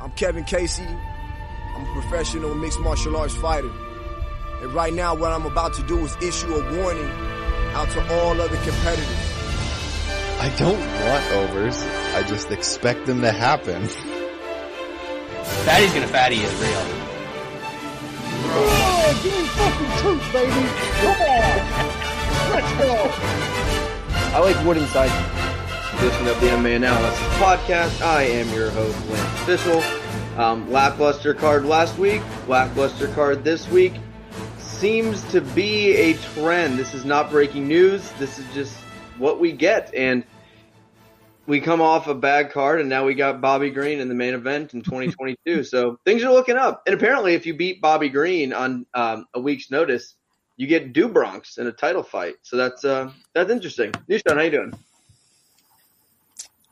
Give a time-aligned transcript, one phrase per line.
[0.00, 0.86] I'm Kevin Casey.
[1.76, 3.70] I'm a professional mixed martial arts fighter.
[4.62, 7.10] And right now, what I'm about to do is issue a warning
[7.74, 9.34] out to all other competitors.
[10.40, 11.82] I don't want overs.
[12.14, 13.86] I just expect them to happen.
[15.66, 16.84] Fatty's gonna fatty is real.
[18.52, 20.50] Oh, give me fucking truth, baby.
[21.02, 21.56] Come on.
[22.54, 22.94] Let's go.
[24.32, 25.39] I like Wood Inside
[26.00, 28.00] edition of the MMA Analysis Podcast.
[28.00, 29.82] I am your host, Lance Official.
[30.40, 33.92] Um, lackluster card last week, lackluster card this week.
[34.56, 36.78] Seems to be a trend.
[36.78, 38.12] This is not breaking news.
[38.12, 38.78] This is just
[39.18, 39.94] what we get.
[39.94, 40.24] And
[41.46, 44.32] we come off a bad card, and now we got Bobby Green in the main
[44.32, 45.64] event in 2022.
[45.64, 46.82] so things are looking up.
[46.86, 50.14] And apparently, if you beat Bobby Green on um, a week's notice,
[50.56, 52.36] you get Do Bronx in a title fight.
[52.40, 53.92] So that's uh, that's interesting.
[54.08, 54.72] Nishan, how you doing?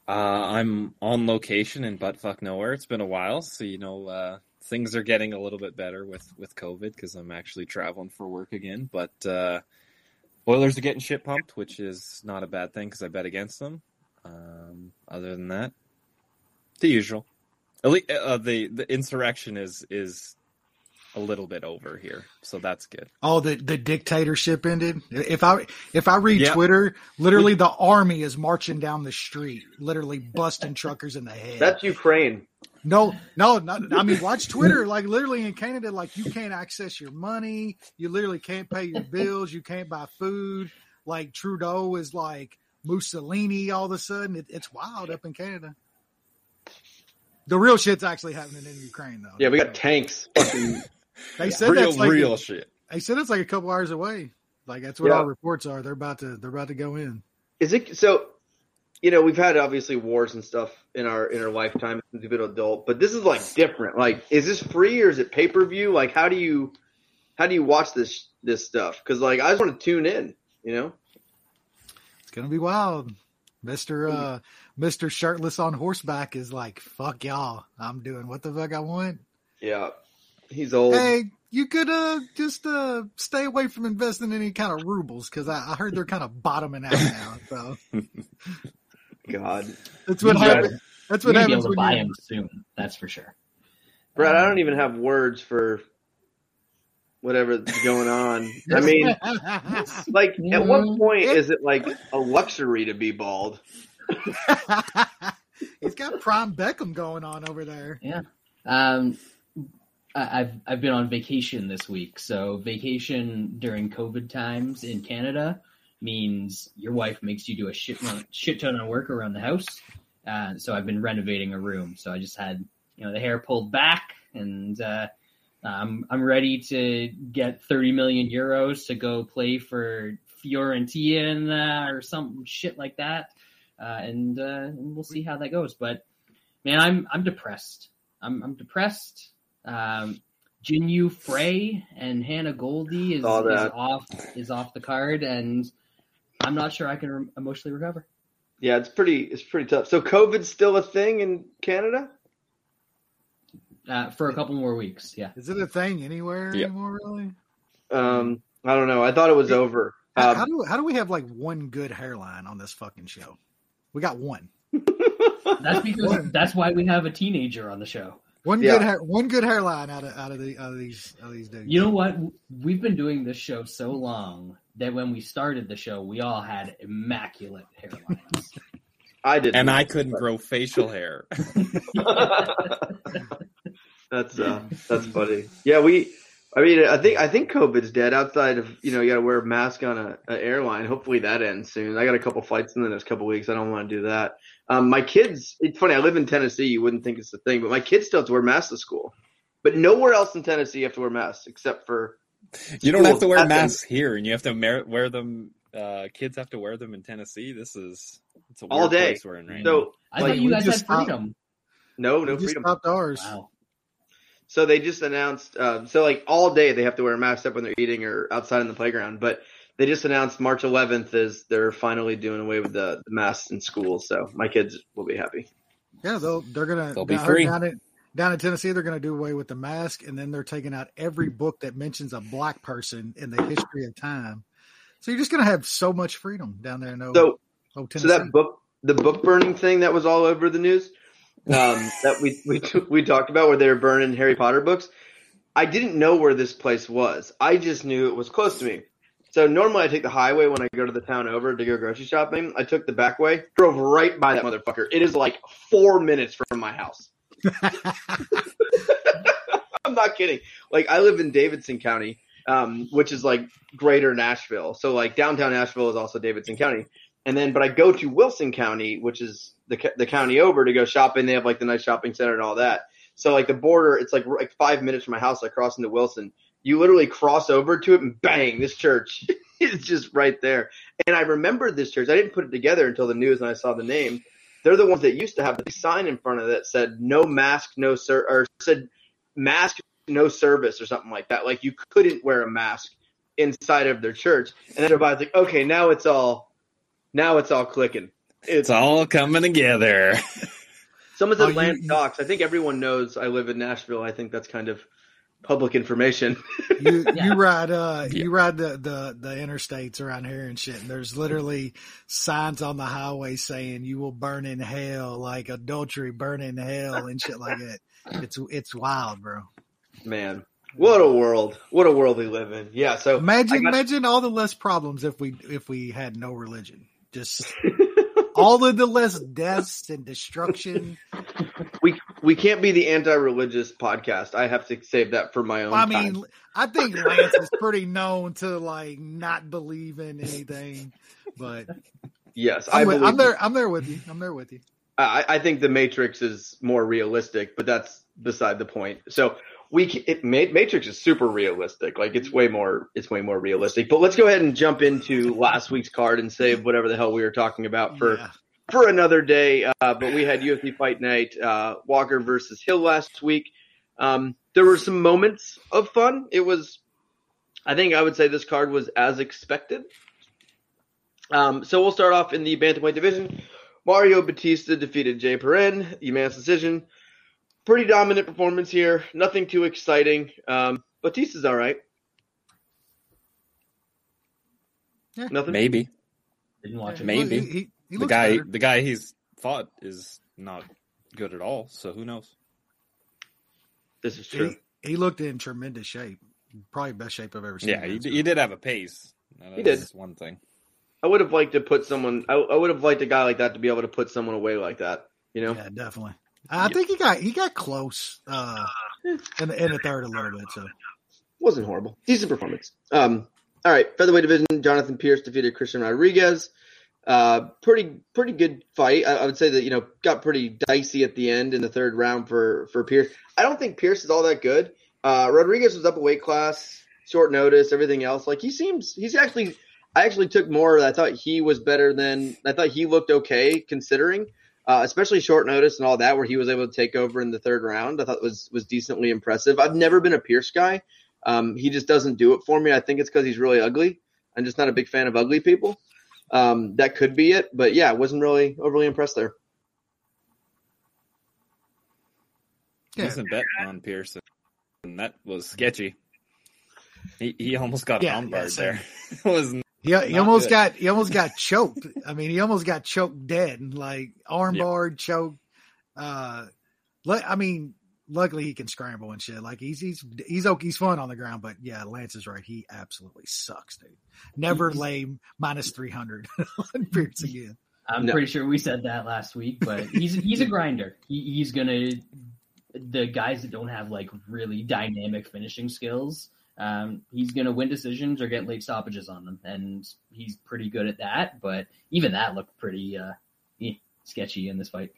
[0.08, 2.72] Uh, I'm on location in buttfuck nowhere.
[2.72, 6.06] It's been a while, so you know uh, things are getting a little bit better
[6.06, 8.88] with with COVID because I'm actually traveling for work again.
[8.90, 9.60] But uh,
[10.48, 13.58] Oilers are getting shit pumped, which is not a bad thing because I bet against
[13.58, 13.82] them.
[14.24, 15.72] Um, other than that,
[16.80, 17.26] the usual.
[17.84, 20.36] Uh, the the insurrection is is
[21.18, 23.10] a little bit over here, so that's good.
[23.22, 25.02] Oh, the the dictatorship ended.
[25.10, 26.54] If I if I read yep.
[26.54, 31.58] Twitter, literally the army is marching down the street, literally busting truckers in the head.
[31.58, 32.46] That's Ukraine.
[32.84, 34.86] No, no, not, I mean, watch Twitter.
[34.86, 37.76] Like literally in Canada, like you can't access your money.
[37.96, 39.52] You literally can't pay your bills.
[39.52, 40.70] You can't buy food.
[41.04, 44.36] Like Trudeau is like Mussolini all of a sudden.
[44.36, 45.74] It, it's wild up in Canada.
[47.46, 49.32] The real shit's actually happening in Ukraine, though.
[49.38, 50.82] Yeah, we got tanks fucking
[51.38, 52.70] they said real, that's like real shit.
[52.90, 54.32] They said it's like a couple hours away.
[54.66, 55.18] Like that's what yeah.
[55.18, 55.82] our reports are.
[55.82, 57.22] They're about to they're about to go in.
[57.60, 58.26] Is it so?
[59.00, 62.30] You know, we've had obviously wars and stuff in our in our lifetime since we've
[62.30, 63.96] been adult, but this is like different.
[63.96, 65.92] Like, is this free or is it pay per view?
[65.92, 66.72] Like, how do you
[67.36, 69.00] how do you watch this this stuff?
[69.02, 70.34] Because like, I just want to tune in.
[70.64, 70.92] You know,
[72.22, 73.12] it's gonna be wild.
[73.62, 74.40] Mister uh
[74.76, 77.64] Mister Shirtless on horseback is like, fuck y'all.
[77.78, 79.20] I'm doing what the fuck I want.
[79.60, 79.90] Yeah.
[80.48, 80.94] He's old.
[80.94, 85.28] Hey, you could uh just uh stay away from investing in any kind of rubles
[85.28, 87.36] because I, I, heard they're kind of bottoming out now.
[87.48, 87.76] So,
[89.28, 89.66] God,
[90.06, 90.80] that's what happens.
[91.08, 91.54] That's what happens.
[91.54, 92.64] Be able to buy them soon.
[92.76, 93.34] That's for sure.
[94.14, 95.80] Brad, I don't even have words for
[97.20, 98.52] whatever's going on.
[98.74, 99.06] I mean,
[100.08, 103.60] like, at what point is it like a luxury to be bald?
[105.80, 107.98] He's got prime Beckham going on over there.
[108.02, 108.22] Yeah.
[108.66, 109.18] Um,
[110.18, 112.18] I've I've been on vacation this week.
[112.18, 115.60] So vacation during COVID times in Canada
[116.00, 119.40] means your wife makes you do a shit ton, shit ton of work around the
[119.40, 119.66] house.
[120.26, 121.94] Uh, so I've been renovating a room.
[121.96, 122.64] So I just had
[122.96, 125.06] you know the hair pulled back, and uh,
[125.62, 132.44] I'm I'm ready to get 30 million euros to go play for Fiorentina or some
[132.44, 133.30] shit like that,
[133.80, 135.74] uh, and, uh, and we'll see how that goes.
[135.74, 136.04] But
[136.64, 137.88] man, I'm I'm depressed.
[138.20, 139.30] I'm I'm depressed.
[139.68, 140.20] Um,
[140.64, 145.70] Jinh Frey and Hannah Goldy is, is, off is off the card, and
[146.40, 148.06] I'm not sure I can re- emotionally recover.
[148.60, 149.86] Yeah, it's pretty it's pretty tough.
[149.86, 152.08] So COVID's still a thing in Canada
[153.88, 155.16] uh, for a couple more weeks.
[155.16, 156.70] Yeah, is it a thing anywhere yep.
[156.70, 156.98] anymore?
[157.04, 157.32] Really?
[157.90, 159.04] Um, I don't know.
[159.04, 159.94] I thought it was over.
[160.16, 163.06] How, um, how do how do we have like one good hairline on this fucking
[163.06, 163.36] show?
[163.92, 164.48] We got one.
[165.60, 168.16] that's because that's why we have a teenager on the show.
[168.48, 168.78] One yeah.
[168.78, 171.34] good hair, one good hairline out of out of the out of these out of
[171.34, 171.66] these dudes.
[171.68, 172.16] You know what?
[172.62, 176.40] We've been doing this show so long that when we started the show, we all
[176.40, 178.48] had immaculate hairlines.
[179.22, 181.26] I did, and I couldn't grow facial hair.
[184.10, 185.44] that's uh, that's funny.
[185.64, 186.10] Yeah, we.
[186.56, 188.14] I mean, I think I think COVID's dead.
[188.14, 190.86] Outside of you know, you got to wear a mask on a, a, airline.
[190.86, 191.98] Hopefully that ends soon.
[191.98, 193.50] I got a couple flights in the next couple weeks.
[193.50, 194.38] I don't want to do that.
[194.68, 195.94] Um, my kids, it's funny.
[195.94, 196.66] I live in Tennessee.
[196.66, 198.76] You wouldn't think it's a thing, but my kids still have to wear masks to
[198.76, 199.14] school.
[199.62, 202.18] But nowhere else in Tennessee you have to wear masks except for.
[202.80, 205.50] You don't have to wear masks here, and you have to wear them.
[205.74, 207.52] Uh, kids have to wear them in Tennessee.
[207.52, 208.20] This is
[208.50, 209.12] it's a all day.
[209.12, 209.86] Place we're in right so now.
[210.12, 211.34] I like, thought you guys had freedom.
[211.98, 212.62] No, no freedom.
[212.62, 213.20] Stopped ours.
[213.22, 213.48] Wow.
[214.46, 215.56] So they just announced.
[215.56, 218.04] Uh, so like all day they have to wear a mask up when they're eating
[218.04, 219.42] or outside in the playground, but
[219.78, 223.60] they just announced March 11th is they're finally doing away with the, the masks in
[223.60, 224.00] school.
[224.00, 225.46] So my kids will be happy.
[226.04, 227.44] Yeah, they'll they're gonna they'll be free.
[227.44, 227.80] Down in,
[228.14, 230.88] down in Tennessee, they're gonna do away with the mask, and then they're taking out
[230.96, 234.44] every book that mentions a black person in the history of time.
[235.00, 237.38] So you're just gonna have so much freedom down there in so,
[237.74, 240.90] so that book, the book burning thing that was all over the news.
[241.48, 242.60] um, that we we
[242.90, 244.88] we talked about where they were burning Harry Potter books.
[245.56, 247.32] I didn't know where this place was.
[247.40, 248.82] I just knew it was close to me.
[249.38, 251.76] So normally I take the highway when I go to the town over to go
[251.76, 252.52] grocery shopping.
[252.56, 254.86] I took the back way, drove right by that motherfucker.
[254.90, 255.38] It is like
[255.70, 257.10] four minutes from my house.
[259.84, 260.40] I'm not kidding.
[260.72, 262.18] Like I live in Davidson County,
[262.48, 263.42] um, which is like
[263.76, 264.74] greater Nashville.
[264.74, 266.86] So like downtown Nashville is also Davidson County.
[267.24, 270.72] And then, but I go to Wilson County, which is the the county over to
[270.72, 271.26] go shopping.
[271.26, 272.80] They have like the nice shopping center and all that.
[273.14, 275.44] So like the border, it's like like five minutes from my house.
[275.44, 276.32] I cross into Wilson.
[276.68, 279.24] You literally cross over to it and bang, this church
[279.60, 280.68] is just right there.
[281.06, 282.10] And I remembered this church.
[282.10, 284.22] I didn't put it together until the news and I saw the name.
[284.62, 287.00] They're the ones that used to have the sign in front of it that said
[287.00, 288.90] no mask, no sir, or said
[289.34, 289.78] mask,
[290.08, 291.46] no service or something like that.
[291.46, 292.92] Like you couldn't wear a mask
[293.38, 294.50] inside of their church.
[294.68, 296.52] And then everybody's like, okay, now it's all,
[297.14, 298.10] now it's all clicking.
[298.42, 300.16] It's all coming together.
[301.16, 301.94] Someone Oh, said you-.
[301.94, 304.02] I think everyone knows I live in Nashville.
[304.02, 304.80] I think that's kind of
[305.42, 306.36] public information.
[306.80, 307.26] you Yeah.
[307.26, 308.24] you ride uh Yeah.
[308.24, 311.74] you ride the, the the interstates around here and shit and there's literally
[312.06, 317.06] signs on the highway saying you will burn in hell like adultery burn in hell
[317.06, 317.78] and shit like that
[318.22, 319.42] it's it's wild bro
[320.04, 320.44] Man,
[320.76, 321.58] what a world!
[321.70, 322.70] What a world we live in.
[322.72, 322.96] Yeah.
[322.96, 326.32] So I imagine got- imagine all the less problems if we if we had no
[326.32, 327.52] religion just
[328.38, 330.96] all of the less deaths and destruction
[331.82, 334.34] we we can't be the anti-religious podcast.
[334.34, 335.72] I have to save that for my own.
[335.74, 335.88] i time.
[335.88, 336.24] mean
[336.54, 340.92] i think lance is pretty known to like not believe in anything
[341.36, 341.66] but
[342.34, 344.60] yes, I I'm, with- I'm there i'm there with you i'm there with you
[344.98, 348.98] I, I think the Matrix is more realistic, but that's beside the point.
[349.08, 349.36] So
[349.70, 351.98] we it, Matrix is super realistic.
[351.98, 353.88] Like it's way more it's way more realistic.
[353.88, 357.12] But let's go ahead and jump into last week's card and save whatever the hell
[357.12, 358.30] we were talking about for Yeah.
[358.70, 359.64] for another day.
[359.64, 363.50] Uh, but we had UFC Fight Night, uh, Walker versus Hill last week.
[363.98, 366.26] Um, there were some moments of fun.
[366.30, 366.78] It was,
[367.66, 369.84] I think I would say this card was as expected.
[371.30, 373.42] Um, so we'll start off in the bantamweight division.
[373.84, 376.86] Mario Bautista defeated Jay Perrin, unanimous decision.
[377.68, 379.04] Pretty dominant performance here.
[379.12, 380.30] Nothing too exciting.
[380.48, 381.76] Um, Bautista's all right.
[385.14, 385.28] Yeah.
[385.30, 385.52] Nothing.
[385.52, 385.90] Maybe
[386.62, 387.04] Didn't watch it.
[387.04, 387.40] Maybe.
[387.40, 388.46] He, he, he the guy better.
[388.48, 390.64] the guy he's fought is not
[391.14, 391.68] good at all.
[391.68, 392.34] So who knows?
[394.02, 394.54] This is true.
[394.82, 396.20] He, he looked in tremendous shape.
[396.72, 397.68] Probably best shape I've ever seen.
[397.68, 399.12] Yeah, he, he did have a pace.
[399.40, 399.78] That He did.
[399.92, 400.38] one thing.
[401.02, 402.24] I would have liked to put someone.
[402.30, 404.36] I, I would have liked a guy like that to be able to put someone
[404.36, 405.04] away like that.
[405.34, 405.52] You know.
[405.52, 406.14] Yeah, definitely.
[406.50, 408.64] I think he got he got close uh,
[409.04, 410.50] in the, in the third a little bit.
[410.52, 410.66] So
[411.40, 411.98] wasn't horrible.
[412.06, 412.72] Decent performance.
[412.90, 413.28] Um,
[413.64, 414.62] all right, featherweight division.
[414.62, 416.50] Jonathan Pearce defeated Christian Rodriguez.
[417.06, 419.06] Uh, pretty pretty good fight.
[419.06, 421.68] I, I would say that you know got pretty dicey at the end in the
[421.68, 423.08] third round for for Pearce.
[423.36, 424.72] I don't think Pearce is all that good.
[425.02, 428.26] Uh, Rodriguez was up a weight class, short notice, everything else.
[428.26, 429.56] Like he seems he's actually.
[429.96, 430.78] I actually took more.
[430.78, 434.26] I thought he was better than I thought he looked okay considering,
[434.68, 437.30] uh, especially short notice and all that, where he was able to take over in
[437.30, 438.00] the third round.
[438.00, 439.58] I thought was was decently impressive.
[439.58, 440.82] I've never been a Pearce guy.
[441.24, 442.70] Um, he just doesn't do it for me.
[442.70, 443.98] I think it's because he's really ugly.
[444.36, 445.80] I'm just not a big fan of ugly people.
[446.30, 449.32] Um, that could be it, but yeah, wasn't really overly impressed there.
[452.94, 453.04] Yeah.
[453.04, 454.20] Decent bet on Pearson.
[454.84, 455.94] And that was sketchy.
[457.18, 458.80] He he almost got Yeah, arm yeah, there.
[459.10, 460.50] it was he, he almost good.
[460.50, 461.86] got he almost got choked.
[462.06, 464.36] I mean, he almost got choked dead, like Yeah.
[464.36, 465.38] armbarred, choked.
[465.96, 466.46] Uh,
[467.04, 467.74] le- I mean,
[468.08, 469.42] luckily he can scramble and shit.
[469.42, 472.42] Like he's he's he's okay, he's fun on the ground, but yeah, Lance is right.
[472.44, 473.90] He absolutely sucks, dude.
[474.36, 475.06] Never lay
[475.38, 476.26] minus three hundred
[476.74, 477.56] on Pearce again.
[477.88, 478.12] I'm No.
[478.12, 480.96] pretty sure we said that last week, but he's he's a grinder.
[481.08, 481.90] He, he's gonna
[482.74, 486.28] the guys that don't have like really dynamic finishing skills.
[486.58, 490.88] Um, he's gonna win decisions or get late stoppages on them, and he's pretty good
[490.88, 491.40] at that.
[491.40, 493.12] But even that looked pretty uh,
[493.62, 493.74] eh,
[494.04, 494.92] sketchy in this fight.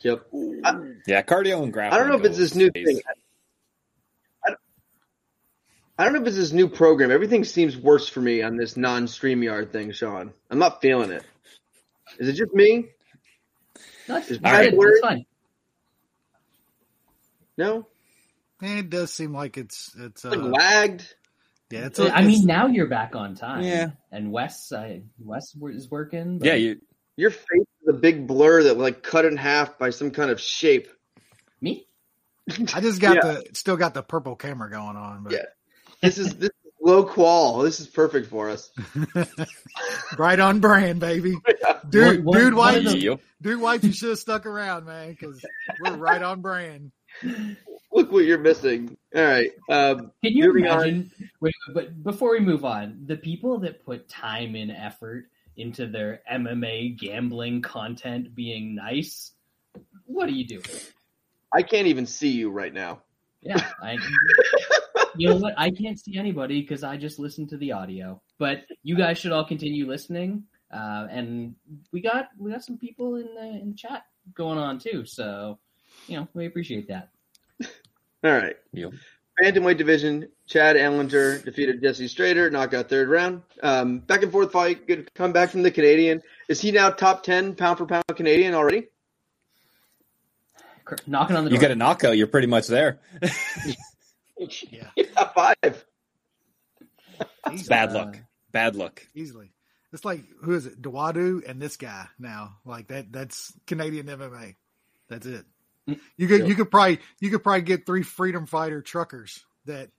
[0.00, 0.26] Yep.
[1.08, 1.92] yeah, cardio and grappling.
[1.94, 3.00] I don't know if it's this new stays- thing.
[4.44, 4.60] I don't,
[5.98, 7.10] I don't know if it's this new program.
[7.10, 10.32] Everything seems worse for me on this non-StreamYard thing, Sean.
[10.48, 11.24] I'm not feeling it.
[12.20, 12.86] Is it just me?
[14.08, 14.78] No, it's, Is it's Brad good.
[14.78, 14.92] worried?
[14.92, 15.26] It's fine.
[17.58, 17.86] No?
[18.62, 21.14] And it does seem like it's it's uh, Like lagged?
[21.70, 21.86] yeah.
[21.86, 23.62] It's uh, I a, mean, now you're back on time.
[23.64, 23.90] Yeah.
[24.10, 26.38] And Wes, I, Wes is working.
[26.38, 26.80] but Yeah, you
[27.16, 30.40] Your face is a big blur that like cut in half by some kind of
[30.40, 30.88] shape.
[31.60, 31.86] me.
[32.74, 33.32] I just got Yeah.
[33.32, 35.44] the still got the purple camera going on, but Yeah.
[36.02, 37.58] This is this is low qual.
[37.58, 38.70] This is perfect for us.
[40.18, 41.32] right on brand, baby.
[41.34, 41.44] One-
[41.90, 43.20] Dude, one- dude, one white, of the- Yep.
[43.42, 45.44] dude, white, you should have stuck around, man, because
[45.80, 46.90] we're right on brand.
[47.92, 48.96] Look what you're missing.
[49.14, 49.50] All right.
[49.70, 51.10] Um, Can you imagine?
[51.40, 56.20] Wait, but before we move on, the people that put time and effort into their
[56.30, 59.32] MMA gambling content being nice,
[60.04, 60.64] what are you doing?
[61.54, 63.02] I can't even see you right now.
[63.40, 63.96] Yeah, I.
[65.18, 65.54] You know what?
[65.56, 68.20] I can't see anybody because I just listen to the audio.
[68.38, 70.44] But you guys should all continue listening.
[70.70, 71.54] Uh, and
[71.92, 74.02] we got we got some people in the in the chat
[74.34, 75.04] going on too.
[75.06, 75.58] So
[76.06, 77.10] you know we appreciate that.
[78.24, 78.56] All right.
[78.72, 78.92] Yep.
[79.42, 83.42] Bantamweight division, Chad Anheliger defeated Jesse Strader, knockout third round.
[83.62, 86.22] Um, back and forth fight, good comeback from the Canadian.
[86.48, 88.88] Is he now top 10 pound for pound Canadian already?
[91.06, 91.56] Knocking on the door.
[91.56, 92.98] You get a knockout, you're pretty much there.
[93.20, 93.68] Yeah,
[94.96, 95.84] Yeah, five.
[97.52, 97.68] easily.
[97.68, 98.18] Bad Uh, luck.
[98.52, 99.06] Bad luck.
[99.14, 99.52] Easily.
[99.92, 100.80] It's like who is it?
[100.80, 102.56] Dawodu and this guy now.
[102.64, 103.12] Like that.
[103.12, 104.56] That's Canadian MMA.
[105.08, 105.44] That's it.
[106.16, 109.90] You could you could probably you could probably get three freedom fighter truckers that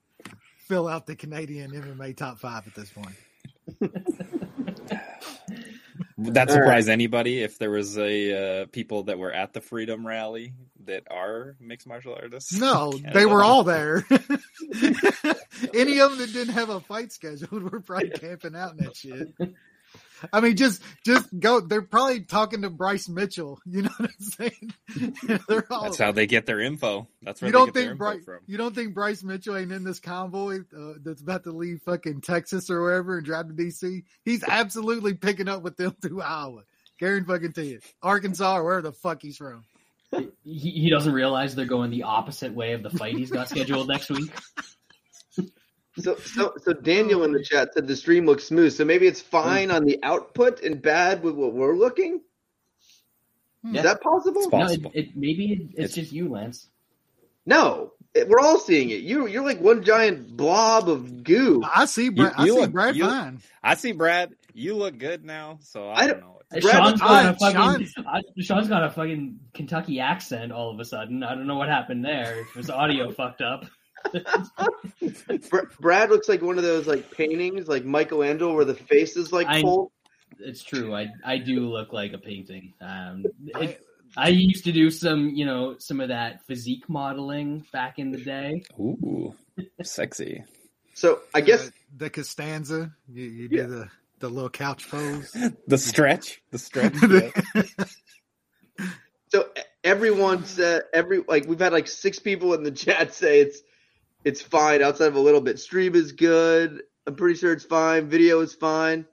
[0.68, 3.16] fill out the Canadian MMA top five at this point.
[6.18, 6.64] Would that All right.
[6.64, 10.54] surprise anybody if there was a uh, people that were at the Freedom Rally
[10.86, 12.54] that are mixed martial artists?
[12.60, 14.04] No, they were all there.
[15.74, 18.96] Any of them that didn't have a fight scheduled were probably camping out in that
[18.96, 19.28] shit.
[20.32, 21.60] I mean, just just go.
[21.60, 23.60] They're probably talking to Bryce Mitchell.
[23.66, 25.16] You know what I'm saying?
[25.48, 25.84] They're all.
[25.84, 27.08] That's how they get their info.
[27.22, 28.26] That's where you don't get their think info Bryce?
[28.26, 28.40] from.
[28.48, 32.22] You don't think Bryce Mitchell ain't in this convoy uh, that's about to leave fucking
[32.22, 34.04] Texas or wherever and drive to DC?
[34.26, 36.64] He's absolutely picking up with them through Iowa.
[37.00, 39.64] Karen fucking to you, Arkansas or wherever the fuck he's from.
[40.12, 43.88] he, he doesn't realize they're going the opposite way of the fight he's got scheduled
[43.88, 44.32] next week.
[46.00, 48.74] So, so, so Daniel in the chat said the stream looks smooth.
[48.74, 52.22] So maybe it's fine on the output and bad with what we're looking.
[53.64, 53.80] Yeah.
[53.80, 54.42] Is that possible?
[54.44, 56.68] It's No, it, it, maybe it, it's, It's- just you, Lance.
[57.46, 59.02] No, It- we're all seeing it.
[59.02, 61.64] You, you're like one giant blob of goo.
[61.64, 62.10] I see.
[62.10, 63.40] Brad, You- you I see look- Brad you- fine.
[63.64, 64.34] I see Brad.
[64.54, 66.34] You look good now, so I, I don't don't- know.
[66.50, 70.80] Brad, Sean's got a Sean- fucking uh, Sean's got a fucking Kentucky accent all of
[70.80, 71.22] a sudden.
[71.24, 72.40] I don't know what happened there.
[72.42, 73.66] If his audio fucked up.
[75.50, 79.32] Br- Brad looks like one of those like paintings, like Michelangelo, where the face is
[79.32, 79.92] like I- full.
[80.40, 80.94] It's true.
[80.94, 82.74] I I do look like a painting.
[82.82, 83.26] Um,
[83.56, 83.82] I- it,
[84.16, 88.18] I used to do some, you know, some of that physique modeling back in the
[88.24, 88.64] day.
[88.80, 89.36] Ooh,
[89.84, 90.44] sexy.
[90.94, 92.92] So I guess Uh, the Costanza.
[93.12, 93.64] You, you Yeah.
[93.64, 93.90] do the
[94.20, 95.36] the little couch pose.
[95.68, 96.42] The stretch.
[96.52, 96.96] The stretch.
[99.30, 99.50] so.
[99.84, 103.62] Everyone said every like we've had like six people in the chat say it's
[104.24, 105.60] it's fine outside of a little bit.
[105.60, 106.84] Stream is good.
[107.06, 108.10] I'm pretty sure it's fine.
[108.10, 109.06] Video is fine.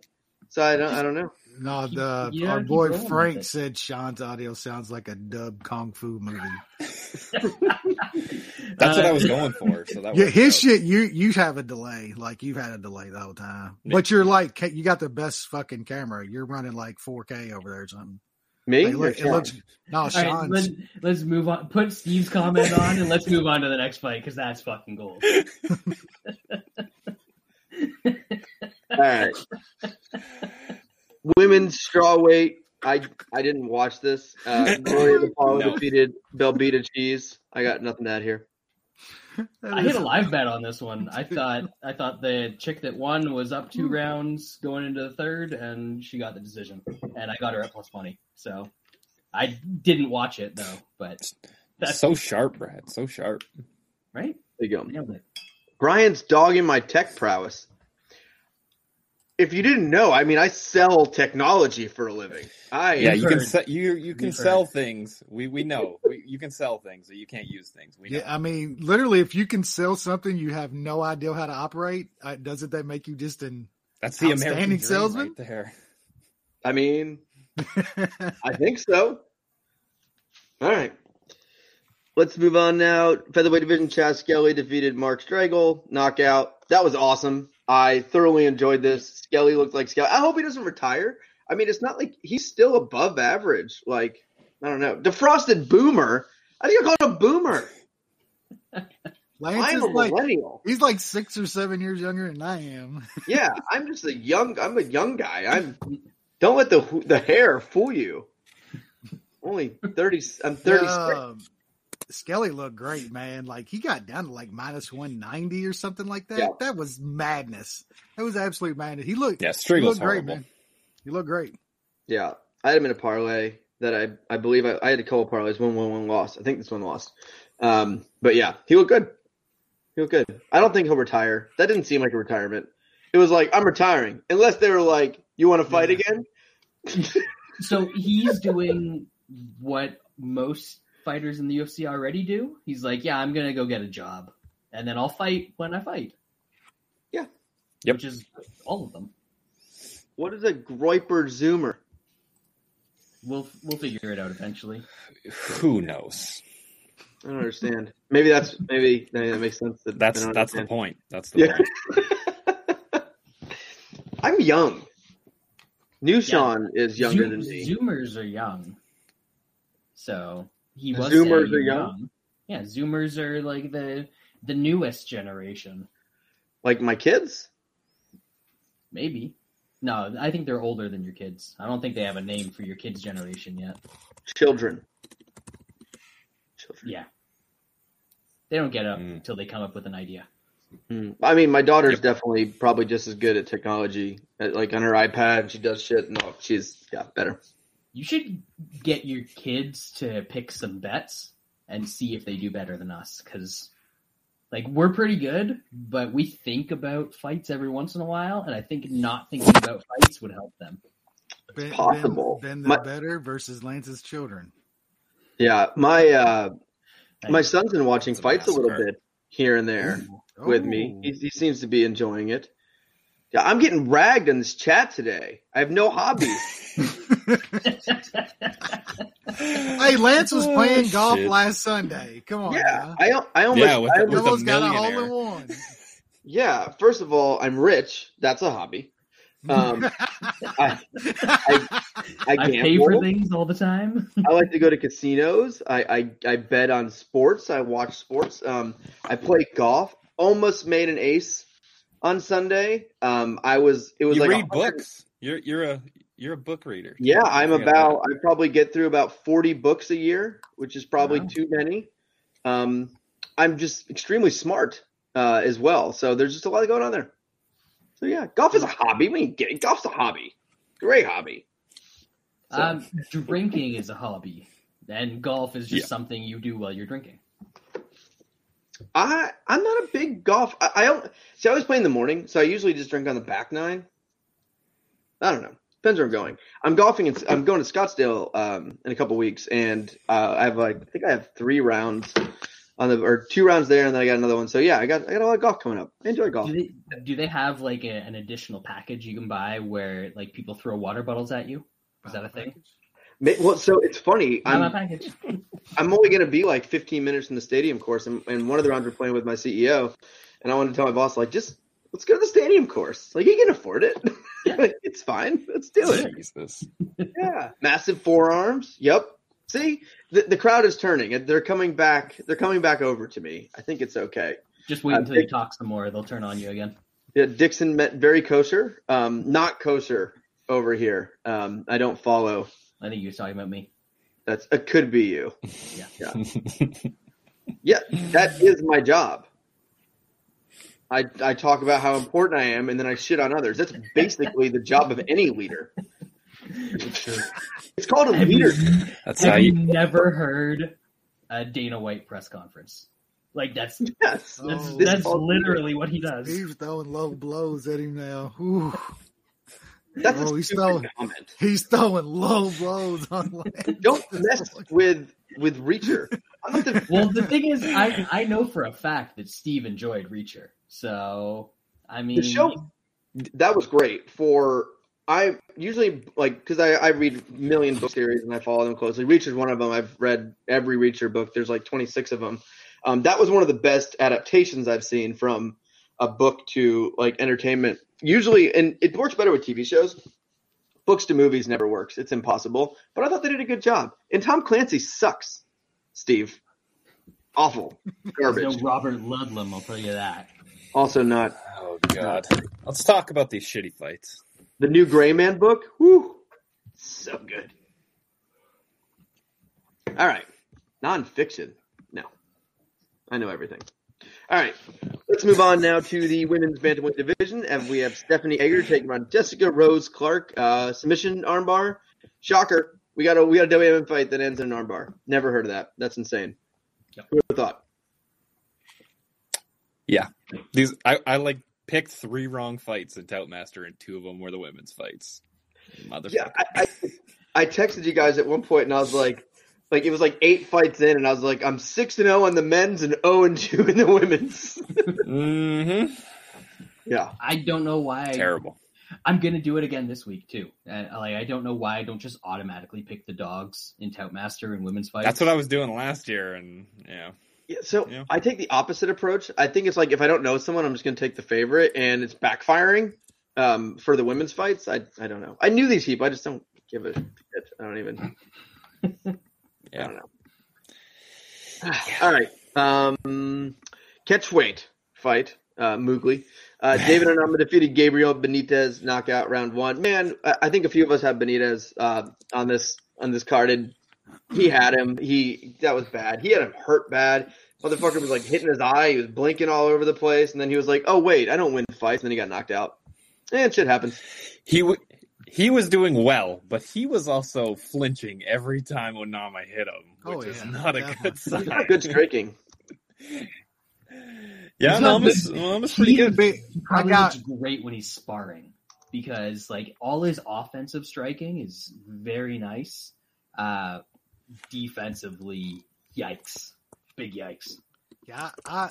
[0.49, 1.31] So I don't I don't know.
[1.61, 6.19] No, the You our boy Frank said Sean's audio sounds like a dub kung fu
[6.21, 6.41] movie.
[8.77, 9.85] That's what I was going for.
[9.87, 10.61] So that Yeah, his out.
[10.61, 10.83] shit.
[10.83, 13.77] You you have a delay, like you've had a delay the whole time.
[13.85, 16.27] But you're like you got the best fucking camera.
[16.29, 18.21] You're running like 4K over there or something.
[18.67, 18.87] Me?
[18.87, 19.53] Like, look, it looks
[19.91, 20.51] no All right, Sean's.
[20.51, 20.69] let's,
[21.03, 21.69] let's move on.
[21.69, 24.97] Put Steve's comment on, and let's move on to the next fight because that's fucking
[24.97, 25.23] gold.
[28.91, 29.33] All right.
[31.37, 32.57] Women's strawweight.
[32.83, 33.01] I
[33.35, 34.35] I didn't watch this.
[34.47, 35.71] Uh, Gloria de Paula No.
[35.73, 37.39] defeated Belbita Cheese.
[37.53, 38.47] I got nothing to add here.
[39.63, 41.09] I hit a live bet on this one.
[41.11, 45.15] I thought I thought the chick that won was up two rounds going into the
[45.15, 46.83] third, and she got the decision,
[47.17, 48.19] and I got her at plus money.
[48.35, 48.71] So
[49.33, 51.21] I didn't watch it though, but
[51.79, 52.91] that's so sharp, Brad.
[52.91, 53.43] So sharp.
[54.13, 54.37] right.
[54.59, 54.85] There you go.
[54.85, 55.23] Nailed it.
[55.81, 57.67] Brian's dogging my tech prowess.
[59.37, 62.47] If you didn't know, I mean, I sell technology for a living.
[62.71, 63.47] I Yeah, We've you can heard.
[63.49, 64.43] se- you you can We've heard.
[64.45, 65.23] sell things.
[65.29, 67.97] We we know we, you can sell things, but you can't use things.
[67.99, 68.19] We know.
[68.19, 71.53] Yeah, I mean, literally, if you can sell something you have no idea how to
[71.53, 73.69] operate, uh, doesn't that make you just an?
[74.01, 75.27] That's the American dream salesman?
[75.29, 75.73] right there.
[76.65, 77.19] I mean,
[78.45, 79.21] I think so.
[80.61, 80.93] All right.
[82.17, 83.17] Let's move on now.
[83.33, 85.91] Featherweight division, Chas Skelly defeated Mark Striegl.
[85.91, 86.69] Knockout.
[86.69, 87.51] That was awesome.
[87.67, 89.15] I thoroughly enjoyed this.
[89.15, 90.09] Skelly looked like Skelly.
[90.09, 91.19] I hope he doesn't retire.
[91.51, 93.83] I mean, it's not like he's still above average.
[93.87, 94.19] Like,
[94.63, 94.97] I don't know.
[94.97, 96.27] Defrosted boomer.
[96.61, 97.69] How do you call him a boomer?
[99.41, 100.63] Lance I'm is a like millennial.
[100.65, 103.07] he's like six or seven years younger than I am.
[103.29, 104.59] Yeah, I'm just a young.
[104.59, 105.47] I'm a young guy.
[105.47, 105.79] I'm.
[106.41, 108.27] Don't let the the hair fool you.
[109.43, 110.23] Only thirty.
[110.43, 110.87] I'm thirty.
[110.87, 111.41] Um,
[112.11, 113.45] Skelly looked great, man.
[113.47, 116.39] Like he got down to like minus one ninety or something like that.
[116.39, 116.49] Yeah.
[116.61, 117.85] That was madness.
[118.17, 119.07] That was absolute madness.
[119.07, 120.35] He looked, Yeah, he Striegl's looked great, horrible.
[120.37, 120.45] man.
[121.05, 121.55] He looked great.
[122.07, 125.05] Yeah, I had him in a parlay that I I believe I, I had a
[125.05, 125.59] couple parlays.
[125.61, 126.39] One won, one lost.
[126.39, 127.13] I think this one lost.
[127.61, 129.09] Um, but yeah, he looked good.
[129.95, 130.41] He looked good.
[130.53, 131.51] I don't think he'll retire.
[131.59, 132.67] That didn't seem like a retirement.
[133.13, 135.97] It was like I'm retiring, unless they were like, "You want to fight Yeah.
[135.97, 136.25] again?"
[137.61, 139.07] So he's doing
[139.61, 142.57] what most fighters in the UFC already do.
[142.67, 144.33] He's like, yeah, I'm gonna go get a job,
[144.73, 146.13] and then I'll fight when I fight.
[147.13, 147.27] Yeah.
[147.85, 147.97] Yep.
[147.97, 148.25] Which is
[148.65, 149.11] all of them.
[150.17, 151.77] What is a Groiper Zoomer?
[153.25, 154.83] We'll we'll figure it out eventually.
[155.61, 156.43] Who knows?
[157.25, 157.93] I don't understand.
[158.11, 159.81] Maybe that's maybe, maybe that makes sense.
[159.85, 160.99] That That's that's the point.
[161.11, 161.57] That's the Yeah.
[161.57, 163.05] point.
[164.23, 164.83] I'm young.
[166.03, 166.21] New Yeah.
[166.21, 167.67] Sean is younger Zoom- than me.
[167.67, 168.77] Zoomers are young,
[169.95, 172.11] so he The was Zoomers are you're young?
[172.49, 174.09] Yeah, Zoomers are like the
[174.43, 175.89] the newest generation.
[176.63, 177.49] Like my kids?
[178.93, 179.35] Maybe.
[179.83, 181.57] No, I think they're older than your kids.
[181.59, 183.77] I don't think they have a name for your kids' generation yet.
[184.35, 184.83] Children.
[186.57, 186.91] Children.
[186.91, 187.05] Yeah.
[188.51, 189.15] They don't get up Mm.
[189.17, 190.27] until they come up with an idea.
[190.89, 191.11] Hmm.
[191.23, 192.03] I mean, my daughter's Yep.
[192.03, 194.19] definitely probably just as good at technology.
[194.39, 196.11] Like on her iPad, she does shit.
[196.11, 197.41] No, she's yeah better.
[197.95, 198.43] You should
[198.83, 201.31] get your kids to pick some bets
[201.69, 203.23] and see if they do better than us.
[203.25, 203.71] Because,
[204.51, 208.55] like, we're pretty good, but we think about fights every once in a while, and
[208.55, 210.79] I think not thinking about fights would help them.
[211.55, 212.41] Ben, possible.
[212.43, 214.53] Ben, ben the My- better versus Lance's children.
[215.39, 216.49] Yeah, my uh,
[217.23, 220.01] Like, my son's been watching It's fights a little bit here and there
[220.39, 220.99] with me.
[221.03, 222.49] He, he seems to be enjoying it.
[223.33, 225.41] Yeah, I'm getting ragged in this chat today.
[225.53, 226.61] I have no hobbies.
[229.29, 231.29] hey, Lance was Oh, playing golf shit.
[231.29, 232.23] last Sunday.
[232.27, 232.95] Come on, yeah.
[232.99, 235.49] I I almost Yeah, with I the- almost- with Almost got a hole in one.
[236.25, 236.69] yeah.
[236.79, 238.11] First of all, I'm rich.
[238.21, 238.93] That's a hobby.
[239.47, 239.85] Um,
[240.59, 241.67] I, I
[242.29, 244.11] I pay for things all the time.
[244.27, 245.63] I like to go to casinos.
[245.67, 247.51] I, I, I bet on sports.
[247.51, 248.43] I watch sports.
[248.45, 249.95] Um, I play golf.
[250.17, 251.45] Almost made an ace
[252.01, 252.87] on Sunday.
[253.03, 255.05] Um, I was it was you like read books.
[255.21, 255.83] You're you're a
[256.17, 256.97] you're a book reader.
[256.99, 258.03] Yeah, I'm about.
[258.09, 261.27] I probably get through about 40 books a year, which is probably Wow.
[261.29, 261.89] too many.
[262.45, 262.91] Um,
[263.37, 264.85] I'm just extremely smart
[265.17, 265.93] uh, as well.
[265.93, 267.13] So there's just a lot going on there.
[267.97, 269.09] So yeah, golf is a hobby.
[269.09, 270.35] We ain't getting golf's a hobby.
[270.79, 271.47] Great hobby.
[272.53, 274.49] So- Um, drinking is a hobby,
[274.89, 275.87] and golf is just Yeah.
[275.87, 277.19] something you do while you're drinking.
[278.95, 280.55] I I'm not a big golf.
[280.61, 281.49] I, I don't see.
[281.49, 283.87] I always play in the morning, so I usually just drink on the back nine.
[285.21, 285.57] I don't know.
[285.85, 286.39] Depends where I'm going.
[286.63, 287.09] I'm golfing.
[287.09, 290.77] In, I'm going to Scottsdale um, in a couple weeks, and uh, I have like
[290.77, 292.15] I think I have three rounds
[292.79, 294.49] on the or two rounds there, and then I got another one.
[294.49, 295.93] So yeah, I got I got a lot of golf coming up.
[296.03, 296.47] I enjoy golf.
[296.47, 296.71] Do they
[297.01, 300.75] do they have like a, an additional package you can buy where like people throw
[300.75, 301.67] water bottles at you?
[302.07, 302.55] Is that a thing?
[303.39, 304.41] Well, so it's funny.
[304.47, 305.13] I'm package.
[305.77, 308.59] I'm only going to be like 15 minutes from the stadium course, and, and one
[308.59, 309.95] of the rounds we're playing with my CEO,
[310.41, 311.59] and I wanted to tell my boss like just
[311.95, 313.15] let's go to the stadium course.
[313.15, 313.97] Like you can afford it.
[314.05, 314.11] Yeah.
[314.59, 315.47] Like, it's fine.
[315.49, 316.15] Let's do it.
[316.15, 316.63] Jesus.
[317.19, 318.77] Yeah, massive forearms.
[318.79, 319.07] Yep.
[319.49, 319.81] See,
[320.11, 321.25] the the crowd is turning.
[321.25, 322.21] They're coming back.
[322.27, 323.49] They're coming back over to me.
[323.57, 324.37] I think it's okay.
[324.69, 325.91] Just wait Uh, until you talk some more.
[325.91, 326.77] They'll turn on you again.
[327.15, 328.83] Yeah, Dixon met very kosher.
[328.87, 330.13] Um, not kosher
[330.47, 331.13] over here.
[331.25, 332.49] Um, I don't follow.
[332.83, 333.71] I think you're talking about me.
[334.27, 334.67] That's it.
[334.67, 335.33] Could be you.
[335.99, 336.13] Yeah.
[337.63, 337.81] Yeah,
[338.13, 339.27] that is my job.
[340.91, 343.57] I I talk about how important I am, and then I shit on others.
[343.59, 345.73] That's basically the job of any leader.
[346.47, 347.09] It's.
[347.77, 348.51] It's called a Have leader.
[348.53, 349.67] you, That's how have you you.
[349.67, 350.77] never heard
[351.29, 352.87] a Dana White press conference?
[353.35, 354.37] Like that's Yes.
[354.37, 354.77] that's, Oh.
[354.77, 356.29] This that's is called literally what he does.
[356.29, 358.33] He's throwing low blows at him now.
[358.41, 358.73] Ooh.
[359.97, 361.35] That's Oh, a he's throwing- comment.
[361.41, 363.79] He's throwing low blows on Lance.
[363.81, 366.07] Don't mess with with Reacher.
[366.45, 369.67] I'm not the, Well, the thing is, I I know for a fact that Steve
[369.67, 370.51] enjoyed Reacher.
[370.75, 371.53] So
[371.89, 372.53] I mean, the show
[373.35, 374.67] that was great for
[375.07, 379.05] I usually like because I, I read million book series and I follow them closely.
[379.05, 379.71] Reacher's one of them.
[379.71, 381.33] I've read every Reacher book.
[381.33, 382.43] There's like 26 of them.
[382.85, 385.57] Um, that was one of the best adaptations I've seen from
[386.01, 387.79] a book to like entertainment.
[388.03, 390.09] Usually, and it works better with TV shows.
[390.87, 391.99] Books to movies never works.
[391.99, 392.77] It's impossible.
[392.97, 393.93] But I thought they did a good job.
[394.13, 395.45] And Tom Clancy sucks.
[395.93, 396.41] Steve,
[397.37, 397.79] awful,
[398.21, 398.57] garbage.
[398.57, 399.53] no Robert Ludlum.
[399.53, 400.29] I'll tell you that.
[400.75, 401.37] Also not
[401.75, 402.27] Oh God.
[402.65, 404.23] Let's talk about these shitty fights.
[404.61, 406.15] The new Gray Man book, whoo,
[406.77, 407.53] so good.
[409.99, 410.25] All right,
[410.83, 411.53] nonfiction.
[411.93, 412.03] No,
[413.11, 413.61] I know everything.
[414.31, 414.55] All right,
[415.09, 418.91] let's move on now to the women's bantamweight division, and we have Stephanie Egger taking
[418.91, 420.33] on Jessica Rose Clark.
[420.37, 421.79] Uh, submission armbar,
[422.21, 422.79] shocker.
[422.95, 424.95] We got a we got a WM fight that ends in an armbar.
[425.07, 425.73] Never heard of that.
[425.79, 426.37] That's insane.
[426.97, 427.07] Yep.
[427.11, 427.64] Who would have thought?
[429.87, 430.09] Yeah,
[430.53, 434.31] these I, I like picked three wrong fights in Toutmaster, and two of them were
[434.31, 435.23] the women's fights.
[435.83, 436.13] Motherfucker.
[436.13, 436.67] Yeah, I, I,
[437.43, 439.25] I texted you guys at one point, and I was like,
[439.71, 442.25] like it was like eight fights in, and I was like, I'm six and zero
[442.25, 444.55] on the men's and zero and two in the women's.
[445.07, 445.93] mm-hmm.
[446.87, 448.13] yeah, I don't know why.
[448.13, 448.57] Terrible.
[449.05, 450.51] I'm gonna do it again this week too.
[450.71, 454.55] Uh, like I don't know why I don't just automatically pick the dogs in Toutmaster
[454.55, 455.07] and women's fights.
[455.07, 457.11] That's what I was doing last year, and yeah,
[457.49, 457.59] yeah.
[457.63, 458.05] So Yeah.
[458.09, 459.31] I take the opposite approach.
[459.37, 461.23] I think it's like if I don't know someone, I'm just going to take the
[461.23, 462.95] favorite, and it's backfiring.
[463.37, 465.37] Um, for the women's fights, I I don't know.
[465.41, 467.05] I knew these people, I just don't give a shit.
[467.61, 468.17] I don't even.
[468.83, 468.91] yeah.
[469.07, 469.15] I
[469.73, 469.87] yeah.
[469.87, 471.73] don't know.
[472.03, 472.29] All right.
[472.57, 473.57] Um,
[474.07, 475.37] catch weight fight.
[475.57, 476.25] Uh, Moogly.
[476.61, 479.81] Uh, David Onama defeated Gabriel Benitez knockout round one.
[479.81, 483.23] Man, I I think a few of us have Benitez uh, on this on this
[483.25, 483.73] card, and
[484.33, 484.97] he had him.
[484.99, 486.21] He that was bad.
[486.21, 487.33] He had him hurt bad.
[487.63, 488.91] Motherfucker was like hitting his eye.
[488.93, 491.37] He was blinking all over the place, and then he was like, "Oh wait, I
[491.37, 492.77] don't win fights." And then he got knocked out.
[493.33, 493.99] And shit happens.
[494.45, 494.79] He w-
[495.27, 500.19] he was doing well, but he was also flinching every time Onama hit him, Oh,
[500.19, 501.47] which is yeah, not a good sign.
[501.47, 502.35] Not good striking.
[504.59, 505.37] Yeah, He's not Onama's, good.
[505.37, 506.17] Onama's pretty He- good.
[506.17, 506.41] Big-
[506.71, 508.53] I got looks great when he's sparring
[508.93, 512.93] because like all his offensive striking is very nice.
[513.37, 513.81] Uh,
[514.51, 515.63] defensively,
[515.97, 516.53] yikes,
[516.97, 517.53] big yikes.
[518.07, 518.71] Yeah, I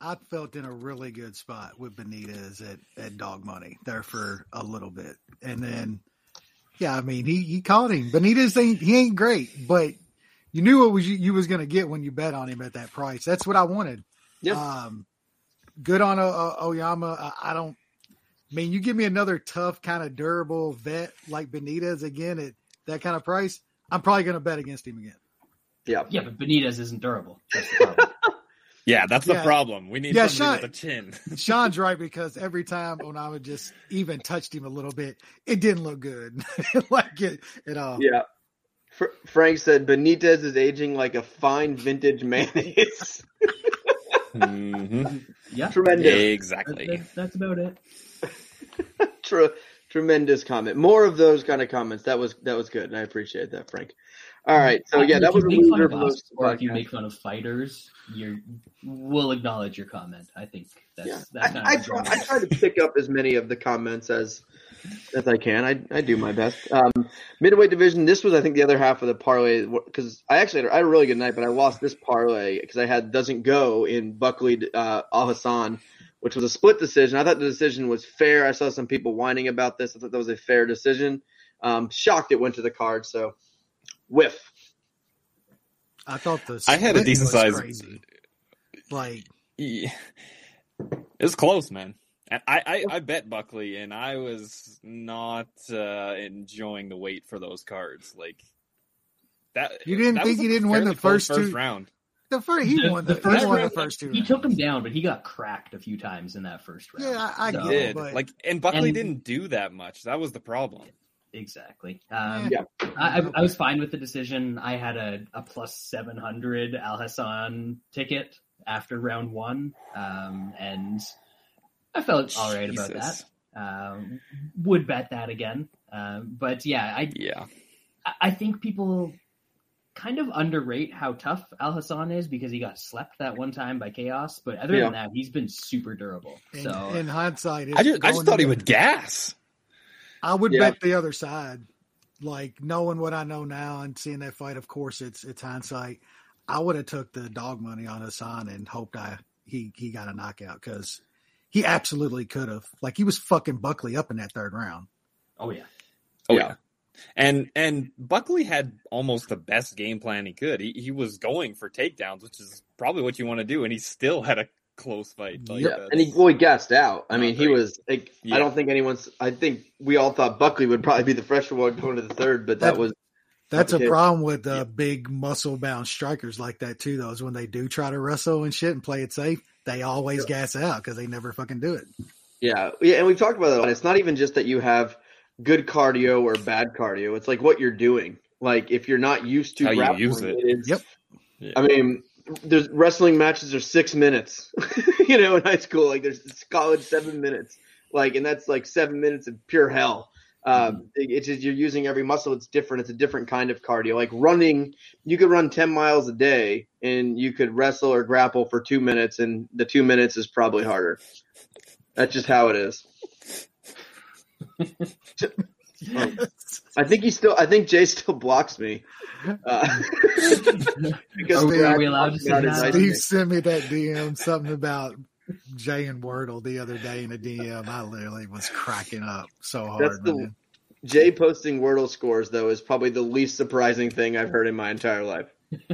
[0.00, 4.46] I felt in a really good spot with Benitez at, at dog money there for
[4.52, 5.16] a little bit.
[5.42, 6.00] And then
[6.78, 8.10] yeah, I mean he, he caught him.
[8.10, 9.94] Benitez ain't he ain't great, but
[10.52, 12.74] you knew what was you, you was gonna get when you bet on him at
[12.74, 13.24] that price.
[13.24, 14.04] That's what I wanted.
[14.40, 14.54] Yeah.
[14.54, 15.06] Um
[15.82, 17.16] good on o- o- Oyama.
[17.18, 17.76] I, I don't
[18.50, 22.52] I mean you give me another tough kind of durable vet like Benitez again at
[22.86, 25.14] that kind of price, I'm probably gonna bet against him again.
[25.86, 26.04] Yeah.
[26.10, 27.40] Yeah, but Benitez isn't durable.
[27.54, 28.08] That's the problem.
[28.86, 29.42] Yeah, that's the Yeah.
[29.42, 29.90] problem.
[29.90, 31.12] We need Yeah, somebody Sean- with a chin.
[31.36, 35.82] Sean's right because every time Onama just even touched him a little bit, it didn't
[35.82, 36.42] look good.
[36.90, 37.98] like it at all.
[38.00, 38.22] Yeah.
[38.92, 43.22] Fr- Frank said Benitez is aging like a fine vintage mayonnaise.
[44.32, 45.18] hmm
[45.52, 46.14] Yeah, Tremendous.
[46.14, 46.86] Exactly.
[46.86, 47.76] that- that's about it.
[49.22, 49.50] Tre-
[49.88, 50.76] tremendous comment.
[50.76, 52.04] More of those kind of comments.
[52.04, 52.84] That was that was good.
[52.84, 53.94] and I appreciate that, Frank.
[54.46, 54.80] All right.
[54.86, 56.88] So yeah, that was a you make fun loser of us, or if you make
[56.88, 58.40] fun of fighters, you
[58.82, 60.28] will acknowledge your comment.
[60.36, 61.20] I think that's Yeah.
[61.32, 64.42] that's I, I, try, I try to pick up as many of the comments as
[65.14, 65.64] as I can.
[65.64, 66.56] I, I do my best.
[66.72, 66.92] Um,
[67.40, 68.04] division.
[68.04, 70.76] This was, I think, the other half of the parlay because I actually had, I
[70.76, 73.86] had a really good night, but I lost this parlay because I had doesn't go
[73.86, 75.80] in Buckley uh, Alhassan,
[76.20, 77.18] which was a split decision.
[77.18, 78.46] I thought the decision was fair.
[78.46, 79.94] I saw some people whining about this.
[79.96, 81.22] I thought that was a fair decision.
[81.62, 83.06] Um, shocked it went to the card.
[83.06, 83.34] So
[84.08, 84.52] whiff.
[86.06, 88.00] I thought the I had a decent size- crazy.
[88.90, 89.24] Like
[89.56, 89.90] Yeah.
[90.80, 91.94] It was close, man.
[92.30, 97.38] And I, I, I bet Buckley, and I was not uh, enjoying the wait for
[97.38, 98.14] those cards.
[98.16, 98.36] Like
[99.54, 99.72] that.
[99.86, 101.90] You didn't that think was he didn't win the close first two- round.
[102.30, 104.10] The first, he The- won the, the first won the first two.
[104.10, 104.28] He rounds.
[104.28, 107.10] took him down, but he got cracked a few times in that first round.
[107.10, 110.02] Yeah, I- I So- Did but- like and Buckley And- didn't do that much.
[110.02, 110.88] That was the problem.
[111.32, 112.00] Exactly.
[112.10, 112.64] Um, Yeah.
[112.96, 114.58] I, I- I was fine with the decision.
[114.58, 121.00] I had a, a plus 700 Alhassan ticket after round one, um, and
[121.94, 123.24] I felt all right about that.
[123.56, 124.20] Um,
[124.62, 125.68] would bet that again.
[125.92, 127.46] Um, but yeah, I, Yeah.
[128.04, 129.12] I- I think people
[129.98, 133.90] kind of underrate how tough Alhassan is because he got slept that one time by
[133.90, 134.40] Khaos.
[134.44, 134.84] But other Yeah.
[134.84, 136.40] than that, he's been super durable.
[136.54, 139.34] In, So in hindsight, I just I just thought he would gas.
[140.22, 140.70] I would Yeah.
[140.70, 141.66] bet the other side.
[142.20, 146.00] Like knowing what I know now and seeing that fight, of course, it's it's hindsight.
[146.46, 150.08] I would have took the dog money on Hassan and hoped I he he got
[150.08, 151.00] a knockout because
[151.50, 152.66] he absolutely could have.
[152.80, 154.86] Like he was fucking Buckley up in that third round.
[155.38, 155.64] oh yeah,
[156.28, 156.40] Oh Yeah.
[156.48, 156.54] yeah.
[157.16, 160.60] And and Buckley had almost the best game plan he could.
[160.60, 163.72] He he was going for takedowns, which is probably what you want to do, and
[163.72, 165.48] he still had a close fight.
[165.48, 167.06] Like, Yeah, that's- and he well, he gassed out.
[167.10, 168.36] I Not mean, he was like, Yeah.
[168.36, 169.08] I don't think anyone's.
[169.18, 172.14] I think we all thought Buckley would probably be the fresher one going to the
[172.14, 172.92] third, but that That- was
[173.50, 174.64] That's a problem with uh, Yeah.
[174.64, 176.96] big muscle bound strikers like that too.
[176.98, 179.82] Though is when they do try to wrestle and shit and play it safe, they
[179.82, 181.86] always gas out because they never fucking do it.
[182.40, 182.96] yeah, yeah.
[182.98, 183.68] And we've talked about that.
[183.70, 184.96] It's not even just that you have
[185.42, 187.16] good cardio or bad cardio.
[187.16, 188.18] It's like what you're doing.
[188.40, 190.36] Like if you're not used to How you use it.
[190.38, 190.80] it's, Yep.
[191.40, 191.52] Yeah.
[191.56, 192.02] I mean,
[192.42, 194.52] there's wrestling matches are six minutes.
[195.08, 196.20] you know, in high school, like there's
[196.50, 197.58] college seven minutes,
[197.92, 200.10] like, and that's like seven minutes of pure hell.
[200.44, 202.32] Um, it- it's just you're using every muscle.
[202.32, 202.80] It's different.
[202.82, 203.94] It's a different kind of cardio.
[203.94, 204.74] Like running,
[205.04, 208.80] you could run ten miles a day, and you could wrestle or grapple for two
[208.80, 210.98] minutes, and the two minutes is probably harder.
[211.94, 212.86] That's just how it is.
[216.76, 217.34] I think he still.
[217.38, 218.84] I think Jay still blocks me.
[219.44, 219.78] Uh,
[221.16, 222.72] because Are we, are we allowed to talks say that?
[222.72, 224.96] Steve sent me that DM something about
[225.56, 227.66] Jay and Wordle the other day in a DM.
[227.68, 229.84] I literally was cracking up so hard.
[229.84, 230.32] That's the-
[230.84, 234.70] Jay posting Wordle scores though is probably the least surprising thing I've heard in my
[234.70, 235.26] entire life.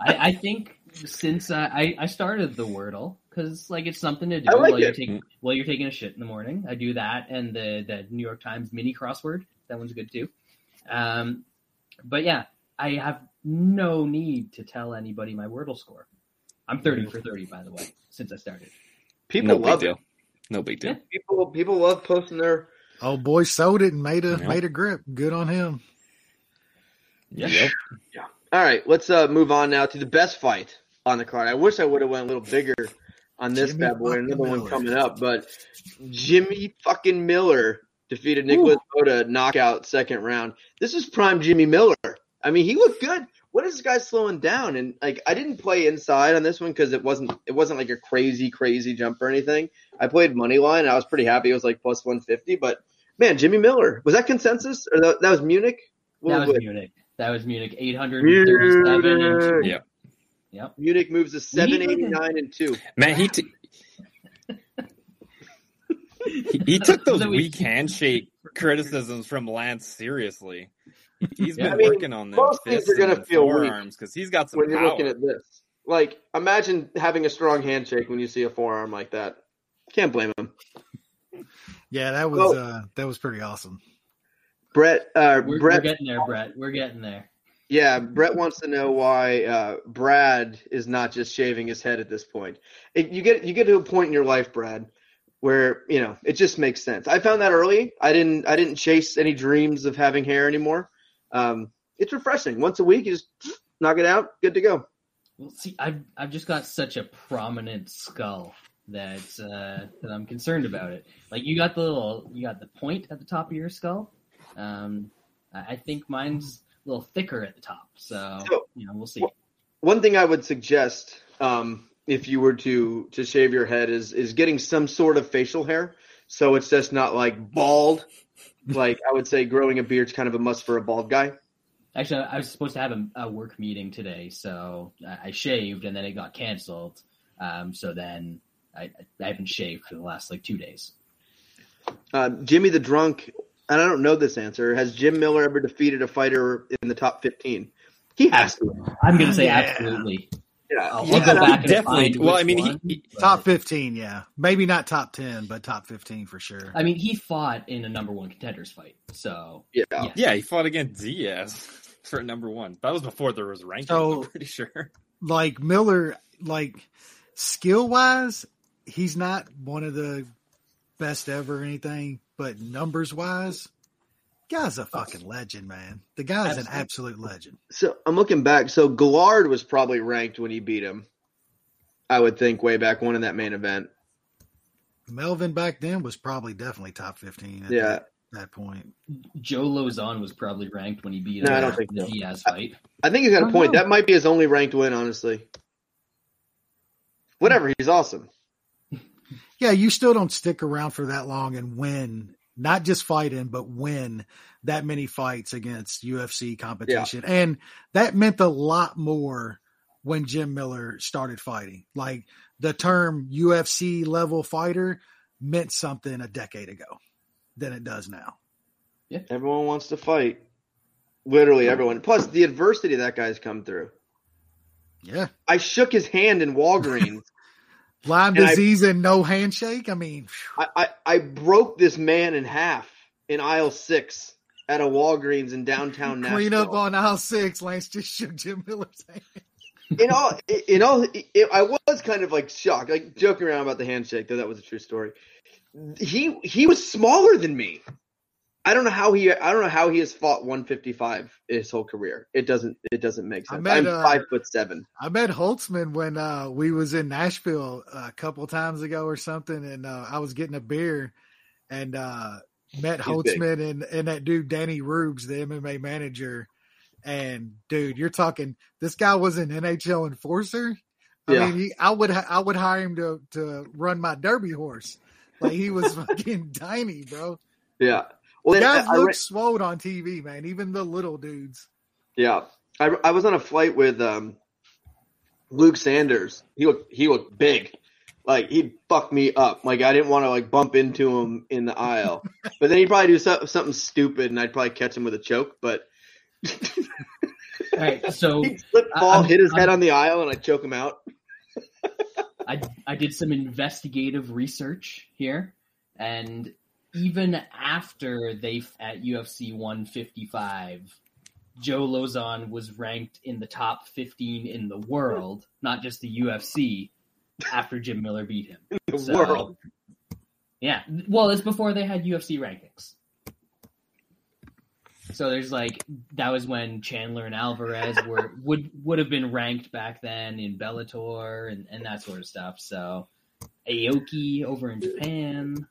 [0.00, 4.40] I, I think since uh, I I started the Wordle because like it's something to
[4.40, 6.64] do I like while you're taking while you're taking a shit in the morning.
[6.68, 9.44] I do that and the the New York Times mini crossword.
[9.68, 10.28] That one's good too.
[10.90, 11.44] Um,
[12.04, 12.44] but yeah,
[12.78, 16.06] I have no need to tell anybody my Wordle score.
[16.68, 18.70] I'm thirty for thirty, by the way, since I started.
[19.28, 19.92] People no big love deal.
[19.92, 19.98] it.
[20.50, 20.92] No big deal.
[20.92, 20.98] Yeah.
[21.10, 22.68] People people love posting their.
[23.00, 24.48] Oh boy, sold it and made a Yeah.
[24.48, 25.02] made a grip.
[25.12, 25.80] Good on him.
[27.30, 27.46] Yeah.
[27.46, 27.70] Yep.
[28.52, 31.48] All right, let's uh, move on now to the best fight on the card.
[31.48, 32.74] I wish I would have went a little bigger
[33.38, 34.10] on this Jimmy bad boy.
[34.10, 35.46] fucking Another one coming up, but
[36.10, 40.52] Jimmy fucking Miller defeated Nikolas Motta knockout second round.
[40.80, 41.96] This is prime Jimmy Miller.
[42.42, 43.26] I mean, he looked good.
[43.52, 44.76] What is this guy slowing down?
[44.76, 47.90] And like, I didn't play inside on this one because it wasn't it wasn't like
[47.90, 49.68] a crazy crazy jump or anything.
[50.00, 50.86] I played money line.
[50.86, 51.50] I was pretty happy.
[51.50, 52.56] It was like plus one fifty.
[52.56, 52.78] But
[53.18, 55.78] man, Jimmy Miller was that consensus or that, that was Munich?
[56.20, 56.58] What that was was?
[56.58, 56.92] Munich.
[57.18, 57.74] That was Munich.
[57.78, 59.64] Eight hundred and thirty-seven.
[59.64, 59.78] Yeah.
[60.52, 60.74] Yep.
[60.78, 62.76] Munich moves to seven eighty nine and two.
[62.96, 63.46] Man, he, t-
[66.26, 70.68] he he took those So we- weak handshake criticisms from Lance seriously.
[71.36, 71.64] He's Yeah.
[71.64, 74.12] been I mean, working on them most things fists are gonna feel weak forearms because
[74.14, 74.88] he's got some when you're power.
[74.88, 75.62] looking at this.
[75.86, 79.36] Like, imagine having a strong handshake when you see a forearm like that.
[79.92, 80.52] Can't blame him.
[81.90, 83.80] Yeah, that was Well- uh that was pretty awesome.
[84.74, 86.52] Brett, uh, We're, we're getting there, Brett.
[86.56, 87.28] We're getting there.
[87.72, 92.10] Yeah, Brett wants to know why uh, Brad is not just shaving his head at
[92.10, 92.58] this point.
[92.94, 94.88] It, you get you get to a point in your life, Brad,
[95.40, 97.08] where you know it just makes sense.
[97.08, 97.92] I found that early.
[97.98, 100.90] I didn't I didn't chase any dreams of having hair anymore.
[101.32, 102.60] Um, it's refreshing.
[102.60, 103.28] Once a week, you just
[103.80, 104.84] knock it out, good to go.
[105.38, 108.54] Well, see, I've I've just got such a prominent skull
[108.88, 111.06] that uh, that I'm concerned about it.
[111.30, 114.12] Like you got the little, you got the point at the top of your skull.
[114.58, 115.10] Um,
[115.54, 119.24] I think mine's little thicker at the top, so So- you know we'll see.
[119.80, 124.12] one thing I would suggest, um, if you were to to shave your head, is
[124.12, 125.94] is getting some sort of facial hair,
[126.26, 128.04] so it's just not like bald.
[128.68, 131.32] like I would say, growing a beard's kind of a must for a bald guy.
[131.96, 135.84] Actually, I was supposed to have a, a work meeting today, so I, I shaved
[135.84, 137.02] and then it got canceled.
[137.40, 138.40] Um, so then
[138.74, 138.90] I,
[139.20, 140.92] I haven't shaved for the last like two days.
[142.14, 143.30] Uh, Jimmy the Drunk,
[143.72, 144.74] and I don't know this answer.
[144.74, 147.70] Has Jim Miller ever defeated a fighter in the top fifteen?
[148.16, 148.72] He has to.
[149.02, 149.58] I'm gonna say Yeah.
[149.58, 150.28] absolutely.
[150.70, 153.44] Yeah, I'll, Yeah, go back and definitely- find well, I mean, one, he- but- Top
[153.44, 154.22] fifteen, yeah.
[154.38, 156.72] Maybe not top ten, but top fifteen for sure.
[156.74, 159.84] I mean, he fought in a number one contenders fight, so yeah.
[159.92, 160.12] Yeah.
[160.14, 161.52] Yeah, he fought against Diaz
[162.04, 162.78] for number one.
[162.82, 163.88] That was before there was ranking.
[163.88, 164.90] So- I'm pretty sure.
[165.20, 166.76] like Miller, like
[167.34, 168.46] skill wise,
[168.86, 170.26] he's not one of the
[170.98, 173.68] best ever or anything, but numbers wise,
[174.50, 176.00] guy's a uh, fucking legend, man.
[176.16, 177.58] The guy's an absolute legend.
[177.70, 178.68] So I'm looking back.
[178.68, 181.06] So Guillard was probably ranked when he beat him.
[182.10, 183.90] I would think way back one in that main event.
[185.08, 187.82] Melvin back then was probably definitely top fifteen at Yeah.
[187.82, 188.92] that, that point.
[189.40, 192.06] Joe Lauzon was probably ranked when he beat No, him I don't think the so.
[192.08, 192.74] Diaz fight.
[193.04, 193.72] I think he's got a point.
[193.72, 193.78] know.
[193.78, 195.46] That might be his only ranked win, honestly.
[197.38, 198.28] Whatever, he's awesome.
[199.62, 203.46] Yeah, you still don't stick around for that long and win, not just fight in,
[203.46, 204.26] but win
[204.64, 207.22] that many fights against UFC competition.
[207.24, 207.58] And
[207.92, 209.60] that meant a lot more
[210.02, 211.84] when Jim Miller started fighting.
[211.94, 212.24] Like
[212.58, 215.00] the term UFC level fighter
[215.40, 216.98] meant something a decade ago
[217.56, 218.34] than it does now.
[219.10, 220.40] Yeah, everyone wants to fight.
[221.24, 222.00] Literally everyone.
[222.00, 223.90] Plus, the adversity that guy's come through.
[225.04, 225.28] Yeah.
[225.46, 227.22] I shook his hand in Walgreens.
[228.06, 229.88] Lyme And I- disease and no handshake.
[229.88, 232.88] I mean, I, I, I broke this man in half
[233.28, 234.34] in aisle six
[234.68, 236.38] at a Walgreens in downtown Nashville.
[236.38, 237.62] clean up on aisle six.
[237.62, 240.00] Lance just shook Jim Miller's hand.
[240.00, 240.32] in all,
[240.68, 244.26] in all, it, I was kind of like shocked, like joking around about the handshake,
[244.28, 245.12] though that was a true story.
[245.98, 247.80] He he was smaller than me.
[248.64, 251.84] I don't know how he I don't know how he has fought 155 his whole
[251.84, 252.28] career.
[252.32, 253.62] It doesn't it doesn't make sense.
[253.62, 254.86] met, I'm uh, five foot seven.
[255.00, 259.64] I met Holtzman when uh, we was in Nashville a couple times ago or something,
[259.64, 261.12] and uh, I was getting a beer,
[261.70, 262.38] and uh,
[262.80, 263.40] met He's big.
[263.40, 266.46] Holtzman and, and that dude Danny Rubes, the MMA manager.
[267.04, 268.54] And dude, you're talking.
[268.80, 270.76] This guy was an NHL enforcer.
[271.26, 271.46] I Yeah.
[271.50, 274.98] mean, he, I would I would hire him to to run my derby horse.
[275.40, 277.40] Like he was fucking tiny, bro.
[277.80, 278.04] Yeah.
[278.44, 280.44] Well, then Guys I, I look re- swole on TV, man.
[280.46, 281.68] Even the little dudes.
[282.16, 282.42] yeah.
[282.80, 284.36] I, I was on a flight with um,
[285.50, 286.42] Luke Sanders.
[286.56, 287.70] He looked he looked big.
[288.24, 289.64] Like he fucked me up.
[289.64, 292.24] Like I didn't want to like bump into him in the aisle.
[292.60, 295.18] but then he'd probably do so, something stupid, and I'd probably catch him with a
[295.18, 295.58] choke.
[295.60, 295.82] But
[297.74, 300.22] All right, so he'd slip, I- fall, I'm- hit his I'm- head on the aisle,
[300.22, 300.98] and I'd choke him out.
[302.48, 305.54] I I did some investigative research here,
[305.96, 306.52] and
[306.94, 310.98] even after they at UFC 155,
[311.60, 316.90] Joe Lauzon was ranked in the top 15 in the world, not just the UFC.
[317.52, 319.56] After Jim Miller beat him, The So- world.
[320.60, 320.82] yeah.
[321.08, 322.94] Well, it's before they had UFC rankings.
[325.12, 329.70] So there's like that was when Chandler and Alvarez were would would have been ranked
[329.72, 332.60] back then in Bellator and, and that sort of stuff.
[332.60, 333.08] So
[333.68, 335.66] Aoki over in Japan.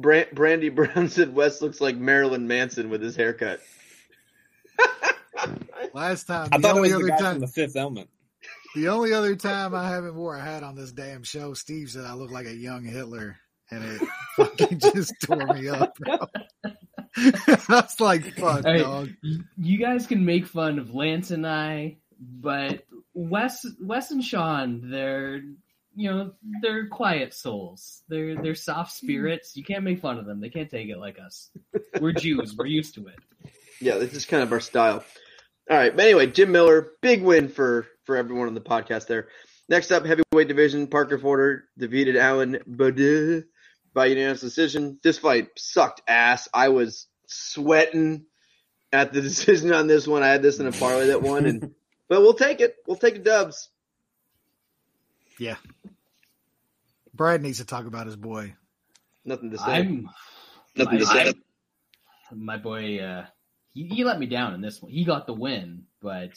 [0.00, 3.60] Bran- Brandy Brown said West looks like Marilyn Manson with his haircut.
[5.94, 7.76] Last time, I the thought it only was the other guy time, from the Fifth
[7.76, 8.08] Element.
[8.74, 12.04] The only other time I haven't wore a hat on this damn show, Steve said
[12.04, 13.36] I look like a young Hitler,
[13.70, 14.02] and it
[14.36, 15.96] fucking just tore me up,
[17.68, 19.10] That's like, "Fuck, Hey, dog."
[19.56, 22.84] you guys can make fun of Lance and I, but
[23.14, 25.40] Wes Wes and Sean, they're
[25.98, 26.32] you know
[26.62, 28.02] they're quiet souls.
[28.08, 29.56] They're they're soft spirits.
[29.56, 30.40] You can't make fun of them.
[30.40, 31.50] They can't take it like us.
[32.00, 32.54] We're Jews.
[32.56, 33.16] We're used to it.
[33.80, 35.04] Yeah, this is kind of our style.
[35.68, 39.26] All right, but anyway, Jim Miller, big win for for everyone on the podcast there.
[39.68, 43.44] Next up, heavyweight division, Parker Porter defeated Alan Baudot
[43.92, 45.00] by unanimous decision.
[45.02, 46.48] This fight sucked ass.
[46.54, 48.24] I was sweating
[48.92, 50.22] at the decision on this one.
[50.22, 51.74] I had this in a parlay that won, and
[52.08, 52.76] but we'll take it.
[52.86, 53.68] We'll take the dubs.
[55.38, 55.56] Yeah.
[57.14, 58.54] Brad needs to talk about his boy.
[59.24, 59.64] Nothing to say.
[59.64, 60.08] I'm
[60.76, 61.34] Nothing to my, say.
[62.32, 62.98] my boy.
[63.00, 63.26] Uh,
[63.74, 64.92] he, he let me down in this one.
[64.92, 66.30] He got the win, but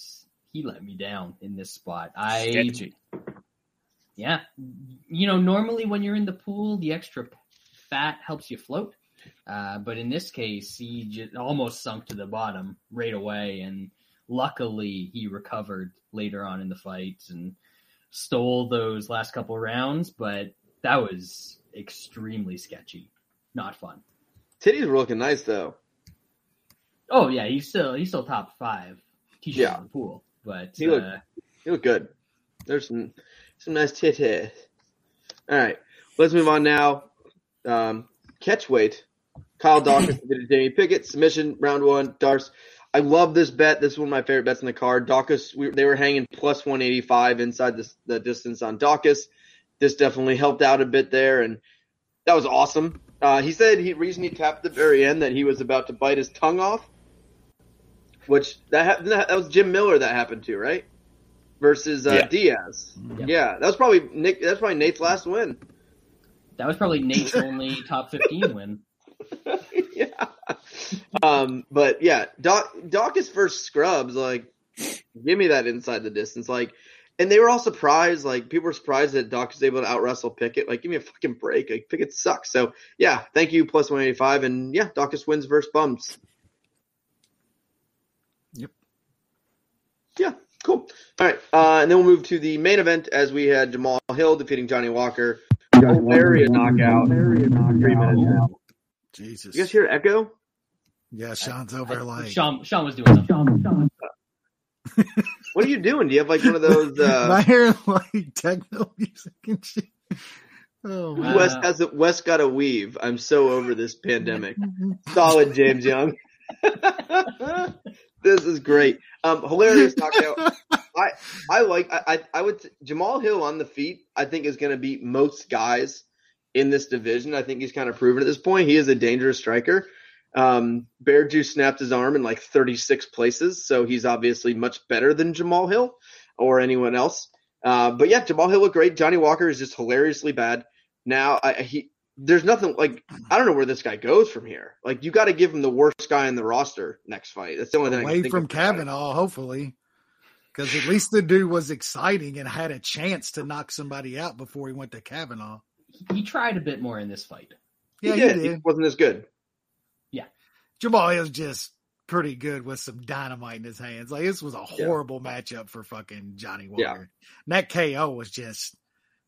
[0.51, 2.11] he let me down in this spot.
[2.15, 2.93] I Sketchy.
[4.15, 4.41] Yeah.
[5.07, 7.27] You know, normally when you're in the pool, the extra
[7.89, 8.95] fat helps you float.
[9.45, 13.61] Uh, but in this case, he just almost sunk to the bottom right away.
[13.61, 13.91] And
[14.27, 17.55] luckily, he recovered later on in the fight and
[18.11, 20.09] stole those last couple rounds.
[20.11, 23.09] But that was extremely sketchy.
[23.55, 24.01] Not fun.
[24.63, 25.75] Titties were looking nice though.
[27.09, 27.47] Oh, yeah.
[27.47, 29.01] He's still, he's still top five
[29.41, 29.77] t shirt Yeah.
[29.77, 30.23] in the pool.
[30.45, 31.17] But He looked- uh,
[31.65, 32.07] You look good.
[32.65, 33.13] There's some
[33.57, 34.51] some nice titties.
[35.49, 35.77] All right,
[36.17, 37.05] let's move on now.
[37.65, 38.07] Um,
[38.39, 39.03] catch weight.
[39.59, 41.05] Kyle Daukaus defeated Jamie Pickett.
[41.05, 42.13] Submission round one.
[42.19, 42.49] Darce.
[42.93, 43.79] I love this bet.
[43.79, 45.07] This is one of my favorite bets in the card.
[45.07, 45.55] Daukaus.
[45.55, 49.27] We, they were hanging plus 185 inside the, the distance on Daukaus.
[49.79, 51.59] This definitely helped out a bit there, and
[52.25, 52.99] that was awesome.
[53.21, 55.93] Uh, he said he reason he tapped the very end that he was about to
[55.93, 56.87] bite his tongue off,
[58.27, 60.83] which that hap- that was Jim Miller that happened to right
[61.61, 62.27] versus uh, Yeah.
[62.27, 62.93] Diaz.
[63.17, 63.25] Yeah.
[63.27, 64.41] Yeah, that was probably Nick.
[64.41, 65.57] That's probably Nate's last win.
[66.57, 68.79] that was probably Nate's only top 15 win.
[69.95, 70.07] yeah.
[71.23, 74.45] Um, but yeah, Doc Daukaus first scrubs like
[74.77, 76.73] give me that inside the distance like.
[77.19, 80.01] And they were all surprised, like people were surprised that Doc was able to out
[80.01, 80.67] wrestle Pickett.
[80.67, 81.69] Like, give me a fucking break.
[81.69, 82.51] Like Pickett sucks.
[82.51, 86.17] So yeah, thank you, plus one eighty five, and yeah, Daukaus wins versus bums.
[88.53, 88.71] Yep.
[90.17, 90.33] Yeah,
[90.63, 90.89] cool.
[91.19, 93.99] All right, uh, and then we'll move to the main event as we had Jamal
[94.15, 95.41] Hill defeating Johnny Walker.
[95.75, 97.07] Hilarious knockout.
[97.07, 98.49] Three minutes now.
[99.13, 99.55] Jesus.
[99.55, 100.31] You guys hear echo?
[101.11, 102.27] Yeah, Sean's over like.
[102.29, 103.89] Sean, Sean was doing something.
[105.53, 106.07] What are you doing?
[106.07, 106.99] Do you have like one of those?
[106.99, 109.85] Am I Uh, like techno music and shit?
[110.83, 111.35] Oh man.
[111.35, 112.97] West has a, West got a weave.
[113.01, 114.57] I'm so over this pandemic.
[115.13, 116.15] Solid, James Young.
[118.23, 118.99] this is great.
[119.23, 120.53] Um, hilarious knockout.
[120.97, 121.11] I
[121.49, 124.01] I like I I, I would Jamal Hill on the feet.
[124.15, 126.03] I think is going to beat most guys
[126.53, 127.35] in this division.
[127.35, 128.67] I think he's kind of proven at this point.
[128.67, 129.87] He is a dangerous striker.
[130.33, 135.13] Um, Bear Juice snapped his arm in like 36 places, so he's obviously much better
[135.13, 135.95] than Jamal Hill
[136.37, 137.29] or anyone else.
[137.63, 138.95] Uh, but yeah, Jamal Hill looked great.
[138.95, 140.65] Johnny Walker is just hilariously bad.
[141.05, 144.75] Now I, he there's nothing like I don't know where this guy goes from here.
[144.83, 147.57] Like you got to give him the worst guy in the roster next fight.
[147.57, 148.03] That's the only thing.
[148.03, 148.61] Away from of for that.
[148.61, 149.75] Kavanaugh, hopefully.
[150.53, 154.35] Because at least the dude was exciting and had a chance to knock somebody out
[154.35, 155.61] before he went to Kavanaugh.
[156.11, 157.53] He tried a bit more in this fight.
[158.01, 158.33] Yeah, he he did.
[158.33, 158.51] did.
[158.55, 159.25] He wasn't as good.
[160.81, 161.71] Jamal Hill's just
[162.07, 164.11] pretty good with some dynamite in his hands.
[164.11, 164.85] Like this was a Yeah.
[164.85, 166.81] horrible matchup for fucking Johnny Walker.
[166.83, 166.95] Yeah.
[166.95, 167.07] And
[167.47, 168.75] that KO was just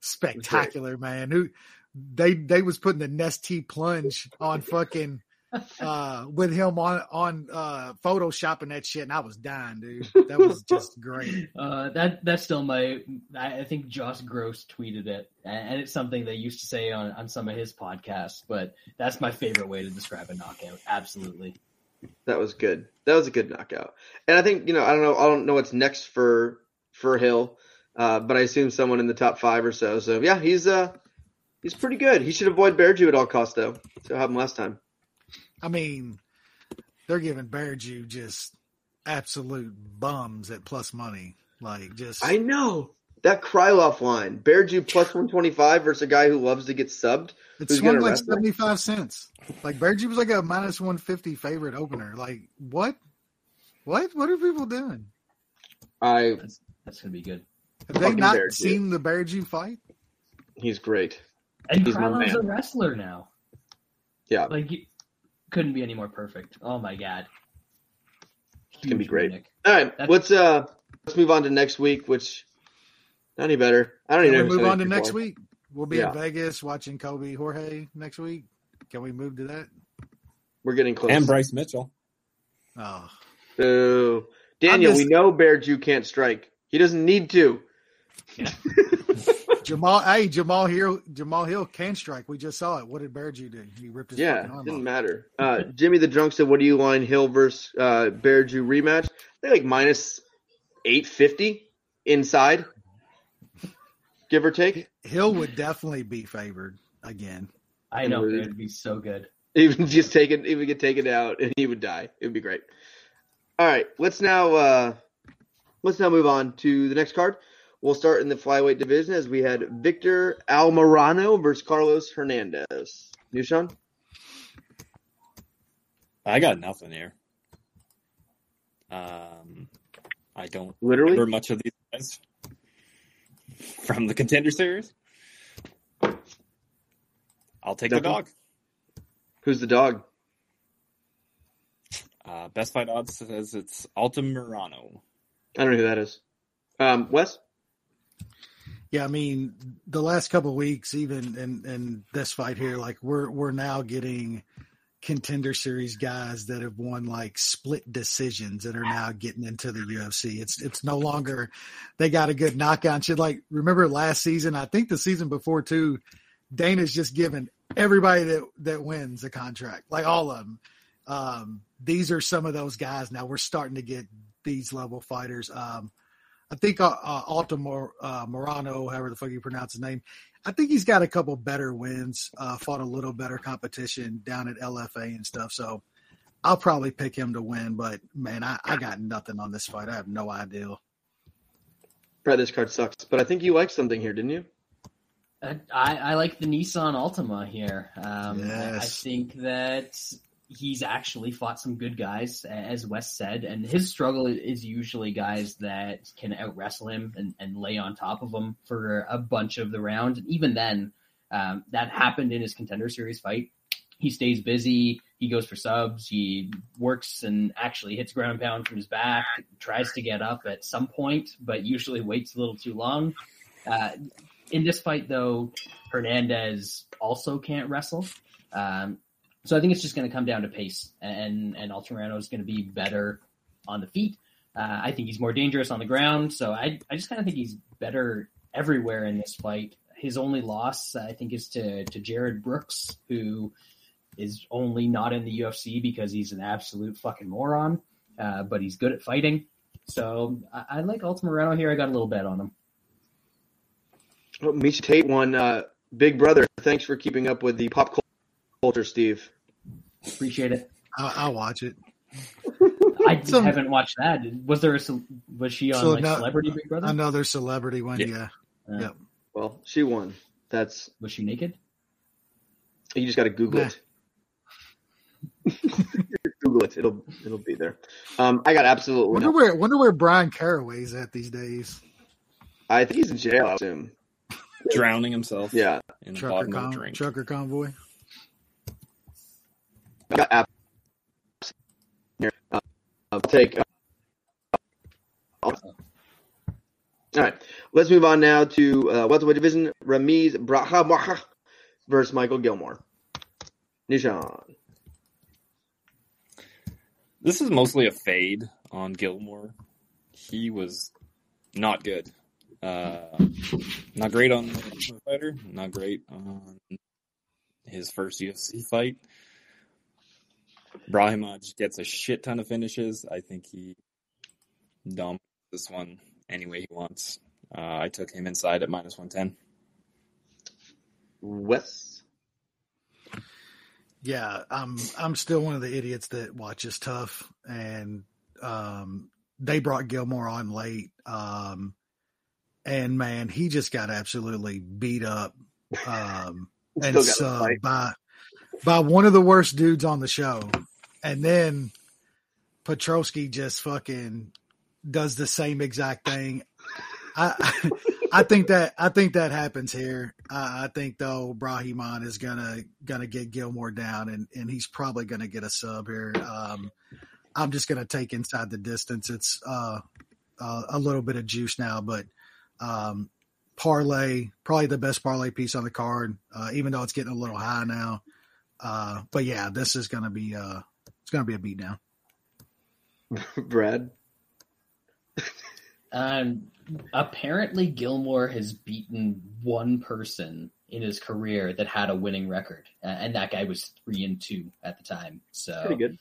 [0.02, 1.32] spectacular, man.
[1.32, 1.50] Who
[1.96, 5.22] they they was putting the Nestea plunge on fucking
[5.80, 10.28] uh with him on on uh photoshopping that shit and I was dying, dude.
[10.28, 11.50] That was just great.
[11.58, 13.02] Uh, that that's still my.
[13.36, 17.12] I, I think Josh Gross tweeted it, and it's something they used to say on
[17.12, 18.44] on some of his podcasts.
[18.48, 20.80] But that's my favorite way to describe a knockout.
[20.88, 21.56] Absolutely.
[22.26, 22.88] That was good.
[23.06, 23.94] That was a good knockout.
[24.28, 26.60] And I think you know I don't know I don't know what's next for
[26.92, 27.58] for Hill,
[27.96, 30.00] uh, but I assume someone in the top five or so.
[30.00, 30.92] So yeah, he's uh
[31.62, 32.22] he's pretty good.
[32.22, 33.76] He should avoid Bearju at all costs though.
[34.08, 34.80] So have him last time.
[35.64, 36.20] I mean,
[37.08, 38.54] they're giving Bearju just
[39.06, 41.38] absolute bums at plus money.
[41.62, 42.92] Like just I know
[43.22, 44.40] that Krylov line.
[44.40, 47.32] Bearju plus one twenty five versus a guy who loves to get subbed.
[47.60, 49.30] It swung like seventy five cents.
[49.64, 52.14] Like Bearju was like a minus one fifty favorite opener.
[52.18, 52.98] Like what?
[53.86, 54.12] What?
[54.14, 55.06] What are people doing?
[56.02, 57.46] I That's that's gonna be good.
[57.88, 58.52] Have they not Bearju.
[58.52, 59.80] seen the Bearju fight?
[60.56, 61.22] he's great.
[61.70, 63.30] And He's Krylov's a wrestler now.
[64.28, 64.46] Yeah.
[64.46, 64.88] like he
[65.54, 66.58] couldn't be any more perfect.
[66.62, 67.26] Oh my god,
[68.74, 69.32] It's gonna be great.
[69.32, 69.46] Nick.
[69.66, 70.66] All right, That's- let's uh
[71.06, 72.46] let's move on to next week, which
[73.38, 73.94] not any better.
[74.10, 74.62] I don't Can even we know.
[74.64, 75.38] move on to said next week?
[75.74, 76.10] We'll be Yeah.
[76.10, 78.44] in Vegas watching Kobe Jorge next week.
[78.92, 79.68] Can we move to that?
[80.64, 81.12] We're getting close.
[81.12, 81.92] And Bryce Mitchell.
[82.78, 83.10] Oh,
[83.58, 84.26] Boo.
[84.60, 86.52] Daniel, I'm we know know Bearju can't strike.
[86.70, 87.62] He doesn't need to.
[89.64, 90.00] Jamal.
[90.00, 91.02] Hey, Jamal Hill.
[91.14, 92.26] Jamal Hill can strike.
[92.28, 92.88] We just saw it.
[92.88, 93.66] What did Bearju do?
[93.80, 94.84] He ripped his Yeah, fucking arm didn't off.
[94.84, 95.28] matter.
[95.40, 99.08] Uh, Jimmy the Drunk said, "What do you line Hill versus uh, Bearju rematch?"
[99.42, 100.22] They like minus
[100.86, 101.68] eight fifty
[102.06, 102.66] inside,
[104.30, 104.88] give or take.
[105.04, 107.50] Hill would definitely be favored again.
[107.92, 109.28] I know it would be so good.
[109.56, 112.10] Even just take it, even get taken out, and he would die.
[112.20, 112.62] It would be great.
[113.60, 114.94] All right, let's now uh,
[115.84, 117.36] let's now move on to the next card.
[117.84, 123.12] We'll start in the flyweight division as we had Victor Almirano versus Carlos Hernandez.
[123.34, 123.76] Nushan?
[126.26, 127.14] I got nothing here.
[128.90, 129.68] Um,
[130.34, 131.12] I don't Literally?
[131.12, 132.20] remember much of these guys
[133.86, 134.94] from the contender series.
[137.62, 138.30] I'll take the dog.
[139.42, 140.04] Who's the dog?
[142.24, 145.02] Uh, best fight odds says it's Altamirano.
[145.58, 146.22] I don't know who that is.
[146.80, 147.40] Um, Wes?
[148.92, 149.56] Yeah, I mean,
[149.88, 154.44] the last couple weeks, even in, in this fight here, like we're we're now getting
[155.02, 159.80] contender series guys that have won like split decisions and are now getting into the
[159.80, 160.40] UFC.
[160.40, 161.50] It's it's no longer
[161.98, 163.20] they got a good knockout and.
[163.20, 166.00] Like remember last season, I think the season before too,
[166.54, 170.60] Dana's just given everybody that that wins a contract, like all of them.
[171.06, 173.12] Um, these are some of those guys.
[173.12, 174.06] Now we're starting to get
[174.44, 175.50] these level fighters.
[175.54, 175.92] Um,
[176.54, 180.04] I think uh, uh, Altamor uh, Morano, however the fuck you pronounce his name,
[180.46, 182.30] I think he's got a couple better wins.
[182.38, 185.52] Uh, fought a little better competition down at LFA and stuff.
[185.52, 185.82] So
[186.44, 187.74] I'll probably pick him to win.
[187.74, 189.90] But man, I, I got nothing on this fight.
[189.90, 190.76] I have no idea.
[192.24, 193.04] Right, this card sucks.
[193.04, 194.46] But I think you liked something here, didn't you?
[195.42, 197.90] I, I I like the Nissan Altima here.
[197.98, 200.00] Um, I, I think that
[200.58, 205.56] he's actually fought some good guys, as Wes said, and his struggle is usually guys
[205.56, 209.58] that can out wrestle him and, and lay on top of him for a bunch
[209.58, 210.18] of the round.
[210.18, 210.92] And even then,
[211.32, 213.52] um, that happened in his contender series fight.
[213.98, 215.02] He stays busy.
[215.18, 216.08] He goes for subs.
[216.08, 219.26] He works and actually hits ground pound from his back.
[219.60, 223.16] Tries to get up at some point, but usually waits a little too long.
[223.66, 223.92] Uh,
[224.52, 225.52] in this fight, though,
[225.92, 228.06] Hernandez also can't wrestle.
[228.52, 229.00] Um,
[229.46, 232.28] so I think it's just going to come down to pace, and and Altamirano is
[232.28, 233.20] going to be better
[233.68, 234.18] on the feet.
[234.56, 236.34] Uh, I think he's more dangerous on the ground.
[236.34, 239.76] So I I just kind of think he's better everywhere in this fight.
[239.96, 243.52] His only loss, I think, is to to Jarred Brooks, who
[244.18, 247.82] is only not in the UFC because he's an absolute fucking moron.
[248.18, 249.46] Uh, but he's good at fighting.
[249.86, 251.72] So I, I like Altamirano here.
[251.72, 252.52] I got a little bet on him.
[254.42, 255.36] Oh, Miesha Tate won.
[255.36, 255.64] Uh,
[255.96, 258.02] Big Brother, thanks for keeping up with the pop culture,
[258.72, 259.30] Steve.
[260.08, 260.70] Appreciate it.
[260.98, 261.76] I'll, I'll watch it.
[263.08, 264.22] I So- haven't watched that.
[264.46, 264.80] Was there a
[265.38, 266.88] was she on So like now- Celebrity Big Brother?
[266.88, 268.00] Another celebrity one.
[268.00, 268.08] Yeah.
[268.08, 268.76] Yeah.
[268.76, 268.96] Uh, Yep.
[269.34, 270.14] Well, she won.
[270.50, 271.54] That's Was she naked?
[272.96, 273.68] You just got to Google Nah.
[273.68, 273.80] it.
[276.42, 276.78] Google it.
[276.78, 277.78] It'll it'll be there.
[278.20, 279.14] Um, I got absolutely.
[279.14, 281.82] Wonder No, where wonder where Bryan Caraway's at these days.
[282.70, 283.48] I think he's in jail.
[283.48, 283.92] I assume.
[284.72, 285.80] Drowning himself Yeah.
[286.06, 286.96] in the Trucker, bottom of a con- drink.
[286.96, 287.72] trucker convoy.
[290.16, 290.50] Got app-
[292.20, 292.32] here.
[292.52, 292.60] Uh,
[293.12, 293.58] I'll take.
[293.58, 293.64] Uh,
[295.44, 295.54] all
[297.16, 297.34] right.
[297.74, 299.72] Let's move on now to uh, welterweight division.
[299.84, 301.22] Ramiz Brahimaj
[301.88, 302.80] versus Michael Gillmore.
[303.90, 304.44] Nishan.
[307.22, 309.54] This is mostly a fade on Gillmore.
[310.12, 310.92] He was
[311.56, 312.12] not good.
[312.62, 313.18] Uh,
[313.96, 315.36] not great on the Fighter.
[315.46, 316.60] Not great on
[317.66, 318.98] his first UFC fight.
[320.90, 323.06] Brahimaj gets a shit ton of finishes.
[323.10, 323.76] I think he
[324.88, 327.20] dumped this one any way he wants.
[327.56, 329.36] Uh, I took him inside at minus 110.
[331.22, 332.04] Wes.
[334.02, 338.04] Yeah, I'm I'm still one of the idiots that watches tough, and
[338.42, 339.10] um,
[339.40, 341.74] they brought Gillmore on late, um,
[342.66, 345.34] and man, he just got absolutely beat up
[345.88, 346.50] um,
[346.84, 347.58] and Still got a fight.
[347.58, 347.94] subbed by
[348.66, 350.50] by one of the worst dudes on the show,
[351.04, 351.72] and then
[352.66, 354.32] Petroski just fucking
[354.90, 356.44] does the same exact thing.
[357.16, 357.70] I
[358.12, 360.14] I think that I think that happens here.
[360.30, 365.06] I, I think though Brahimaj is gonna gonna get Gillmore down, and and he's probably
[365.06, 366.14] gonna get a sub here.
[366.16, 366.72] Um,
[367.36, 369.10] I'm just gonna take inside the distance.
[369.10, 369.80] It's uh,
[370.40, 372.06] uh, a little bit of juice now, but
[372.60, 373.10] um,
[373.56, 377.16] parlay probably the best parlay piece on the card, uh, even though it's getting a
[377.16, 378.04] little high now.
[378.60, 380.62] Uh, but yeah, this is gonna be uh,
[381.04, 381.80] it's gonna be a beat down.
[383.38, 383.92] Brad.
[385.92, 386.48] Um,
[386.92, 392.88] apparently, Gillmore has beaten one person in his career that had a winning record, uh,
[392.88, 395.22] and that guy was three and two at the time.
[395.32, 396.00] So Pretty good.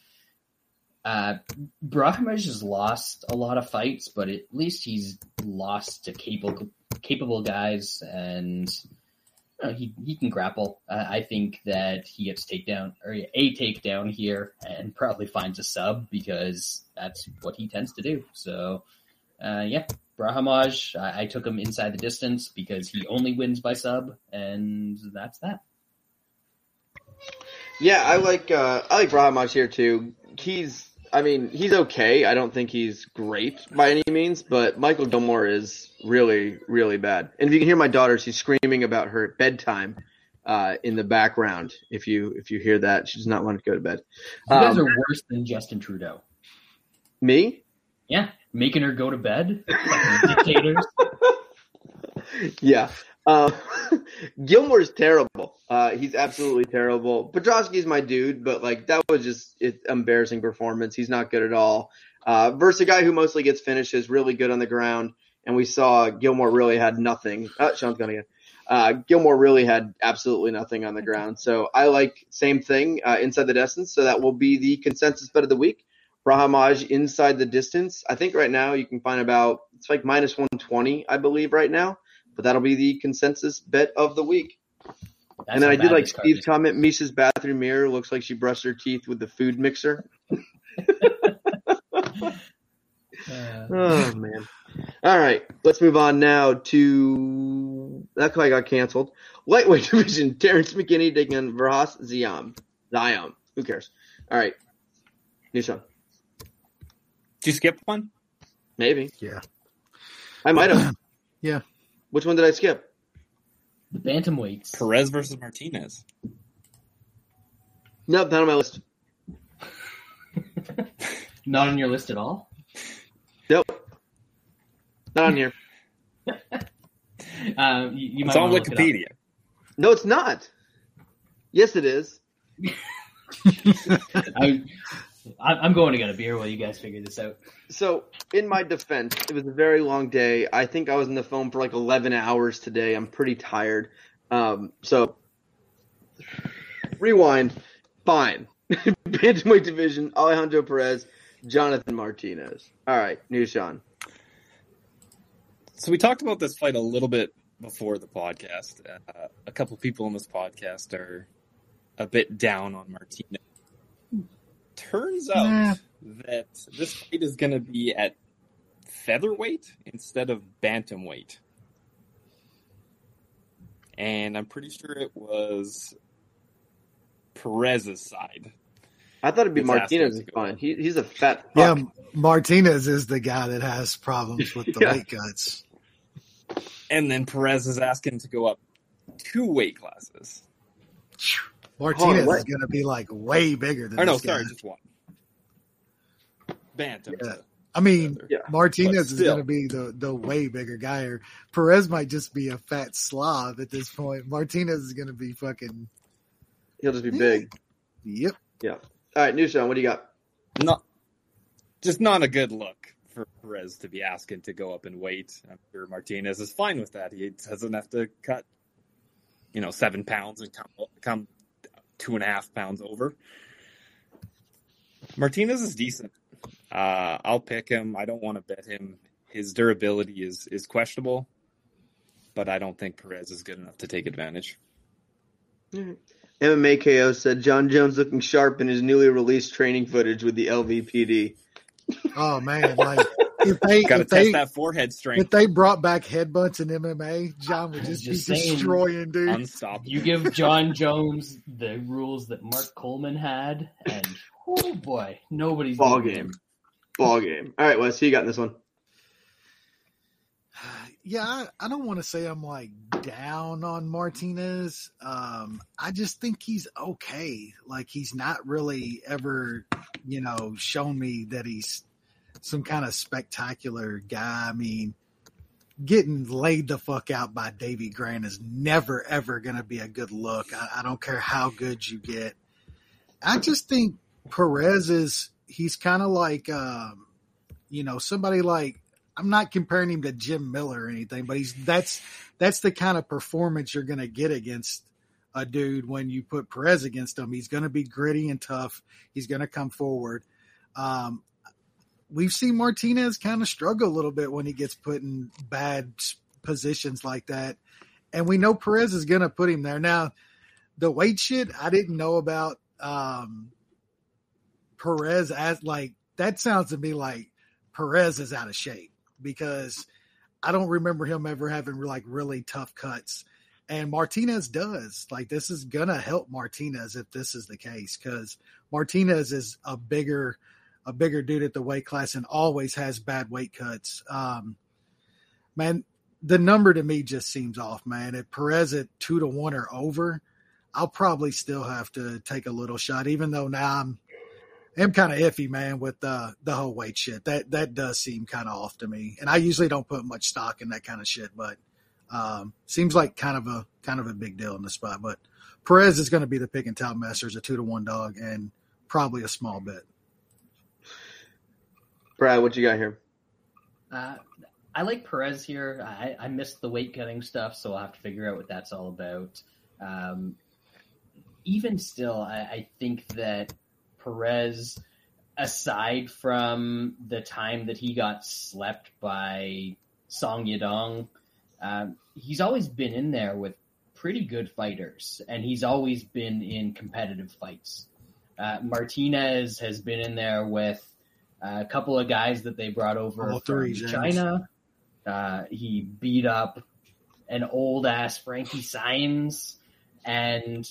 [1.05, 1.35] Uh,
[1.87, 6.69] Brahimaj has lost a lot of fights, but at least he's lost to capable
[7.03, 8.71] capable guys, and
[9.63, 10.81] know, he he can grapple.
[10.89, 15.65] Uh, I think that he gets takedown or a takedown here, and probably finds a
[15.65, 18.25] sub because that's what he tends to do.
[18.33, 18.85] So,
[19.43, 19.87] uh, yeah,
[20.19, 24.99] Brahimaj, I, I took him inside the distance because he only wins by sub, and
[25.13, 25.61] that's that.
[27.81, 30.15] Yeah, I like uh, I like Brahimaj here too.
[30.39, 32.25] He's I mean, he's okay.
[32.25, 37.31] I don't think he's great by any means, but Michael Gillmore is really, really bad.
[37.39, 39.97] And if you can hear my daughter, she's screaming about her bedtime
[40.47, 41.75] uh, in the background.
[41.91, 44.01] If you if you hear that, she does not want to go to bed.
[44.51, 46.23] You guys Um, are worse than Justin Trudeau.
[47.21, 47.63] me?
[48.09, 49.65] Yeah, making her go to bed.
[49.69, 50.85] Fucking dictators.
[52.61, 52.91] yeah.
[53.27, 53.51] Uh,
[54.45, 55.55] Gillmore's terrible.
[55.69, 57.31] Uh, he's absolutely terrible.
[57.33, 60.95] Petroski's my dude, but like that was just an embarrassing performance.
[60.95, 61.91] He's not good at all.
[62.27, 65.13] Uh, versus a guy who mostly gets finishes, really good on the ground.
[65.45, 67.51] And we saw Gillmore really had nothing.
[67.59, 68.25] Uh, Sean's gone again.
[68.67, 71.39] Uh, Gillmore really had absolutely nothing on the ground.
[71.39, 73.93] So I like same thing uh, inside the distance.
[73.93, 75.85] So that will be the consensus bet of the week.
[76.25, 78.05] Brahimaj inside the distance.
[78.09, 81.71] I think right now you can find about it's like minus 120, I believe, right
[81.71, 81.99] now.
[82.37, 84.59] But that'll be the consensus bet of the week.
[84.85, 84.97] That's
[85.49, 86.45] and then I did like this card Steve's is.
[86.45, 86.77] comment.
[86.79, 90.09] Misha's bathroom mirror looks like she brushed her teeth with the food mixer.
[93.31, 94.49] Uh, Oh man!
[95.05, 99.13] All right, let's move on now to that guy got canceled.
[99.47, 102.59] Lightweight division: Terrence McKinney taking on Fares Ziam.
[102.93, 103.35] Ziam.
[103.55, 103.91] Who cares?
[104.31, 104.55] All right,
[105.53, 105.83] new Nishan.
[106.41, 108.11] Did you skip one?
[108.77, 109.41] Maybe Yeah.
[110.45, 110.95] I might have.
[111.43, 111.61] Yeah.
[112.13, 112.89] Which one did I skip?
[113.91, 114.73] the bantamweights.
[114.79, 116.05] Perez versus Martinez.
[118.09, 118.81] Nope, not on my list.
[121.47, 122.49] Not on your list at all.
[123.51, 123.67] Nope,
[125.15, 125.53] not on here.
[127.59, 128.69] Uh, you, you It's might on wanna it.
[128.69, 129.07] Wikipedia.
[129.77, 130.49] No, it's not.
[131.51, 132.21] Yes, it is.
[133.45, 133.99] I,
[134.37, 134.63] I-
[135.41, 137.39] I'm going to get a beer while you guys figure this out.
[137.69, 140.49] So, in my defense, it was a very long day.
[140.53, 142.95] I think I was on the phone for like 11 hours today.
[142.95, 143.91] I'm pretty tired.
[144.31, 145.17] Um, so,
[146.99, 147.53] rewind.
[148.05, 148.49] Fine.
[148.71, 151.07] Bantamweight division, Alejandro Perez,
[151.47, 152.71] Jonathan Martinez.
[152.89, 153.81] All right, new Sean.
[155.75, 158.81] So we talked about this fight a little bit before the podcast.
[158.89, 161.27] Uh, a couple people in this podcast are
[161.99, 163.43] a bit down on Martinez.
[164.91, 165.75] Turns out Nah.
[166.27, 168.17] that this fight is going to be at
[168.87, 171.39] featherweight instead of bantamweight.
[173.99, 175.95] And I'm pretty sure it was
[177.35, 178.53] Perez's side.
[179.23, 180.57] I thought it'd be It's Martinez to is go fine.
[180.57, 181.77] He, he's a fat Yeah.
[182.13, 184.93] Martinez is the guy that has problems with the Yeah.
[184.95, 185.65] weight cuts.
[186.91, 188.59] And then Perez is asking to go up
[189.19, 190.43] two weight classes.
[191.83, 194.33] Martinez is going to be like way bigger than Or no, this guy.
[194.35, 194.79] sorry, just one.
[196.77, 197.15] Bantam.
[197.23, 197.35] Yeah.
[197.75, 198.39] I mean, Yeah.
[198.51, 201.05] Martinez is going to be the, the way bigger guy.
[201.05, 201.23] Or
[201.53, 204.27] Perez might just be a fat slob at this point.
[204.27, 205.89] Martinez is going to be fucking.
[206.81, 207.53] He'll just be big.
[208.05, 208.37] Yep.
[208.63, 208.71] Yeah.
[208.73, 208.81] All
[209.17, 210.07] right, new Sean, what do you got?
[210.63, 210.83] Not,
[211.81, 215.41] just not a good look for Perez to be asking to go up and wait.
[215.51, 217.13] I'm sure Martinez is fine with that.
[217.13, 218.45] He doesn't have to cut,
[219.53, 220.67] you know, seven pounds and come,
[221.01, 221.29] come
[222.03, 223.15] two and a half pounds over.
[225.17, 226.13] Martinez is decent.
[226.71, 227.97] Uh, I'll pick him.
[227.97, 228.99] I don't want to bet him.
[229.27, 231.29] His durability is is questionable,
[232.35, 234.59] but I don't think Perez is good enough to take advantage.
[236.41, 240.49] MMA KO said Jon Jones looking sharp in his newly released training footage with the
[240.49, 241.37] LVPD.
[242.17, 243.07] Oh man, like
[243.45, 245.23] if they Got to if test they that forehead strength.
[245.25, 248.55] if they brought back headbutts in MMA, Jon would just, Just be saying.
[248.55, 249.29] destroying dude.
[249.29, 249.91] Unstoppable.
[249.91, 254.07] You give John Jones the rules that Mark Coleman had, and
[254.49, 256.17] oh boy, nobody's Ball game.
[256.17, 256.33] him.
[256.99, 257.55] Ball game.
[257.59, 258.55] All right, Wes, who you got in this one?
[261.05, 262.71] Yeah, I, I don't want to say I'm like
[263.03, 264.93] down on Martinez.
[265.05, 267.55] Um, I just think he's okay.
[267.67, 269.67] Like he's not really ever,
[270.07, 271.83] you know, shown me that he's
[272.43, 274.49] some kind of spectacular guy.
[274.51, 274.95] I mean,
[275.83, 279.89] getting laid the fuck out by Davey Grant is never ever going to be a
[279.89, 280.53] good look.
[280.53, 282.35] I, I don't care how good you get.
[283.23, 283.95] I just think
[284.29, 287.07] Perez is he's kind of like, um,
[287.71, 288.83] you know, somebody like
[289.17, 292.03] I'm not comparing him to Jim Miller or anything, but he's that's
[292.39, 294.85] that's the kind of performance you're going to get against
[295.33, 297.33] a dude when you put Perez against him.
[297.33, 298.83] He's going to be gritty and tough.
[299.13, 300.25] He's going to come forward.
[300.75, 301.23] Um,
[302.13, 305.93] we've seen Martinez kind of struggle a little bit when he gets put in bad
[306.43, 307.57] positions like that,
[308.13, 309.81] and we know Perez is going to put him there.
[309.81, 310.13] Now,
[310.79, 312.59] the weight shit I didn't know about.
[312.81, 313.53] Um,
[314.83, 317.31] Perez as like that sounds to me like
[317.75, 319.87] Perez is out of shape because
[320.43, 323.25] I don't remember him ever having like really tough cuts.
[323.69, 325.07] And Martinez does.
[325.11, 328.37] Like this is gonna help Martinez if this is the case because
[328.73, 330.37] Martinez is a bigger,
[330.85, 334.03] a bigger dude at the weight class and always has bad weight cuts.
[334.11, 334.57] Um,
[335.57, 335.85] man,
[336.23, 338.15] the number to me just seems off, man.
[338.15, 340.21] If Perez at two to one or over,
[340.75, 343.99] I'll probably still have to take a little shot, even though now I'm
[344.77, 347.25] am kind of iffy, man, with the the whole weight shit.
[347.25, 350.29] That that does seem kind of off to me, and I usually don't put much
[350.29, 351.57] stock in that kind of shit, but
[352.11, 355.03] um, seems like kind of a kind of a big deal in the spot.
[355.03, 355.19] But
[355.67, 357.85] Perez is going to be the pick and top master masters, a two to one
[357.85, 358.51] dog, and
[358.89, 359.83] probably a small bet.
[362.23, 363.01] Brad, what you got here?
[363.91, 364.15] Uh,
[364.73, 365.85] I like Perez here.
[365.85, 368.73] I, I missed the weight cutting stuff, so I'll have to figure out what that's
[368.73, 369.43] all about.
[369.85, 370.37] Um,
[371.45, 373.53] even still, I, I think that
[374.05, 374.79] Perez,
[375.37, 379.75] aside from the time that he got slept by
[380.07, 381.09] Song Yadong,
[381.61, 383.57] um, he's always been in there with
[383.97, 387.89] pretty good fighters, and he's always been in competitive fights.
[388.39, 390.89] Uh, Martinez has been in there with
[391.43, 393.31] a couple of guys that they brought over
[393.83, 393.91] from.
[393.91, 394.49] China.
[395.05, 396.63] Uh, he beat up
[397.29, 399.57] an old ass Frankie Saenz,
[400.05, 400.71] and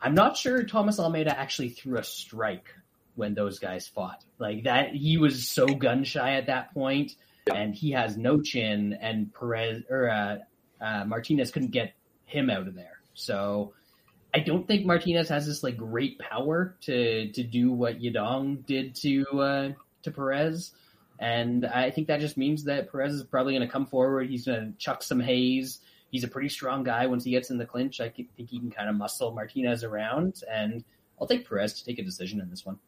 [0.00, 2.74] I'm not sure Thomas Almeida actually threw a strike
[3.14, 4.24] when those guys fought.
[4.38, 7.12] Like that, he was so gun shy at that point,
[7.52, 8.98] and he has no chin.
[9.00, 10.38] And Perez or uh,
[10.80, 11.92] uh, Martinez couldn't get
[12.24, 13.00] him out of there.
[13.14, 13.74] So
[14.34, 18.94] I don't think Martinez has this like great power to to do what Yadong did
[18.96, 19.68] to uh,
[20.02, 20.72] to Perez.
[21.18, 24.28] And I think that just means that Perez is probably going to come forward.
[24.28, 25.80] He's going to chuck some haze.
[26.10, 28.00] He's a pretty strong guy once he gets in the clinch.
[28.00, 30.42] I think he can kind of muscle Martinez around.
[30.50, 30.84] And
[31.20, 32.78] I'll take Perez to take a decision in this one.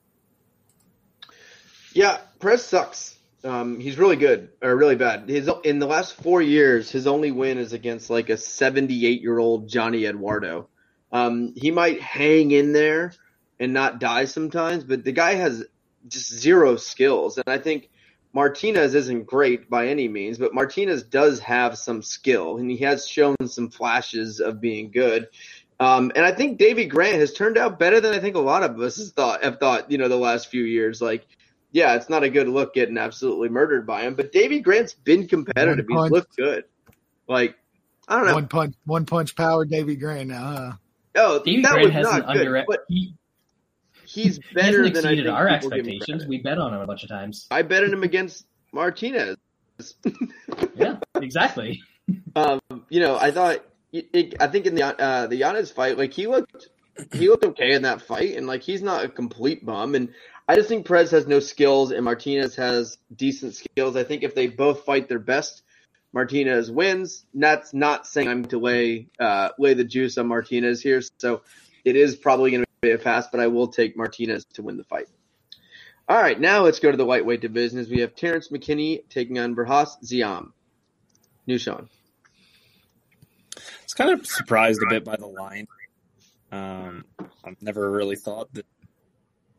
[1.92, 3.16] Yeah, Perez sucks.
[3.44, 5.28] Um, he's really good or really bad.
[5.28, 9.38] His in the last four years, his only win is against like a 78 year
[9.38, 10.68] old Johnny Eduardo.
[11.12, 13.12] Um, he might hang in there
[13.60, 15.64] and not die sometimes, but the guy has
[16.08, 17.38] just zero skills.
[17.38, 17.90] And I think
[18.32, 23.06] Martinez isn't great by any means, but Martinez does have some skill and he has
[23.08, 25.28] shown some flashes of being good.
[25.80, 28.62] Um, and I think Davey Grant has turned out better than I think a lot
[28.62, 31.02] of us has thought have thought, you know, the last few years.
[31.02, 31.26] Like,
[31.72, 35.26] yeah, it's not a good look getting absolutely murdered by him, but Davey Grant's been
[35.26, 35.86] competitive.
[35.88, 36.64] One He's looked good.
[37.28, 37.56] Like,
[38.06, 38.34] I don't know.
[38.34, 40.28] One punch, one punch power, Davey Grant.
[40.28, 40.72] Now, huh?
[41.16, 43.14] Oh, Davey that Grant was hasn't not good, under but he,
[44.14, 46.26] he's he better hasn't than I think our people give him expectations.
[46.26, 47.46] We bet on him a bunch of times.
[47.50, 49.36] I betted him against Martinez.
[50.76, 51.82] Yeah, exactly.
[52.36, 55.98] Um, you know, I thought, it, it- I think in the uh, the Giannis fight,
[55.98, 56.68] like he looked,
[57.12, 59.94] he looked okay in that fight, and like he's not a complete bum.
[59.94, 60.10] And
[60.48, 63.96] I just think Perez has no skills, and Martinez has decent skills.
[63.96, 65.62] I think if they both fight their best,
[66.12, 67.24] Martinez wins.
[67.34, 71.42] And that's not saying I'm to lay uh, lay the juice on Martinez here, so
[71.84, 74.76] it is probably going to be a pass, but I will take Martinez to win
[74.76, 75.06] the fight.
[76.08, 77.78] All right, now let's go to the lightweight division.
[77.78, 80.52] As we have Terrence McKinney taking on Fares Ziam.
[81.46, 81.88] New Sean.
[83.56, 85.66] I was kind of surprised a bit by the line.
[86.52, 87.04] Um,
[87.44, 88.66] I've never really thought that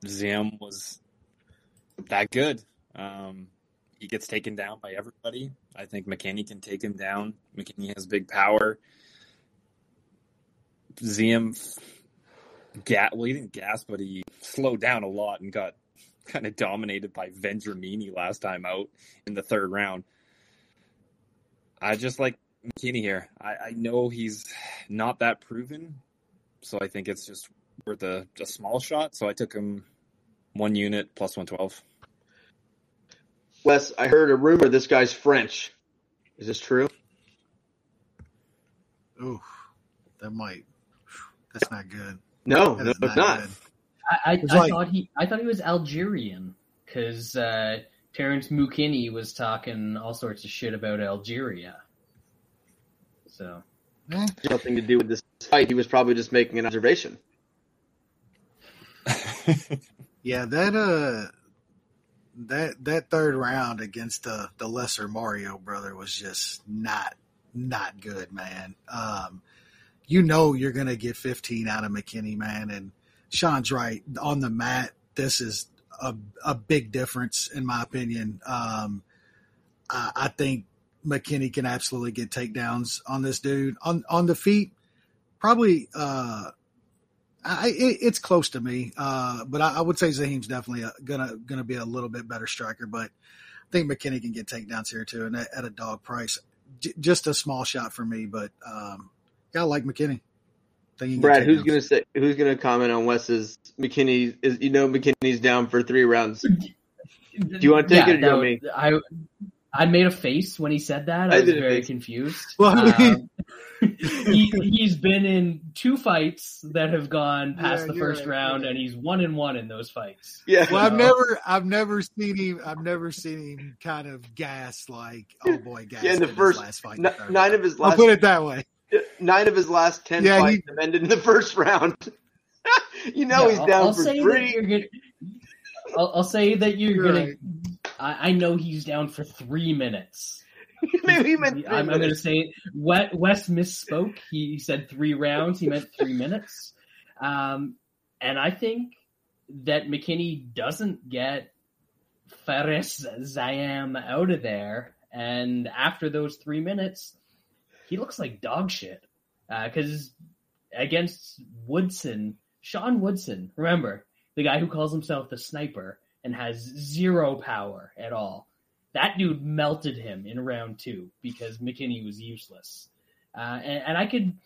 [0.07, 0.99] Zam was
[2.09, 2.61] that good.
[2.95, 3.47] Um,
[3.99, 5.51] he gets taken down by everybody.
[5.75, 7.33] I think McKinney can take him down.
[7.57, 8.77] McKinney has big power.
[10.95, 11.57] Ziam,
[12.83, 15.75] ga- well, he didn't gas, but he slowed down a lot and got
[16.25, 18.89] kind of dominated by Vendramini last time out
[19.25, 20.03] in the third round.
[21.81, 23.29] I just like McKinney here.
[23.39, 24.45] I, I know he's
[24.89, 25.95] not that proven,
[26.61, 27.47] so I think it's just
[27.85, 29.15] worth a, a small shot.
[29.15, 29.85] So I took him
[30.53, 31.83] one unit plus 112.
[33.63, 35.73] Wes, I heard a rumor this guy's French.
[36.37, 36.87] Is this true?
[39.21, 39.39] Ooh,
[40.19, 40.65] that might.
[41.53, 42.19] That's not good.
[42.45, 43.41] No, no, it's not.
[44.09, 46.53] I, I, It's I like- thought he I thought he was Algerian
[46.85, 47.79] because uh,
[48.13, 51.77] Terrence McKinney was talking all sorts of shit about Algeria.
[53.27, 53.63] So
[54.11, 55.67] Eh, Nothing to do with this fight.
[55.67, 57.17] He was probably just making an observation.
[60.23, 61.31] yeah, that uh,
[62.47, 67.15] that that third round against the the lesser Mario brother was just not
[67.53, 68.75] not good, man.
[68.87, 69.41] Um,
[70.07, 72.91] you know you're gonna get 15 out of McKinney, man, and
[73.29, 74.91] Sean's right on the mat.
[75.15, 75.67] This is
[76.01, 78.41] a a big difference in my opinion.
[78.45, 79.03] Um,
[79.89, 80.65] I, I think
[81.05, 84.71] McKinney can absolutely get takedowns on this dude on on the feet.
[85.39, 86.51] Probably, uh,
[87.43, 90.93] I, it, it's close to me, uh, but I, I would say Zaheem's definitely a,
[91.03, 92.87] gonna gonna be a little bit better striker.
[92.87, 96.39] But I think McKinney can get takedowns here too, and at, at a dog price,
[96.79, 98.25] J- just a small shot for me.
[98.25, 99.11] But um,
[99.55, 100.19] yeah, I like McKinney.
[100.99, 102.03] Think he Brad, who's gonna say?
[102.13, 104.37] Who's gonna comment on Wes's McKinney?
[104.41, 106.41] Is you know McKinney's down for three rounds.
[107.39, 108.61] do you wanna take it or do me?
[108.73, 108.99] I
[109.73, 111.33] I made a face when he said that.
[111.33, 111.87] I I was very face.
[111.87, 112.45] confused.
[112.57, 113.29] Well, Um,
[113.81, 118.63] he he's been in two fights that have gone past Yeah, the first right, round,
[118.63, 118.69] right.
[118.71, 120.43] and he's one and one in those fights.
[120.47, 122.61] Yeah, Well, I've never, I've never seen him.
[122.65, 126.03] I've never seen him kind of gas like, oh boy, gas.
[126.03, 126.99] Yeah, in the his first last fight.
[126.99, 128.63] N- nine of his I'll put it that way.
[129.19, 131.95] Nine of his last ten Yeah, fights have ended in the first round.
[133.13, 134.53] you know Yeah, he's I'll- down I'll for say that three.
[134.53, 134.83] you're gonna-
[135.97, 137.13] I'll, I'll say that you're Right.
[137.13, 137.91] gonna.
[137.99, 140.43] I, I know he's down for three minutes.
[141.03, 144.17] Maybe he meant I'm, I'm going to say Wes, Wes misspoke.
[144.29, 145.59] He said three rounds.
[145.59, 146.73] He meant three minutes.
[147.21, 147.75] Um,
[148.19, 148.93] and I think
[149.63, 151.53] that McKinney doesn't get
[152.45, 154.95] Fares Ziam out of there.
[155.13, 157.15] And after those three minutes,
[157.87, 159.03] he looks like dog shit.
[159.49, 160.11] Because
[160.75, 164.05] against Woodson, Sean Woodson, remember,
[164.35, 168.47] the guy who calls himself the sniper and has zero power at all
[168.93, 172.87] that dude melted him in round two because McKinney was useless.
[173.37, 174.37] Uh, and, and I could.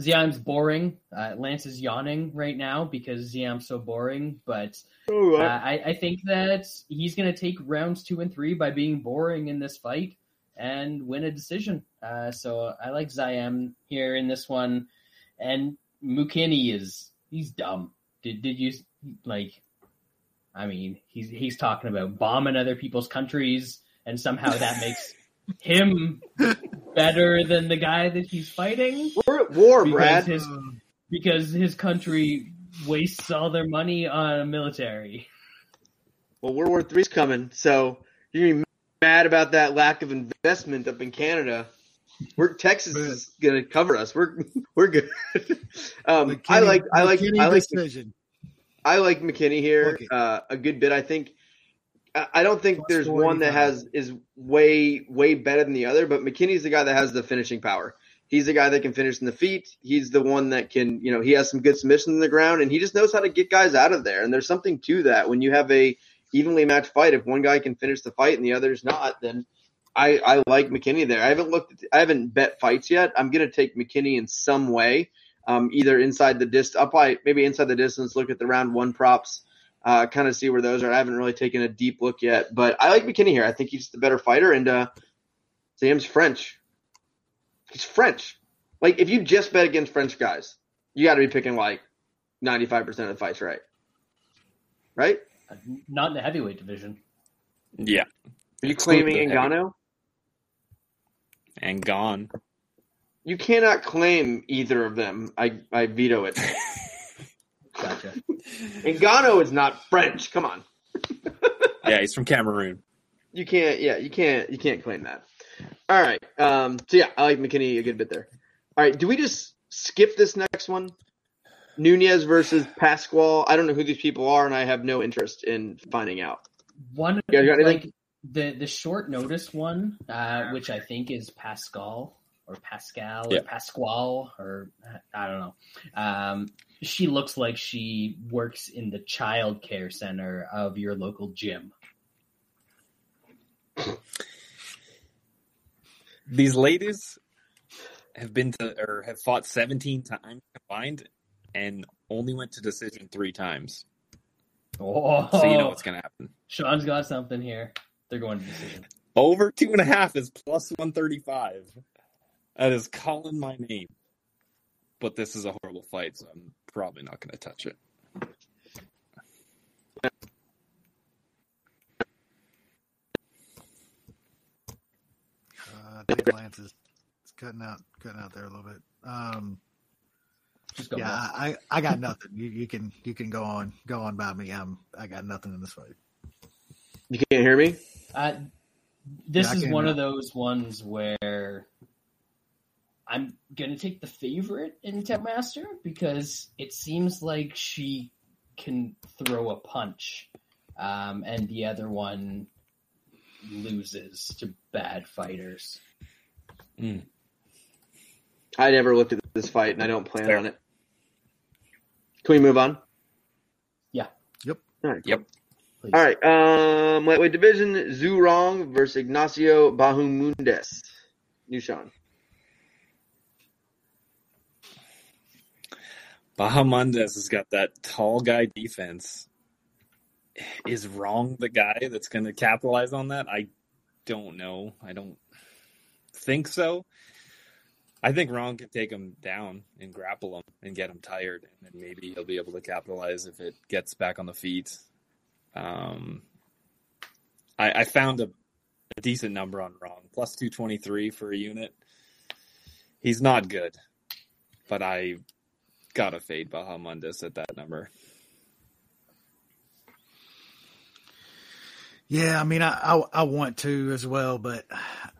[0.00, 0.96] Ziam's boring.
[1.14, 4.40] Uh, Lance is yawning right now because Ziam's so boring.
[4.46, 4.80] But
[5.10, 8.70] uh, I- I, I think that he's going to take rounds two and three by
[8.70, 10.16] being boring in this fight
[10.58, 11.82] and win a decision.
[12.02, 14.88] Uh, so I like Ziam here in this one.
[15.38, 17.92] And McKinney is he's dumb.
[18.22, 18.72] Did did you
[19.24, 19.62] like?
[20.54, 25.14] I mean, he's he's talking about bombing other people's countries, and somehow that makes
[25.60, 26.20] him
[26.94, 30.24] better than the guy that he's fighting We're at war, because Brad.
[30.26, 30.46] his
[31.10, 32.52] because his country
[32.86, 35.28] wastes all their money on a military.
[36.42, 37.98] Well, World War Three's coming, so
[38.32, 38.67] you're gonna be
[39.08, 41.66] mad about that lack of investment up in Canada.
[42.36, 44.14] We're Texas is gonna cover us.
[44.14, 44.44] We're
[44.76, 45.08] we're good.
[46.04, 48.12] um, McKinney- I like I like McKinney I like decision.
[48.84, 50.08] I like McKinney here Okay.
[50.10, 50.92] uh, a good bit.
[50.92, 51.30] I think
[52.14, 56.06] I don't think Plus there's one that has is way way better than the other,
[56.06, 57.94] but McKinney's the guy that has the finishing power.
[58.26, 59.68] He's the guy that can finish in the feet.
[59.80, 62.60] He's the one that can, you know, he has some good submissions in the ground,
[62.60, 64.22] and he just knows how to get guys out of there.
[64.22, 65.96] And there's something to that when you have a
[66.32, 67.14] evenly matched fight.
[67.14, 69.46] If one guy can finish the fight and the other's not, then
[69.96, 71.22] I, I like McKinney there.
[71.22, 73.12] I haven't looked, I haven't bet fights yet.
[73.16, 75.10] I'm gonna take McKinney in some way.
[75.48, 78.14] um, either inside the dist, up by maybe inside the distance.
[78.14, 79.42] Look at the round one props,
[79.82, 80.92] uh, kind of see where those are.
[80.92, 83.44] I haven't really taken a deep look yet, but I like McKinney here.
[83.44, 84.86] I think he's the better fighter, and uh,
[85.76, 86.60] Sam's French.
[87.72, 88.38] He's French.
[88.82, 90.56] Like if you just bet against French guys,
[90.92, 91.80] you got to be picking like
[92.42, 93.60] ninety five percent of the fights right,
[94.94, 95.18] right?
[95.88, 96.98] Not in the heavyweight division.
[97.76, 98.04] Yeah,
[98.62, 99.72] Are you claiming the heavy-
[101.60, 102.30] and gone.
[103.24, 105.32] You cannot claim either of them.
[105.36, 106.38] I, I veto it.
[107.80, 108.14] Gotcha.
[108.84, 110.30] Ngannou is not French.
[110.32, 110.64] Come on.
[111.86, 112.82] Yeah, he's from Cameroon.
[113.32, 113.80] You can't.
[113.80, 114.50] Yeah, you can't.
[114.50, 115.24] You can't claim that.
[115.88, 116.22] All right.
[116.38, 116.78] Um.
[116.86, 118.28] So yeah, I like McKinney a good bit there.
[118.76, 118.98] All right.
[118.98, 120.90] Do we just skip this next one?
[121.78, 123.44] Nunez versus Pasquale.
[123.46, 126.40] I don't know who these people are, and I have no interest in finding out.
[126.94, 127.90] One You got like
[128.24, 133.40] the the short notice one, uh, which I think is Pascal or Pascal Yeah.
[133.40, 134.70] or Pasquale or
[135.14, 135.54] I don't know.
[135.94, 136.46] Um,
[136.82, 141.72] she looks like she works in the child care center of your local gym.
[146.26, 147.18] These ladies
[148.14, 151.08] have been to or have fought 17 times combined
[151.54, 153.84] and only went to decision three times.
[154.80, 156.28] Oh, So you know what's going to happen.
[156.46, 157.72] Sean's got something here.
[158.08, 158.86] They're going to decision.
[159.16, 161.72] Over two and a half is plus 135.
[162.56, 163.88] That is calling my name.
[165.00, 167.76] But this is a horrible fight, so I'm probably not going to touch it.
[175.60, 176.74] Uh, I think Lance is
[177.24, 178.82] is cutting out, cutting out there a little bit.
[179.04, 179.58] Um,
[180.78, 180.96] Just go.
[180.96, 181.14] yeah, Mel.
[181.34, 182.30] I, I got nothing.
[182.34, 184.50] You, you can, you can go on, go on by me.
[184.50, 185.94] I'm, I got nothing in this fight.
[187.10, 187.76] You can't hear me.
[188.14, 188.34] Uh,
[189.26, 191.66] this Yeah, is can- one of those ones where
[193.06, 198.12] I'm gonna take the favorite in Master because it seems like she
[198.58, 200.28] can throw a punch,
[200.78, 202.46] um, and the other one
[203.50, 205.80] loses to bad fighters.
[208.58, 210.38] I never looked at this fight, and I don't plan Fair.
[210.38, 210.58] on it.
[212.28, 212.76] Can we move on?
[213.90, 214.08] Yeah.
[214.44, 214.58] Yep.
[214.84, 215.02] All right.
[215.02, 215.22] Yep.
[215.80, 215.92] Please.
[215.94, 216.22] All right.
[216.22, 220.82] Um, lightweight division: Zhu Rong versus Ignacio Bahamondes.
[221.48, 221.90] New Sean.
[226.38, 229.26] Bahamondes has got that tall guy defense.
[230.66, 233.26] Is wrong the guy that's going to capitalize on that?
[233.26, 233.46] I
[234.04, 234.74] don't know.
[234.82, 235.16] I don't
[236.12, 236.84] think so.
[238.02, 241.72] I think Wrong can take him down and grapple him and get him tired, and
[241.72, 244.78] then maybe he'll be able to capitalize if it gets back on the feet.
[245.54, 246.22] Um,
[247.58, 248.30] I, I found a,
[248.96, 251.74] a decent number on Wrong, plus two twenty three for a unit.
[253.00, 253.76] He's not good,
[254.68, 255.16] but I
[255.94, 257.90] gotta fade Bahamondes at that number.
[262.06, 264.64] Yeah, I mean, I, I I want to as well, but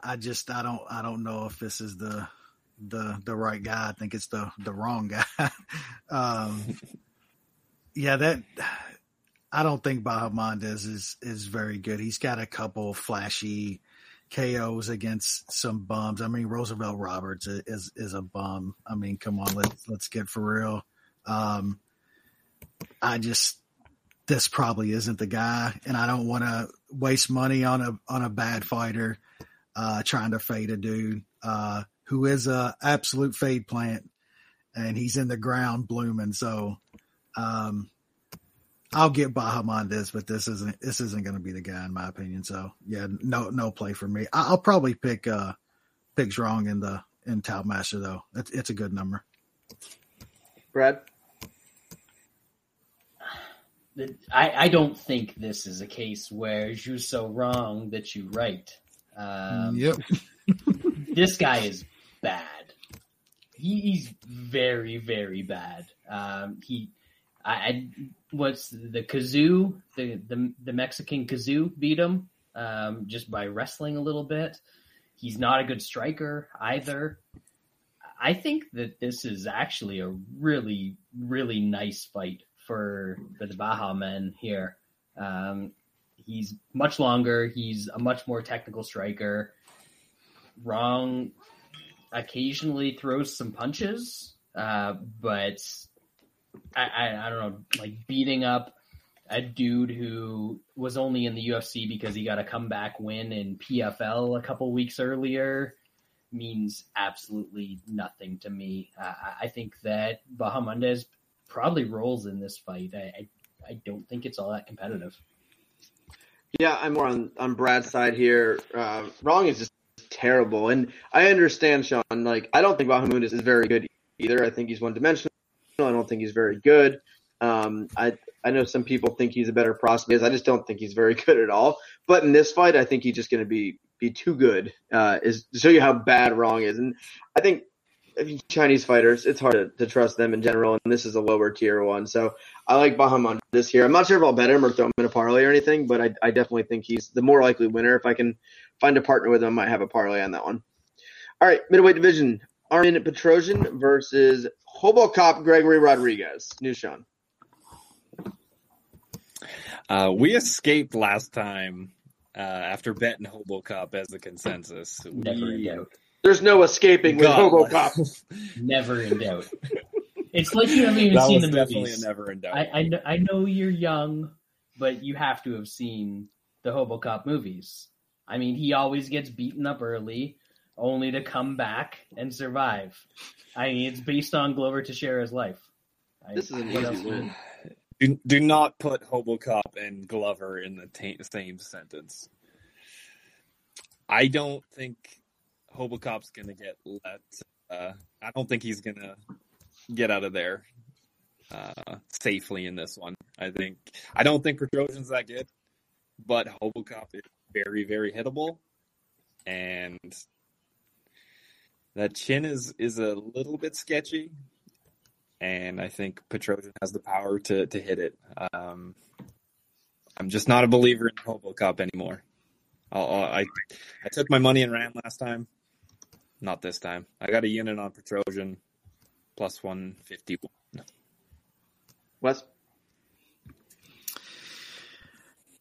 [0.02, 2.28] I just I don't I don't know if this is the
[2.86, 3.88] the the right guy.
[3.88, 5.50] I think it's the the wrong guy.
[6.10, 6.78] um,
[7.94, 8.42] yeah, that
[9.52, 12.00] I don't think Bahamondes is is very good.
[12.00, 13.80] He's got a couple flashy
[14.30, 16.20] KOs against some bums.
[16.20, 18.74] I mean, Roosevelt Roberts is is, a bum.
[18.86, 20.82] I mean, come on, let's let's get for real.
[21.26, 21.80] Um,
[23.00, 23.58] I just
[24.26, 28.22] this probably isn't the guy, and I don't want to waste money on a on
[28.22, 29.18] a bad fighter
[29.74, 34.08] uh, trying to fade a dude uh, who is a absolute fade plant,
[34.74, 36.32] and he's in the ground blooming.
[36.32, 36.76] So
[37.36, 37.90] um,
[38.94, 42.08] I'll get Bahamondes, but this isn't this isn't going to be the guy in my
[42.08, 42.44] opinion.
[42.44, 44.26] So yeah, no no play for me.
[44.32, 45.52] I, I'll probably pick uh,
[46.16, 48.22] pick strong in the in Tout Master though.
[48.34, 49.22] It's, it's a good number.
[50.72, 51.00] Brad.
[54.32, 58.70] I, I don't think this is a case where you're so wrong that you right.
[59.16, 59.96] Um, yep.
[61.12, 61.84] this guy is
[62.22, 62.74] bad.
[63.54, 65.86] He, he's very, very bad.
[66.08, 66.90] Um, he,
[67.44, 67.88] I, I,
[68.30, 69.80] what's the kazoo?
[69.96, 74.58] The, the the Mexican kazoo beat him um, just by wrestling a little bit.
[75.14, 77.18] He's not a good striker either.
[78.20, 84.34] I think that this is actually a really, really nice fight for the Baja men
[84.40, 84.76] here.
[85.16, 85.72] Um,
[86.16, 87.46] he's much longer.
[87.46, 89.54] He's a much more technical striker.
[90.64, 91.30] Wrong
[92.12, 95.58] occasionally throws some punches, uh, but
[96.74, 98.74] I, I, I don't know, like beating up
[99.30, 103.58] a dude who was only in the UFC because he got a comeback win in
[103.58, 105.74] PFL a couple weeks earlier.
[106.32, 108.90] means absolutely nothing to me.
[109.00, 111.04] Uh, I think that Bahamondes
[111.48, 112.92] probably rolls in this fight.
[112.94, 113.28] I, I,
[113.68, 115.14] I don't think it's all that competitive.
[116.58, 118.58] Yeah, I'm more on on Brad's side here.
[118.72, 119.72] Uh, wrong is just
[120.18, 122.02] terrible, and I understand Sean.
[122.10, 123.86] Like, I don't think Bahamondes is very good
[124.18, 124.44] either.
[124.44, 125.32] I think he's one dimensional.
[125.78, 127.00] I don't think he's very good.
[127.40, 128.14] Um, I
[128.44, 130.22] I know some people think he's a better prospect.
[130.22, 131.78] I just don't think he's very good at all.
[132.06, 134.72] But in this fight, I think he's just going to be be too good.
[134.92, 136.94] Uh, is to show you how bad Wrong is, and
[137.36, 137.62] I think
[138.48, 141.50] Chinese fighters, it's hard to, to, trust them in general, and this is a lower
[141.50, 142.06] tier one.
[142.06, 142.34] So
[142.66, 143.84] I like Bahamon this year.
[143.84, 145.86] I'm not sure if I'll bet him or throw him in a parlay or anything,
[145.86, 147.94] but I, I definitely think he's the more likely winner.
[147.96, 148.36] If I can
[148.80, 150.62] find a partner with him, I might have a parlay on that one.
[151.40, 154.46] All right, middleweight division: Armin Petrosyan versus
[154.82, 156.50] Robocop Gregory Rodriguez.
[156.60, 157.04] New Sean.
[159.88, 161.92] Uh, we escaped last time
[162.36, 165.00] uh, after betting Hobocop as the consensus.
[165.04, 165.92] Never we, in doubt.
[166.22, 167.52] There's no escaping with God.
[167.52, 168.24] Hobocop.
[168.60, 169.48] never in doubt.
[170.32, 172.02] It's like you haven't even that seen the definitely movies.
[172.02, 172.56] never in doubt.
[172.56, 174.30] I, I, know, I know you're young,
[174.78, 176.28] but you have to have seen
[176.64, 177.88] the Hobocop movies.
[178.28, 180.36] I mean, he always gets beaten up early,
[180.76, 182.96] only to come back and survive.
[183.56, 185.58] I mean, it's based on Glover Teixeira's life.
[186.34, 187.34] This is an easy win.
[187.98, 192.28] Do, do not put Hobocop and Glover in the t- same sentence.
[194.08, 194.96] I don't think
[195.76, 197.20] Hobocop's gonna get let.
[197.70, 199.16] Uh, I don't think he's gonna
[199.94, 200.62] get out of there
[201.50, 203.14] uh, safely in this one.
[203.38, 203.78] I think
[204.14, 205.48] I don't think Petrosyan's that good,
[206.24, 207.22] but Hobocop is
[207.52, 208.58] very very hittable,
[209.46, 210.14] and
[211.94, 214.30] that chin is is a little bit sketchy
[215.40, 218.18] and I think Petrosyan has the power to to hit it.
[218.52, 218.94] Um,
[220.16, 222.22] I'm just not a believer in Hobocop anymore.
[222.90, 223.44] I'll, i
[224.04, 225.46] I took my money and ran last time.
[226.40, 227.06] Not this time.
[227.20, 228.56] I got a unit on Petrosyan
[229.36, 230.84] plus one fifty one.
[232.20, 232.42] Wes.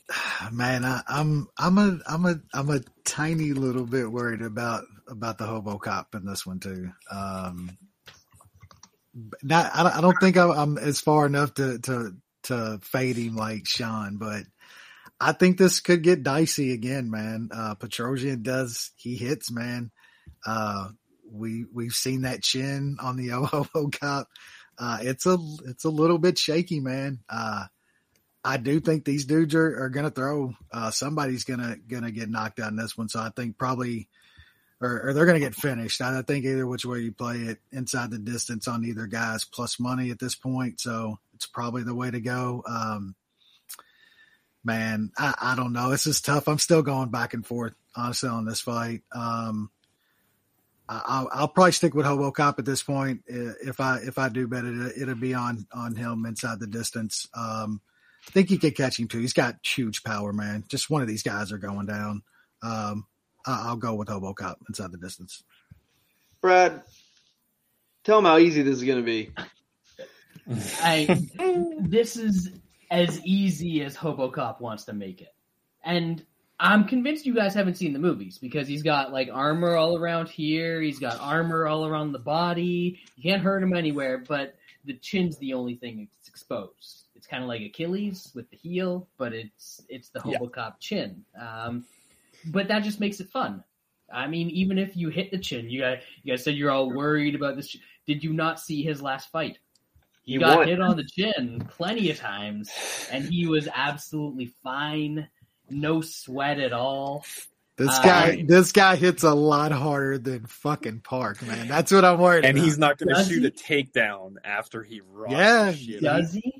[0.51, 5.37] Man, I, I'm I'm a I'm a I'm a tiny little bit worried about about
[5.37, 6.91] the hobo cop in this one too.
[7.11, 7.77] Um,
[9.41, 14.17] not I don't think I'm as far enough to to to fade him like Sean,
[14.17, 14.43] but
[15.19, 17.49] I think this could get dicey again, man.
[17.51, 19.91] Uh, Petrosyan does he hits, man.
[20.45, 20.89] Uh,
[21.29, 24.27] we we've seen that chin on the OHO cop.
[24.77, 27.19] Uh, it's a it's a little bit shaky, man.
[27.29, 27.65] Uh,
[28.47, 30.55] I do think these dudes are, are gonna throw.
[30.71, 34.07] Uh, somebody's gonna gonna get knocked out in this one, so I think probably
[34.79, 36.01] or, or they're going to get finished.
[36.01, 39.79] I think either which way you play it, inside the distance on either guy's plus
[39.79, 40.79] money at this point.
[40.79, 42.63] So it's probably the way to go.
[42.67, 43.15] Um,
[44.63, 45.89] man, I, I, don't know.
[45.89, 46.47] This is tough.
[46.47, 49.01] I'm still going back and forth, honestly, on this fight.
[49.11, 49.71] Um,
[50.87, 53.23] I, will I'll probably stick with Hobo Cop at this point.
[53.27, 57.27] If I if I do bet it, it'll be on on him inside the distance.
[57.33, 57.81] Um,
[58.27, 59.19] I think he could catch him too.
[59.19, 60.65] He's got huge power, man.
[60.67, 62.23] Just one of these guys are going down.
[62.61, 63.05] Um,
[63.45, 65.43] I'll go with Hobo Cop inside the distance.
[66.41, 66.83] Brad,
[68.03, 69.31] tell him how easy this is going to be.
[70.81, 71.17] I,
[71.79, 72.51] this is
[72.91, 75.33] as easy as Hobo Cop wants to make it.
[75.83, 76.25] And
[76.59, 80.27] I'm convinced you guys haven't seen the movies because he's got like armor all around
[80.29, 80.81] here.
[80.81, 82.99] He's got armor all around the body.
[83.15, 84.55] You can't hurt him anywhere, but
[84.85, 87.06] the chin's the only thing that's exposed.
[87.27, 90.87] It's kind of like Achilles with the heel, but it's it's the Hobo Cop yeah.
[90.87, 91.25] chin.
[91.37, 91.83] Um,
[92.45, 93.65] but that just makes it fun.
[94.09, 96.89] I mean, even if you hit the chin, you guys, you guys said you're all
[96.89, 97.75] worried about this.
[98.05, 99.59] Did you not see his last fight?
[100.23, 100.67] He, he got won.
[100.69, 102.71] hit on the chin plenty of times,
[103.11, 105.27] and he was absolutely fine,
[105.69, 107.25] no sweat at all.
[107.75, 111.67] This uh, guy, this guy hits a lot harder than fucking Park, man.
[111.67, 112.45] That's what I'm worried.
[112.45, 112.65] And about.
[112.65, 113.47] he's not going to shoot he?
[113.47, 115.85] a takedown after he runs.
[115.85, 116.56] Yeah, does he?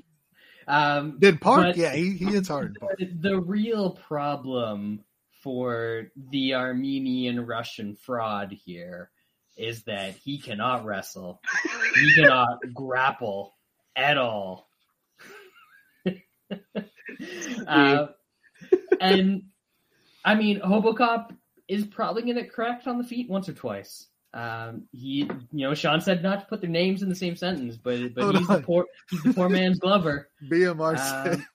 [0.68, 2.76] Um, then Park, yeah, he, he hits hard.
[2.98, 5.04] The, the real problem
[5.42, 9.10] for the Armenian Russian fraud here
[9.56, 11.40] is that he cannot wrestle.
[11.94, 13.56] he cannot grapple
[13.96, 14.68] at all.
[17.66, 18.06] uh,
[19.00, 19.42] and
[20.24, 24.06] I mean, Hobocop is probably going to crack on the feet once or twice.
[24.34, 27.76] Um, he, you know, Sean said not to put their names in the same sentence,
[27.76, 30.28] but but he's the poor he's the poor man's Glover.
[30.50, 31.46] BMR um,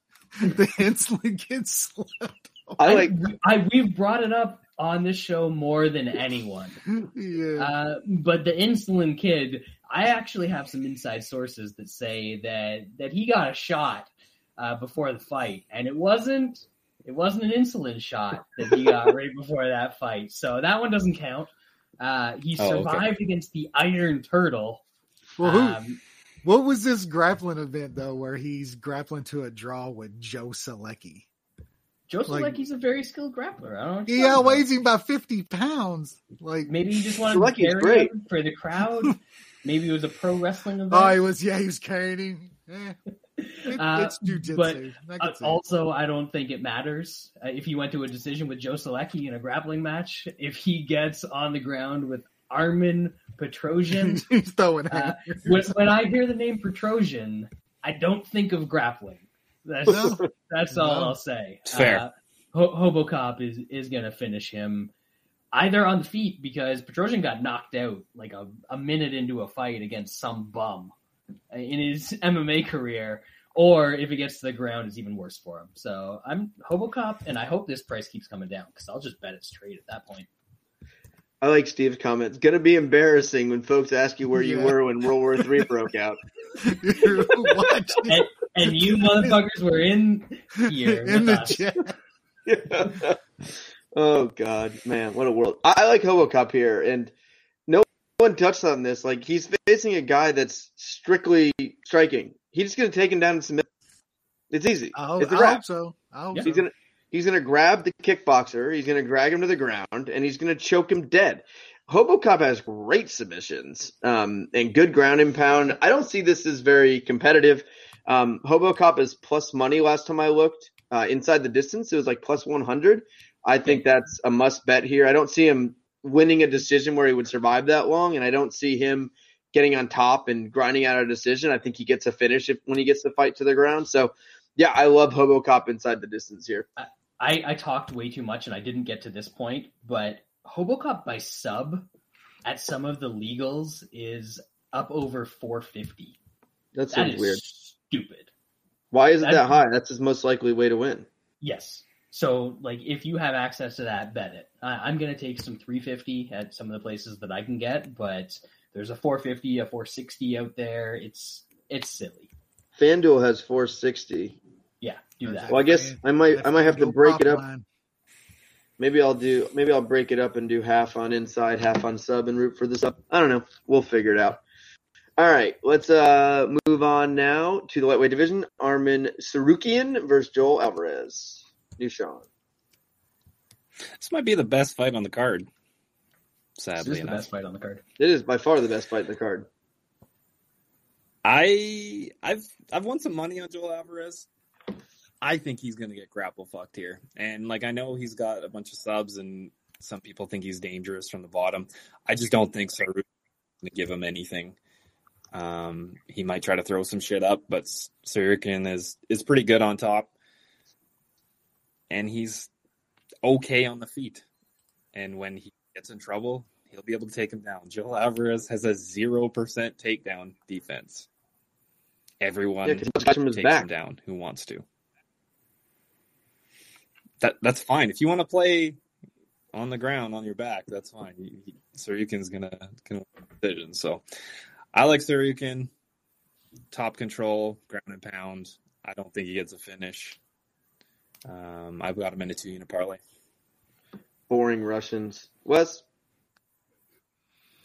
[0.41, 2.49] the insulin gets slept
[2.80, 3.11] I like.
[3.45, 6.71] I, I, we've brought it up on this show more than anyone.
[7.15, 7.63] yeah.
[7.63, 13.13] Uh, but the insulin kid, I actually have some inside sources that say that that
[13.13, 14.09] he got a shot
[14.57, 16.65] uh, before the fight, and it wasn't
[17.05, 20.32] it wasn't an insulin shot that he got right before that fight.
[20.32, 21.49] So that one doesn't count.
[22.00, 22.84] Uh, he Oh, okay.
[22.84, 24.82] survived against the Iron Turtle.
[25.38, 25.60] Well, who?
[25.60, 26.02] Um,
[26.44, 31.24] what was this grappling event though, where he's grappling to a draw with Joe Solecki?
[32.08, 33.78] Joe Like- Solecki's a very skilled grappler.
[33.80, 34.00] I don't know.
[34.02, 34.38] what He about.
[34.39, 36.18] outweighs him by fifty pounds.
[36.41, 38.12] Like, Maybe he just wanted Solecki's to carry great.
[38.12, 39.04] him for the crowd.
[39.66, 40.94] Maybe it was a pro wrestling event.
[40.94, 41.44] oh, he was.
[41.44, 42.52] Yeah, he was carrying him.
[42.70, 43.12] Eh,
[43.66, 44.56] it- Uh, it's jujitsu.
[44.56, 44.76] but,
[45.10, 45.48] I Uh, can see it.
[45.48, 48.74] also, I don't think it matters uh, if he went to a decision with Joe
[48.74, 50.28] Solecki in a grappling match.
[50.38, 54.88] If he gets on the ground with Armin Petrosyan, he's throwing.
[54.88, 55.16] uh,
[55.48, 57.50] when, when I hear the name Petrosyan,
[57.84, 59.28] I don't think of grappling.
[59.66, 60.18] That's No.
[60.52, 61.08] that's all No.
[61.08, 61.62] I'll say.
[61.68, 62.00] Fair.
[62.00, 62.10] Uh,
[62.54, 64.91] Ho- Hobocop is is going to finish him
[65.52, 69.48] either on the feet because Petrosyan got knocked out like a, a minute into a
[69.48, 70.91] fight against some bum
[71.56, 73.24] in his MMA career,
[73.56, 75.70] or if it gets to the ground, it's even worse for him.
[75.76, 79.34] So I'm Hobocop, and I hope this price keeps coming down because I'll just bet
[79.34, 80.28] it's trade at that point.
[81.41, 82.30] I like Steve's comment.
[82.30, 84.66] It's gonna be embarrassing when folks ask you where you Yeah.
[84.66, 86.18] were when World War Three broke out.
[88.06, 88.24] And,
[88.56, 90.26] and you motherfuckers were in
[90.70, 91.56] here in with the us.
[91.56, 93.20] chat.
[93.95, 95.58] oh God, man, what a world!
[95.64, 97.12] I, I like Hobocop here, and
[97.68, 97.84] no
[98.18, 99.04] one touched on this.
[99.04, 101.51] Like he's facing a guy that's strictly
[101.86, 102.36] striking.
[102.54, 103.68] He's just gonna take him down and submit.
[104.51, 104.91] It's easy.
[104.95, 105.54] I hope, it's a I wrap.
[105.56, 105.95] hope so.
[106.14, 106.43] I hope Yeah.
[106.43, 106.49] so.
[106.49, 106.72] He's gonna
[107.10, 108.74] he's gonna grab the kickboxer.
[108.74, 111.43] He's gonna drag him to the ground, and he's gonna choke him dead.
[111.89, 115.78] Hobocop has great submissions um, and good ground and pound.
[115.82, 117.64] I don't see this as very competitive.
[118.08, 120.72] Um, Hobocop is plus money last time I looked.
[120.91, 123.01] Uh, inside the distance, it was like plus 100.
[123.45, 125.06] I think that's a must bet here.
[125.08, 128.30] I don't see him winning a decision where he would survive that long, and I
[128.30, 129.12] don't see him
[129.54, 131.51] getting on top and grinding out a decision.
[131.51, 133.88] I think he gets a finish if, when he gets the fight to the ground.
[133.88, 134.14] So,
[134.56, 136.68] yeah, I love Hobocop inside the distance here.
[137.20, 141.06] I, I talked way too much and I didn't get to this point, but Hobocop
[141.06, 141.86] by sub
[142.43, 144.41] at some of the legals is
[144.74, 146.20] up over 450.
[146.74, 147.38] That That seems is weird.
[147.38, 148.32] stupid.
[148.89, 149.70] Why is it That'd that high?
[149.72, 151.06] That's his most likely way to win.
[151.39, 151.84] Yes.
[152.10, 154.49] So, like, if you have access to that, bet it.
[154.62, 157.58] I I'm going to take some 350 at some of the places that I can
[157.58, 158.38] get, but
[158.74, 160.95] there's a 450, a 460 out there.
[160.95, 162.30] It's it's silly.
[162.80, 164.39] FanDuel has 460.
[164.80, 165.51] Yeah, do that.
[165.51, 167.39] Well, I guess I might I might have to break it up.
[168.80, 171.97] Maybe I'll do maybe I'll break it up and do half on inside, half on
[171.97, 172.97] sub, and root for the sub.
[173.09, 173.43] I don't know.
[173.67, 174.39] We'll figure it out.
[175.15, 178.45] All right, let's uh move on now to the lightweight division.
[178.59, 181.43] Armin Tsarukyan versus Joel Alvarez.
[181.80, 182.21] New Sean.
[183.99, 185.47] This might be the best fight on the card.
[186.56, 187.82] This Sadly is the best fight on the card.
[187.99, 189.47] It is by far the best fight in the card.
[191.26, 194.28] I I've I've won some money on Joel Alvarez.
[195.22, 198.49] I think he's gonna get grapple fucked here, and like I know he's got a
[198.49, 201.68] bunch of subs, and some people think he's dangerous from the bottom.
[202.08, 204.56] I just don't think Saru gonna give him anything.
[205.32, 207.64] Um, he might try to throw some shit up, but
[208.06, 210.10] Tsarukyan is is pretty good on top,
[211.89, 212.49] and he's
[213.24, 214.24] okay on the feet.
[214.93, 217.61] And when he gets in trouble, he'll be able to take him down.
[217.69, 221.07] Joel Alvarez has a zero percent takedown defense.
[222.21, 223.61] Everyone Yeah, 'cause he guys takes back.
[223.63, 224.63] him down who wants to.
[227.19, 227.89] That that's fine.
[227.89, 228.76] If you want to play
[229.53, 231.15] on the ground on your back, that's fine.
[231.15, 233.03] He- he- Tsarukyan's gonna gonna
[233.41, 233.74] decision.
[233.74, 234.03] So
[234.74, 235.69] I like Tsarukyan.
[236.69, 238.47] Top control, ground and pound.
[238.86, 240.19] I don't think he gets a finish.
[241.26, 242.97] Um, I've got him in a two unit parlay.
[244.30, 245.30] Boring Russians.
[245.44, 245.84] Wes.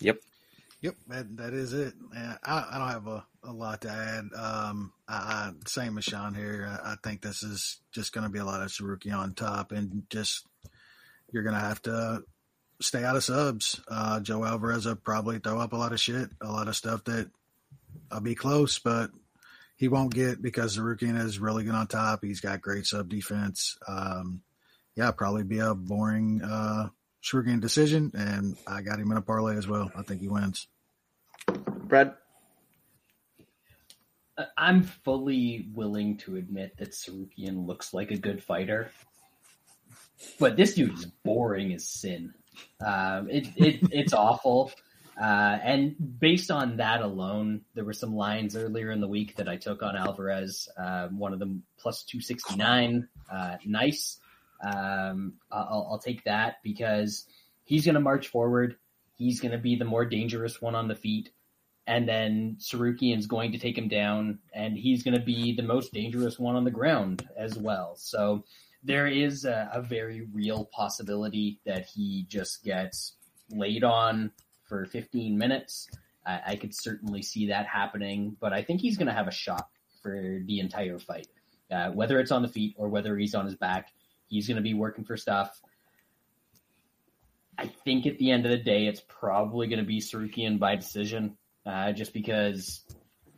[0.01, 0.20] Yep.
[0.81, 1.94] Yep, that that is it.
[2.15, 4.28] Yeah, I, I don't have a, a lot to add.
[4.39, 6.69] Um, I, I same as Sean here.
[6.70, 9.73] I, I think this is just going to be a lot of Saruki on top,
[9.73, 10.47] and just
[11.32, 12.23] you're going to have to
[12.81, 13.81] stay out of subs.
[13.89, 17.02] Uh, Joe Alvarez will probably throw up a lot of shit, a lot of stuff
[17.05, 17.28] that
[18.11, 19.11] I'll be close, but
[19.77, 22.23] he won't get because Tsarukyan is really good on top.
[22.23, 23.77] He's got great sub defense.
[23.86, 24.43] Um,
[24.94, 26.89] yeah, probably be a boring uh,
[27.23, 29.90] Tsarukyan decision, and I got him in a parlay as well.
[29.97, 30.66] I think he wins.
[31.47, 32.15] Brad.
[34.57, 38.93] I'm fully willing to admit that Tsarukyan looks like a good fighter,
[40.39, 42.35] but this dude is boring as sin.
[42.85, 44.70] Um, it, it it's awful.
[45.20, 49.49] Uh, and based on that alone, there were some lines earlier in the week that
[49.49, 50.69] I took on Alvarez.
[50.77, 53.09] Uh, one of them plus 269.
[53.31, 54.20] Uh, nice.
[54.60, 57.26] Um, I'll, I'll take that because
[57.64, 58.76] he's going to march forward.
[59.16, 61.30] He's going to be the more dangerous one on the feet.
[61.86, 65.93] And then Tsarukyan's going to take him down, and he's going to be the most
[65.93, 67.97] dangerous one on the ground as well.
[67.97, 68.44] So
[68.85, 73.16] there is a, a very real possibility that he just gets
[73.51, 74.32] laid on
[74.68, 75.89] for 15 minutes,
[76.24, 78.36] I, I could certainly see that happening.
[78.39, 79.68] But I think he's going to have a shot
[80.02, 81.26] for the entire fight,
[81.70, 83.89] uh, whether it's on the feet or whether he's on his back.
[84.28, 85.60] He's going to be working for stuff.
[87.56, 90.76] I think at the end of the day, it's probably going to be Tsarukyan by
[90.76, 91.36] decision,
[91.66, 92.84] uh, just because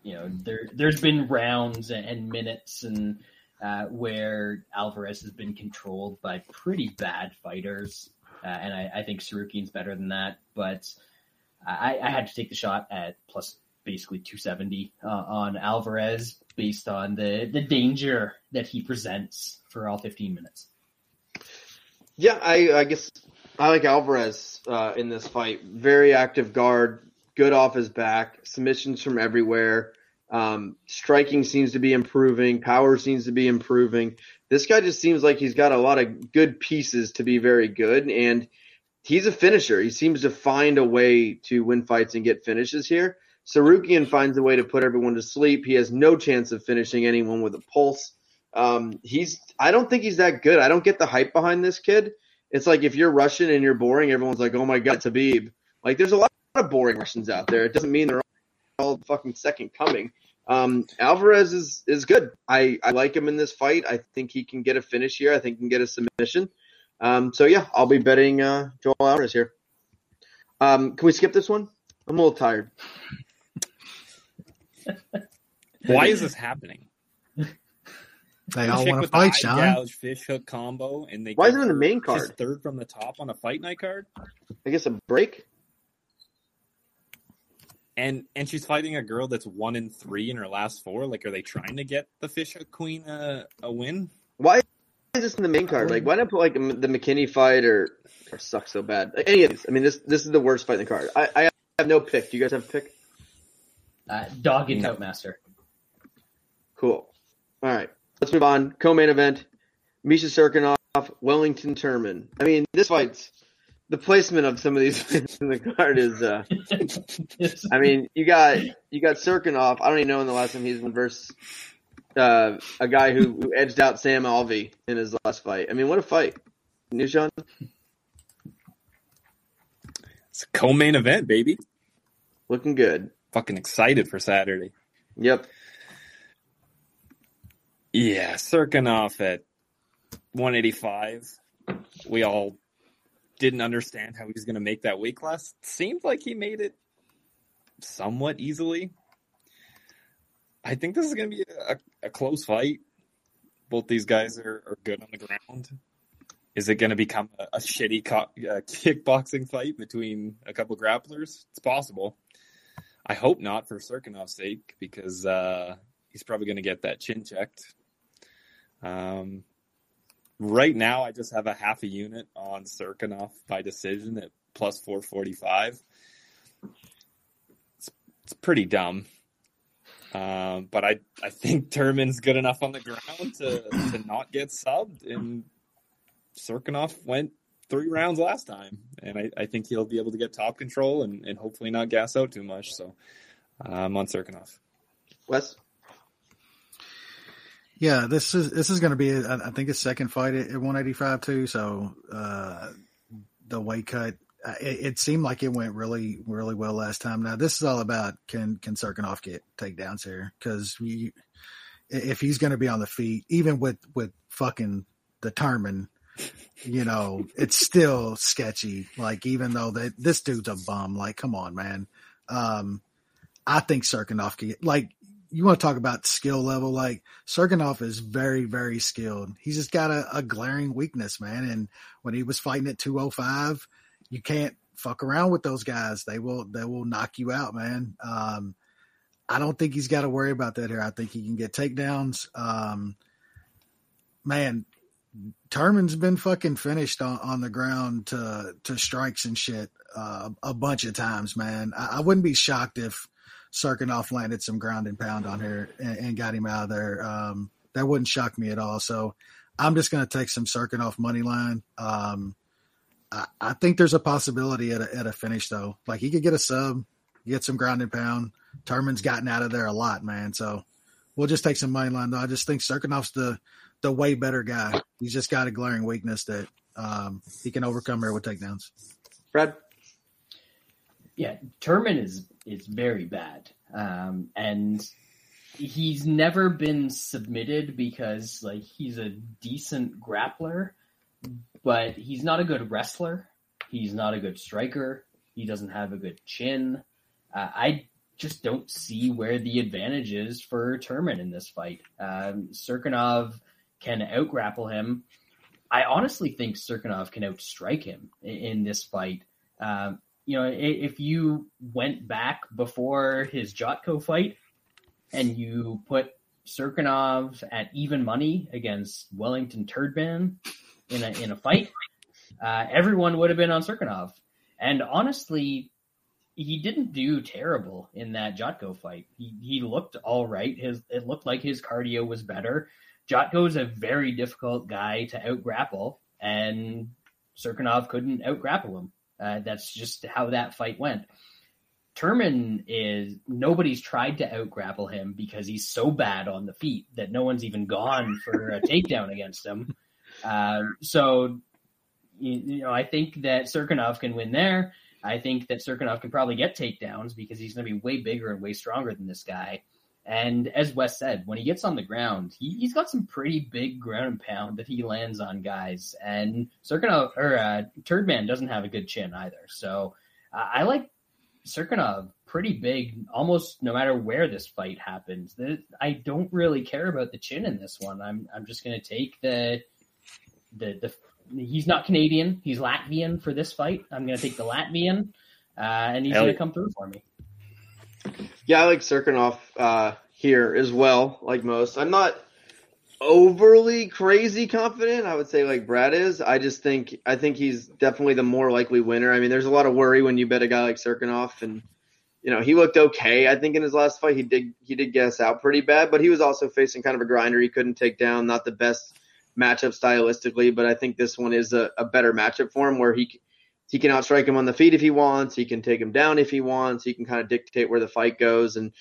[0.03, 3.21] you know there there's been rounds and minutes and
[3.63, 8.11] uh, where Alvarez has been controlled by pretty bad fighters,
[8.45, 10.39] uh, and I, I think Tsarukyan's better than that.
[10.55, 10.87] But
[11.67, 16.89] I, I had to take the shot at plus basically 270 uh, on Alvarez based
[16.89, 20.67] on the the danger that he presents for all 15 minutes.
[22.21, 23.11] Yeah, I, I guess
[23.59, 25.65] I like Alvarez uh, in this fight.
[25.65, 29.95] Very active guard, good off his back, submissions from everywhere.
[30.29, 32.61] Um, striking seems to be improving.
[32.61, 34.17] Power seems to be improving.
[34.51, 37.69] This guy just seems like he's got a lot of good pieces to be very
[37.69, 38.49] good, and
[39.03, 39.81] he's a finisher.
[39.81, 43.17] He seems to find a way to win fights and get finishes here.
[43.47, 45.65] Tsarukyan finds a way to put everyone to sleep.
[45.65, 48.13] He has no chance of finishing anyone with a pulse.
[48.53, 50.59] Um, he's I don't think he's that good.
[50.59, 52.13] I don't get the hype behind this kid.
[52.51, 55.53] It's like if you're Russian and you're boring, everyone's like, "Oh my god, Khabib!"
[55.85, 57.65] Like there's a lot of boring Russians out there.
[57.65, 58.23] It doesn't mean they're
[58.79, 60.13] all fucking second coming.
[60.49, 62.31] Um, Alvarez is is good.
[62.49, 63.85] I I like him in this fight.
[63.89, 65.33] I think he can get a finish here.
[65.33, 66.51] I think he can get a submission.
[67.01, 69.53] Um, so yeah, I'll be betting uh, Joel Alvarez here.
[70.61, 71.69] Um, can we skip this one?
[72.07, 72.71] I'm a little tired.
[75.87, 76.90] Why is this happening?
[78.55, 79.75] They all want to with the fight, eye Sean.
[79.75, 82.37] gouge fish hook combo, and they Why is give it in the main card?
[82.37, 84.07] third from the top on a fight night card,
[84.67, 85.47] I guess a break.
[87.97, 91.07] and and she's fighting a girl that's one in three in her last four.
[91.07, 94.09] Like, are they trying to get the fish hook queen a, a win?
[94.39, 94.59] Why
[95.15, 95.91] is this in the main card?
[95.91, 97.89] Like, why not put like the McKinney fight or
[98.33, 99.13] or suck so bad?
[99.17, 99.67] Like, any of these.
[99.69, 101.11] I mean, this this is the worst fight in the card.
[101.15, 102.31] I, I have no pick.
[102.31, 102.93] Do you guys have a pick?
[104.09, 104.91] Uh, dog and No.
[104.93, 105.39] Outmaster.
[106.77, 107.07] Cool.
[107.63, 107.91] All right,
[108.21, 108.73] let's move on.
[108.73, 109.47] Co-main event:
[110.05, 110.77] Misha Cirkunov,
[111.21, 112.29] Wellington Turman.
[112.41, 113.31] I mean, this fight's
[113.91, 116.23] the placement of some of these fights in the card is.
[116.23, 116.45] uh
[117.73, 118.59] I mean, you got
[118.91, 119.79] you got Cirkunov.
[119.81, 121.31] I don't even know when the last time he's been versus
[122.17, 125.69] uh, a guy who, who edged out Sam Alvey in his last fight.
[125.71, 126.37] I mean, what a fight!
[126.93, 127.23] New It's
[130.43, 131.59] a co-main event, baby.
[132.49, 133.11] Looking good.
[133.33, 134.73] Fucking excited for Saturday.
[135.17, 135.47] Yep.
[137.93, 139.43] Yeah, Cirkunov at
[140.33, 141.29] 185.
[142.09, 142.57] We all
[143.41, 145.55] didn't understand how he was going to make that weight class.
[145.63, 146.77] Seemed like he made it
[147.81, 148.91] somewhat easily.
[150.65, 152.81] I think this is going to be a, a close fight.
[153.69, 155.71] Both these guys are, are good on the ground.
[156.55, 160.77] Is it going to become a, a shitty co- uh, kickboxing fight between a couple
[160.77, 161.45] grapplers?
[161.51, 162.17] It's possible.
[163.07, 165.77] I hope not for Cirkunov's sake because uh,
[166.11, 167.75] he's probably going to get that chin checked.
[168.83, 169.45] Um,
[170.39, 174.81] right now, I just have a half a unit on Cirkunov by decision at plus
[174.81, 175.83] 445.
[177.79, 177.91] It's,
[178.25, 179.07] it's pretty dumb.
[180.13, 183.63] Um, but I, I think Turman's good enough on the ground to,
[183.93, 185.07] to not get subbed.
[185.07, 185.45] And
[186.37, 187.33] Cirkunov went
[187.69, 188.79] three rounds last time.
[189.03, 191.89] And I, I think he'll be able to get top control and, and hopefully not
[191.89, 192.75] gas out too much.
[192.75, 192.95] So
[193.61, 194.59] I'm on Cirkunov.
[195.29, 195.55] Wes.
[197.81, 200.61] Yeah, this is this is going to be, I think, his second fight at, at
[200.61, 201.47] 185 too.
[201.47, 202.69] So uh,
[203.49, 204.17] the weight cut,
[204.61, 207.23] it, it seemed like it went really, really well last time.
[207.23, 210.77] Now this is all about can can Cirkunov get takedowns here because
[211.89, 214.85] if he's going to be on the feet, even with with fucking
[215.23, 215.89] the determined,
[216.63, 218.89] you know, it's still sketchy.
[218.99, 221.87] Like even though that this dude's a bum, like come on, man.
[222.29, 222.83] Um,
[223.47, 224.91] I think Cirkunov can like
[225.31, 226.73] you want to talk about skill level.
[226.73, 229.31] Like Cirkunov is very, very skilled.
[229.41, 231.49] He's just got a, a glaring weakness, man.
[231.49, 231.69] And
[232.03, 233.67] when he was fighting at 205,
[234.09, 236.05] you can't fuck around with those guys.
[236.05, 237.95] They will, they will knock you out, man.
[238.03, 238.55] Um,
[239.29, 240.81] I don't think he's got to worry about that here.
[240.81, 242.29] I think he can get takedowns.
[242.35, 242.97] Um,
[244.25, 244.65] man,
[245.51, 250.55] Turman's been fucking finished on, on the ground to, to strikes and shit, uh, a
[250.55, 251.73] bunch of times, man.
[251.77, 253.09] I, I wouldn't be shocked if,
[253.53, 257.05] Cirkunov landed some ground and pound on her and, and got him out of there.
[257.05, 258.81] Um, that wouldn't shock me at all.
[258.81, 259.15] So
[259.59, 261.63] I'm just going to take some Cirkunov money line.
[261.79, 262.35] Um,
[263.13, 265.77] I, I, think there's a possibility at a, at a finish though.
[265.87, 266.85] Like he could get a sub,
[267.27, 268.33] get some ground and pound.
[268.65, 270.33] Turman's gotten out of there a lot, man.
[270.33, 270.65] So
[271.17, 272.19] we'll just take some money line though.
[272.19, 273.39] I just think Cirkunov's the,
[273.83, 274.81] the way better guy.
[274.99, 276.47] He's just got a glaring weakness that
[276.77, 278.71] um, he can overcome here with takedowns.
[279.33, 279.55] Brad.
[281.21, 284.83] Yeah, Turman is is very bad, um, and
[285.53, 289.11] he's never been submitted because like he's a
[289.43, 290.71] decent grappler,
[291.63, 293.29] but he's not a good wrestler.
[293.71, 295.05] He's not a good striker.
[295.35, 296.83] He doesn't have a good chin.
[297.37, 301.83] Uh, I just don't see where the advantage is for Turman in this fight.
[301.99, 303.39] Um, Cirkunov
[303.79, 305.05] can outgrapple him.
[305.71, 309.25] I honestly think Cirkunov can outstrike him in, in this fight.
[309.61, 314.37] Um, you know, if you went back before his Jotko fight
[315.13, 316.11] and you put
[316.47, 320.37] Cirkunov at even money against Wellington Turdman
[320.89, 321.71] in a in a fight,
[322.43, 324.13] uh, everyone would have been on Cirkunov.
[324.59, 325.71] And honestly,
[326.35, 329.07] he didn't do terrible in that Jotko fight.
[329.17, 330.59] He he looked all right.
[330.59, 332.69] His it looked like his cardio was better.
[333.11, 336.91] Jotko is a very difficult guy to out grapple, and
[337.37, 338.93] Serkinov couldn't out grapple him.
[339.21, 341.05] Uh, that's just how that fight went.
[341.97, 346.87] Turman is nobody's tried to out grapple him because he's so bad on the feet
[346.97, 349.75] that no one's even gone for a takedown against him.
[350.25, 351.41] Um, so,
[352.19, 354.73] you, you, know, I think that Cirkunov can win there.
[355.03, 358.33] I think that Cirkunov can probably get takedowns because he's going to be way bigger
[358.33, 359.63] and way stronger than this guy.
[360.11, 363.49] And as Wes said, when he gets on the ground, he, has got some pretty
[363.49, 365.95] big ground and pound that he lands on guys.
[366.05, 369.47] And Cirkunov or uh, Turdman doesn't have a good chin either.
[369.47, 369.95] So
[370.37, 370.91] uh, I like
[371.47, 375.37] Cirkunov pretty big, almost no matter where this fight happens.
[375.81, 378.03] I don't really care about the chin in this one.
[378.03, 379.63] I'm I'm just going to take the
[380.57, 381.41] the the.
[381.41, 382.41] He's not Canadian.
[382.43, 383.85] He's Latvian for this fight.
[383.93, 385.11] I'm going to take the Latvian,
[385.57, 387.05] uh, and he's going to come through for me.
[388.47, 391.79] Yeah, I like Cirkunov uh, here as well, like most.
[391.79, 392.17] I'm not
[393.01, 395.07] overly crazy confident.
[395.07, 396.21] I would say like Brad is.
[396.21, 399.13] I just think I think he's definitely the more likely winner.
[399.13, 401.63] I mean, there's a lot of worry when you bet a guy like Cirkunov, and
[402.23, 403.29] you know he looked okay.
[403.29, 406.01] I think in his last fight he did he did us out pretty bad, but
[406.01, 407.41] he was also facing kind of a grinder.
[407.41, 408.27] He couldn't take down.
[408.27, 408.99] Not the best
[409.39, 412.93] matchup stylistically, but I think this one is a, a better matchup for him where
[412.93, 413.21] he
[413.71, 415.37] he can outstrike him on the feet if he wants.
[415.37, 416.85] He can take him down if he wants.
[416.85, 418.57] He can kind of dictate where the fight goes.
[418.57, 418.73] And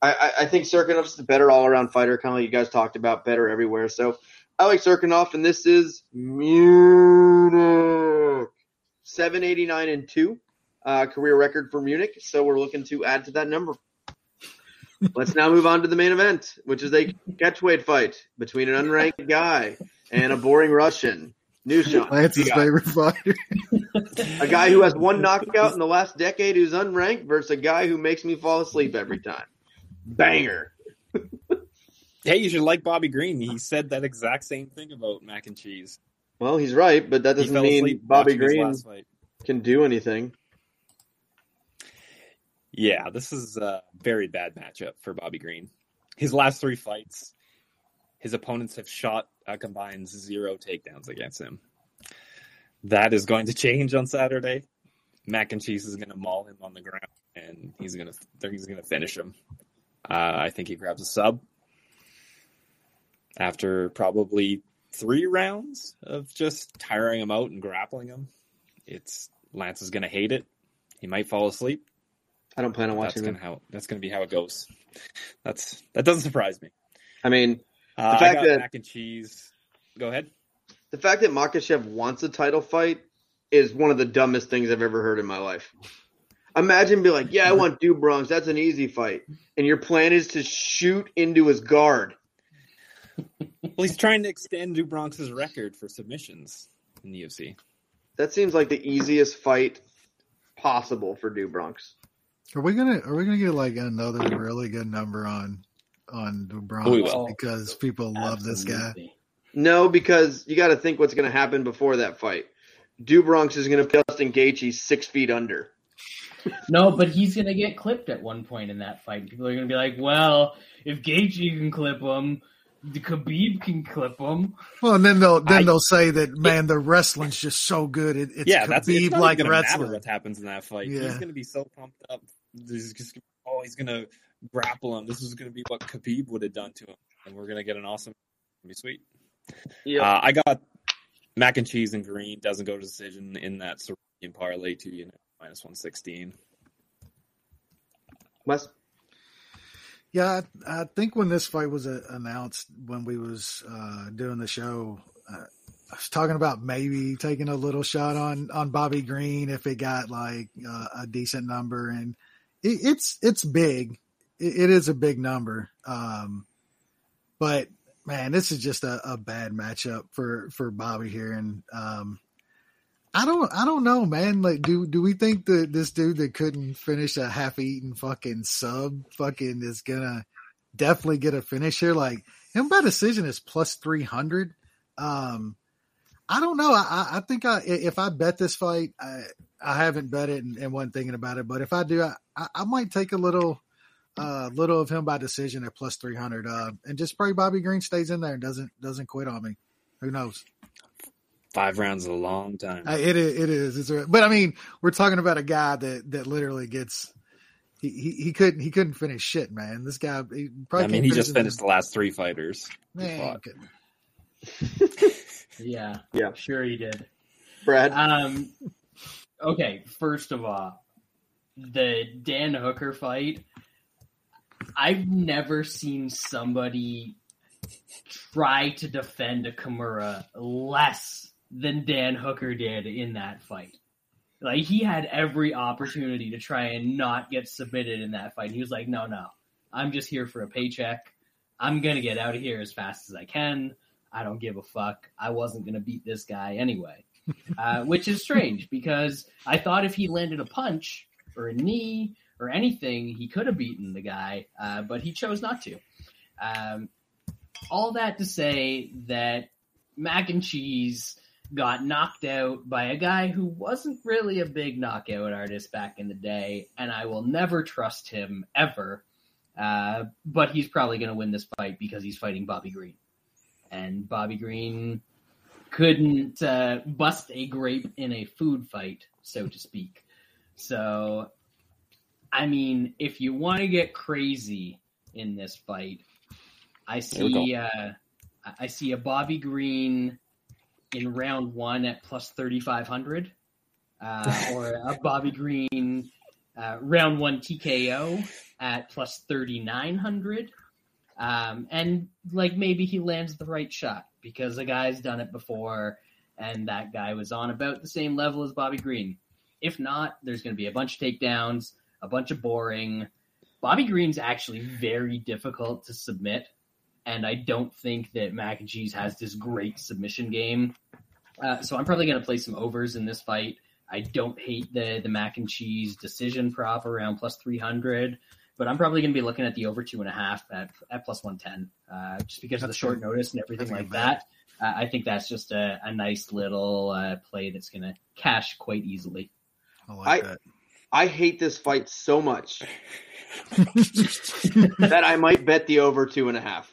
[0.00, 2.94] I, I think Cirkunov's a better all around fighter, kind of like you guys talked
[2.94, 3.88] about, better everywhere.
[3.88, 4.18] So
[4.56, 7.56] I like Cirkunov, and this is Munich.
[9.02, 10.38] 789 and 2
[10.84, 12.18] uh, career record for Munich.
[12.20, 13.74] So we're looking to add to that number.
[15.14, 18.86] Let's now move on to the main event, which is a catchweight fight between an
[18.86, 19.76] unranked guy
[20.10, 21.34] and a boring Russian.
[21.66, 22.10] Nushan.
[22.10, 23.34] Lance's favorite fighter.
[24.40, 27.88] a guy who has one knockout in the last decade who's unranked versus a guy
[27.88, 29.46] who makes me fall asleep every time.
[30.04, 30.72] Banger.
[32.24, 33.40] hey, you should like Bobby Green.
[33.40, 35.98] He said that exact same thing about mac and cheese.
[36.38, 38.74] Well, he's right, but that doesn't mean Bobby Green
[39.44, 40.32] can do anything.
[42.72, 45.70] Yeah, this is a very bad matchup for Bobby Green.
[46.16, 47.34] His last three fights,
[48.26, 51.60] his opponents have shot a combined zero takedowns against him.
[52.82, 54.64] That is going to change on Saturday.
[55.28, 58.50] Mac and Cheese is going to maul him on the ground, and he's going to
[58.50, 59.32] he's going to finish him.
[60.10, 61.40] Uh, I think he grabs a sub
[63.38, 68.26] after probably three rounds of just tiring him out and grappling him.
[68.88, 70.46] It's Lance is going to hate it.
[71.00, 71.88] He might fall asleep.
[72.56, 73.22] I don't plan on watching.
[73.22, 74.66] That's going to how that's going to be how it goes.
[75.44, 76.70] That's that doesn't surprise me.
[77.22, 77.60] I mean,
[77.96, 79.50] uh, the fact that mac and cheese.
[79.98, 80.30] Go ahead.
[80.90, 83.00] The fact that Makhachev wants a title fight
[83.50, 85.72] is one of the dumbest things I've ever heard in my life.
[86.56, 88.28] Imagine be like, yeah, I want Do Bronx.
[88.28, 89.22] That's an easy fight,
[89.56, 92.14] and your plan is to shoot into his guard.
[93.38, 96.68] well, he's trying to extend Do Bronx's record for submissions
[97.04, 97.56] in the UFC.
[98.16, 99.80] That seems like the easiest fight
[100.56, 101.94] possible for Do Bronx.
[102.54, 105.64] Are we gonna Are we gonna get like another really good number on
[106.12, 108.92] on Do Bronx because people love this guy?
[109.54, 112.46] No, because you got to think what's going to happen before that fight.
[113.02, 115.70] Do Bronx is going to put Justin Gaethje six feet under.
[116.68, 119.28] no, but he's going to get clipped at one point in that fight.
[119.28, 122.42] People are going to be like, "Well, if Gaethje can clip him,
[122.84, 126.66] the Khabib can clip him." Well, and then they'll then I, they'll say that man,
[126.66, 128.16] the wrestling's just so good.
[128.16, 129.92] It, it's yeah, Khabib that's it's like wrestling.
[129.92, 130.88] What happens in that fight?
[130.88, 131.02] Yeah.
[131.02, 132.22] He's going to be so pumped up.
[132.68, 134.06] He's just, oh, he's going to
[134.52, 135.06] grapple him.
[135.06, 136.96] This is going to be what Khabib would have done to him,
[137.26, 138.12] and we're going to get an awesome.
[138.66, 139.00] Be sweet.
[139.84, 140.60] Yeah, uh, I got
[141.36, 145.06] mac and cheese and green doesn't go to decision in that Saronian parlay to you
[145.06, 146.32] know minus one sixteen.
[148.44, 148.68] Wes.
[150.12, 154.38] Yeah, I, I, think when this fight was uh, announced, when we was uh, doing
[154.38, 154.98] the show,
[155.30, 155.44] uh,
[155.92, 159.76] I was talking about maybe taking a little shot on on Bobby Green if it
[159.76, 162.16] got like uh, a decent number, and
[162.62, 163.98] it, it's it's big.
[164.38, 166.46] It, it is a big number, um,
[167.38, 167.68] but
[168.06, 172.20] man, this is just a, a bad matchup for for Bobby here, and um,
[173.12, 174.42] I don't I don't know, man.
[174.42, 178.44] Like, do do we think that this dude that couldn't finish a half eaten fucking
[178.44, 180.24] sub fucking is gonna
[180.74, 181.94] definitely get a finish here?
[181.94, 184.54] Like, him by decision is plus three hundred.
[184.98, 185.56] Um,
[186.28, 186.72] I don't know.
[186.72, 189.22] I, I think I if I bet this fight, I,
[189.60, 191.46] I haven't bet it and, and wasn't thinking about it.
[191.46, 193.62] But if I do, I, I might take a little,
[194.18, 197.60] uh, little of him by decision at plus three hundred, uh, and just pray Bobby
[197.60, 199.56] Green stays in there and doesn't doesn't quit on me.
[200.00, 200.44] Who knows?
[201.54, 202.84] Five rounds is a long time.
[202.86, 203.34] Uh, it is.
[203.38, 203.76] It is.
[203.78, 207.12] It's a, but I mean, we're talking about a guy that that literally gets.
[207.80, 209.84] He, he, he couldn't he couldn't finish shit, man.
[209.84, 210.22] This guy.
[210.34, 212.68] He probably I mean, he just finished the- the last three fighters.
[212.94, 213.42] Man, fought.
[215.58, 216.00] Yeah.
[216.12, 216.32] Yeah.
[216.34, 217.06] Sure he did.
[217.64, 217.92] Brad.
[217.92, 218.50] Um,
[219.40, 220.84] okay, first of all,
[221.56, 223.44] the Dan Hooker fight.
[224.76, 227.16] I've never seen somebody
[228.32, 233.76] try to defend a Kimura less than Dan Hooker did in that fight.
[234.40, 238.52] Like he had every opportunity to try and not get submitted in that fight.
[238.52, 239.28] He was like, "No, no,
[239.72, 241.12] I'm just here for a paycheck.
[241.58, 243.74] I'm gonna get out of here as fast as I can.
[244.12, 245.08] I don't give a fuck.
[245.18, 247.04] I wasn't gonna beat this guy anyway."
[247.58, 252.14] uh, which is strange because I thought if he landed a punch or a knee
[252.38, 255.78] or anything, he could have beaten the guy, uh, but he chose not to.
[256.40, 256.88] Um,
[257.70, 259.48] all that to say that
[259.96, 261.18] Mac and Cheese
[261.54, 266.08] got knocked out by a guy who wasn't really a big knockout artist back in
[266.08, 269.04] the day, and I will never trust him ever.
[269.56, 272.94] Uh, but he's probably going to win this fight because he's fighting Bobby Green.
[273.70, 275.00] And Bobby Green
[275.70, 280.04] couldn't uh, bust a grape in a food fight, so to speak.
[280.56, 281.30] So,
[282.36, 284.78] I mean, if you want to get crazy
[285.14, 286.00] in this fight,
[286.86, 287.92] I see uh,
[288.60, 290.18] I- see a Bobby Green
[290.94, 293.32] in round one at plus thirty five hundred,
[294.02, 296.10] uh, or a Bobby Green
[296.58, 298.22] uh, round one TKO
[298.60, 300.50] at plus thirty nine hundred.
[301.18, 305.96] Um, and like maybe he lands the right shot because a guy's done it before
[306.36, 309.16] and that guy was on about the same level as Bobby Green.
[309.62, 313.06] If not, there's going to be a bunch of takedowns, a bunch of boring.
[313.60, 316.46] Bobby Green's actually very difficult to submit,
[317.04, 320.74] and I don't think that Mac and Cheese has this great submission game.
[321.42, 323.56] Uh, so I'm probably going to play some overs in this fight.
[323.90, 328.18] I don't hate the the Mac and Cheese decision prop around plus 300
[328.56, 330.70] but I'm probably going to be looking at the over two and a half at,
[330.90, 333.90] at plus 110, uh, just because of the short a- notice and everything that's like
[333.90, 334.24] that.
[334.60, 338.56] Uh, I think that's just a, a nice little uh, play that's going to cash
[338.56, 339.30] quite easily.
[339.88, 340.38] I like I- that.
[340.92, 342.60] I hate this fight so much
[343.56, 346.70] that I might bet the over two and a half.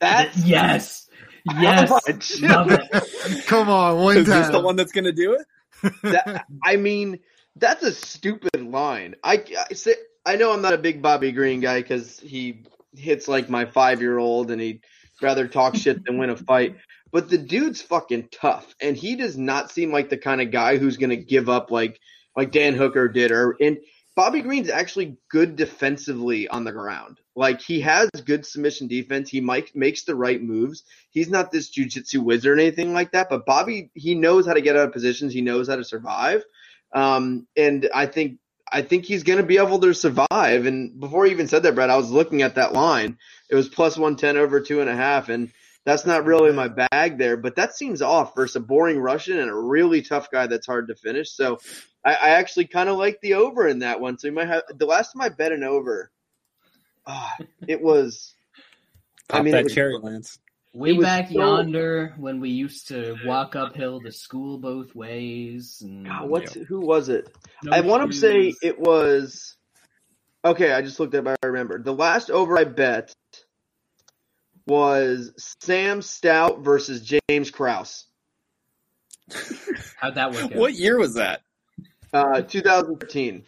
[0.00, 1.08] That's yes,
[1.44, 2.40] yes, much?
[2.40, 3.46] love it.
[3.46, 5.92] Come on, one Is this the one that's going to do it?
[6.02, 7.20] that, I mean,
[7.56, 9.14] that's a stupid line.
[9.22, 9.94] I, I say
[10.24, 12.64] I know I'm not a big Bobby Green guy because he
[12.96, 14.82] hits like my five year old and he'd
[15.20, 16.76] rather talk shit than win a fight.
[17.10, 20.78] But the dude's fucking tough, and he does not seem like the kind of guy
[20.78, 22.00] who's going to give up like
[22.36, 23.30] like Dan Hooker did.
[23.30, 23.78] Or and
[24.14, 27.18] Bobby Green's actually good defensively on the ground.
[27.34, 29.30] Like he has good submission defense.
[29.30, 30.84] He might makes the right moves.
[31.10, 33.28] He's not this jujitsu wizard or anything like that.
[33.30, 35.32] But Bobby, he knows how to get out of positions.
[35.32, 36.44] He knows how to survive.
[36.92, 38.38] Um, and I think
[38.70, 40.66] I think he's going to be able to survive.
[40.66, 43.18] And before you even said that, Brad, I was looking at that line.
[43.50, 45.52] It was plus one ten over two and a half, and
[45.84, 47.36] that's not really my bag there.
[47.36, 50.88] But that seems off versus a boring Russian and a really tough guy that's hard
[50.88, 51.30] to finish.
[51.32, 51.58] So
[52.04, 54.18] I, I actually kind of like the over in that one.
[54.18, 56.10] So you might have the last time I bet an over.
[57.06, 57.36] ah,
[57.66, 58.34] it was.
[59.28, 60.38] Pop I mean, that was- cherry, Lance.
[60.74, 65.82] Way back so- yonder when we used to walk uphill to school both ways.
[65.84, 67.28] And God, what's who was it?
[67.62, 69.56] no I want to say it was.
[70.44, 71.28] Okay, I just looked up.
[71.28, 73.14] I remember the last over I bet
[74.66, 78.06] was Sam Stout versus James Krause,
[79.96, 80.54] How'd that work out?
[80.54, 81.42] What year was that?
[82.12, 83.44] uh, 2013.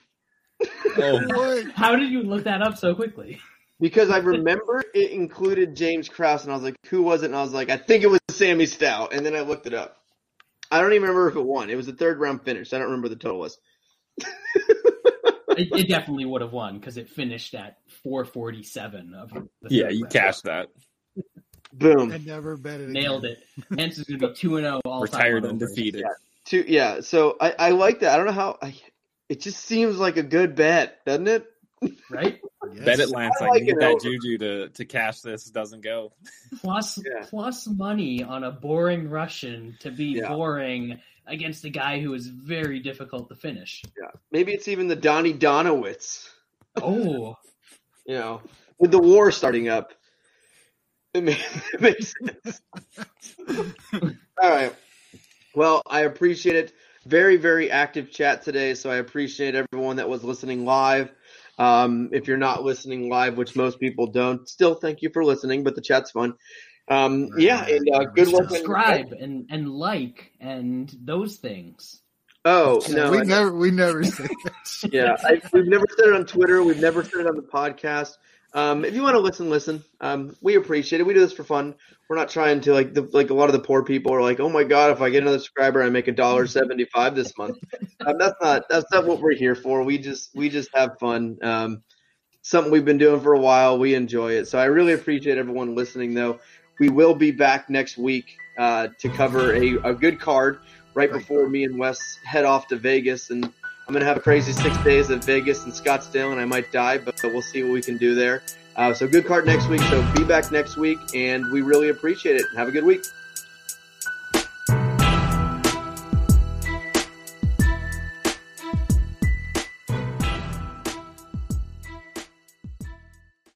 [0.96, 1.70] Oh, What?
[1.74, 3.40] How did you look that up so quickly?
[3.80, 7.36] Because I remember it included James Krause, and I was like, "Who was it?" And
[7.36, 9.96] I was like, "I think it was Sammy Stout." And then I looked it up.
[10.70, 11.68] I don't even remember if it won.
[11.70, 12.72] It was a third round finish.
[12.72, 13.58] I don't remember what the total was.
[15.56, 20.02] It, it definitely would have won because it finished at 447 of the yeah, you
[20.02, 20.12] round.
[20.12, 20.66] cashed that.
[21.78, 22.12] Boom.
[22.12, 22.88] And never bet it.
[22.88, 23.36] Nailed again.
[23.70, 23.78] it.
[23.78, 25.50] Hence is going to be two and oh zero all Retired time.
[25.50, 25.68] on overs.
[25.70, 26.00] undefeated.
[26.02, 26.08] Yeah.
[26.44, 27.00] Two, yeah.
[27.00, 28.12] So I, I like that.
[28.12, 28.58] I don't know how.
[28.62, 28.74] I,
[29.28, 31.46] it just seems like a good bet, doesn't it?
[32.10, 32.40] right?
[32.74, 32.84] Yes.
[32.84, 33.34] Bet it, Lance.
[33.40, 34.00] I I, like need it that over.
[34.00, 35.44] juju to to cash this.
[35.46, 36.12] Doesn't go.
[36.60, 37.24] Plus, Yeah.
[37.28, 40.28] plus money on a boring Russian to be Yeah.
[40.28, 43.82] boring against a guy who is very difficult to finish.
[44.00, 44.10] Yeah.
[44.30, 46.28] Maybe it's even the Donnie Donowitz.
[46.76, 47.36] Oh,
[48.06, 48.42] You know,
[48.78, 49.92] with the war starting up.
[51.14, 51.32] It, ma-
[51.74, 52.60] it makes sense.
[54.42, 54.74] All right.
[55.54, 56.72] Well, I appreciate it.
[57.06, 58.74] Very, very active chat today.
[58.74, 61.12] So I appreciate everyone that was listening live.
[61.58, 65.62] Um, if you're not listening live, which most people don't, still thank you for listening,
[65.62, 66.34] but the chat's fun.
[66.88, 68.42] Um, yeah, and uh, good luck.
[68.42, 72.00] on- subscribe and, and like and those things.
[72.44, 73.10] Oh, no.
[73.10, 74.92] we I- never we never say that.
[74.92, 76.62] yeah, I, we've never said it on Twitter.
[76.62, 78.18] We've never said it on the podcast.
[78.54, 79.82] Um, if you want to listen, listen.
[80.00, 81.04] Um, we appreciate it.
[81.04, 81.74] We do this for fun.
[82.08, 84.38] We're not trying to like the like a lot of the poor people are like,
[84.38, 87.36] oh my god, if I get another subscriber, I make a dollar seventy five this
[87.36, 87.58] month.
[88.06, 89.82] Um, that's not that's not what we're here for.
[89.82, 91.38] We just we just have fun.
[91.40, 91.82] Um,
[92.42, 93.78] something we've been doing for a while.
[93.78, 94.46] We enjoy it.
[94.46, 96.12] So I really appreciate everyone listening.
[96.12, 96.38] Though
[96.78, 100.58] we will be back next week uh, to cover a, a good card
[100.92, 103.50] right before me and Wes head off to Vegas and.
[103.86, 106.98] I'm gonna have a crazy six days at Vegas and Scottsdale, and I might die,
[106.98, 108.42] but we'll see what we can do there.
[108.76, 109.82] Uh, so good card next week.
[109.82, 112.46] So be back next week, and we really appreciate it.
[112.56, 113.04] Have a good week.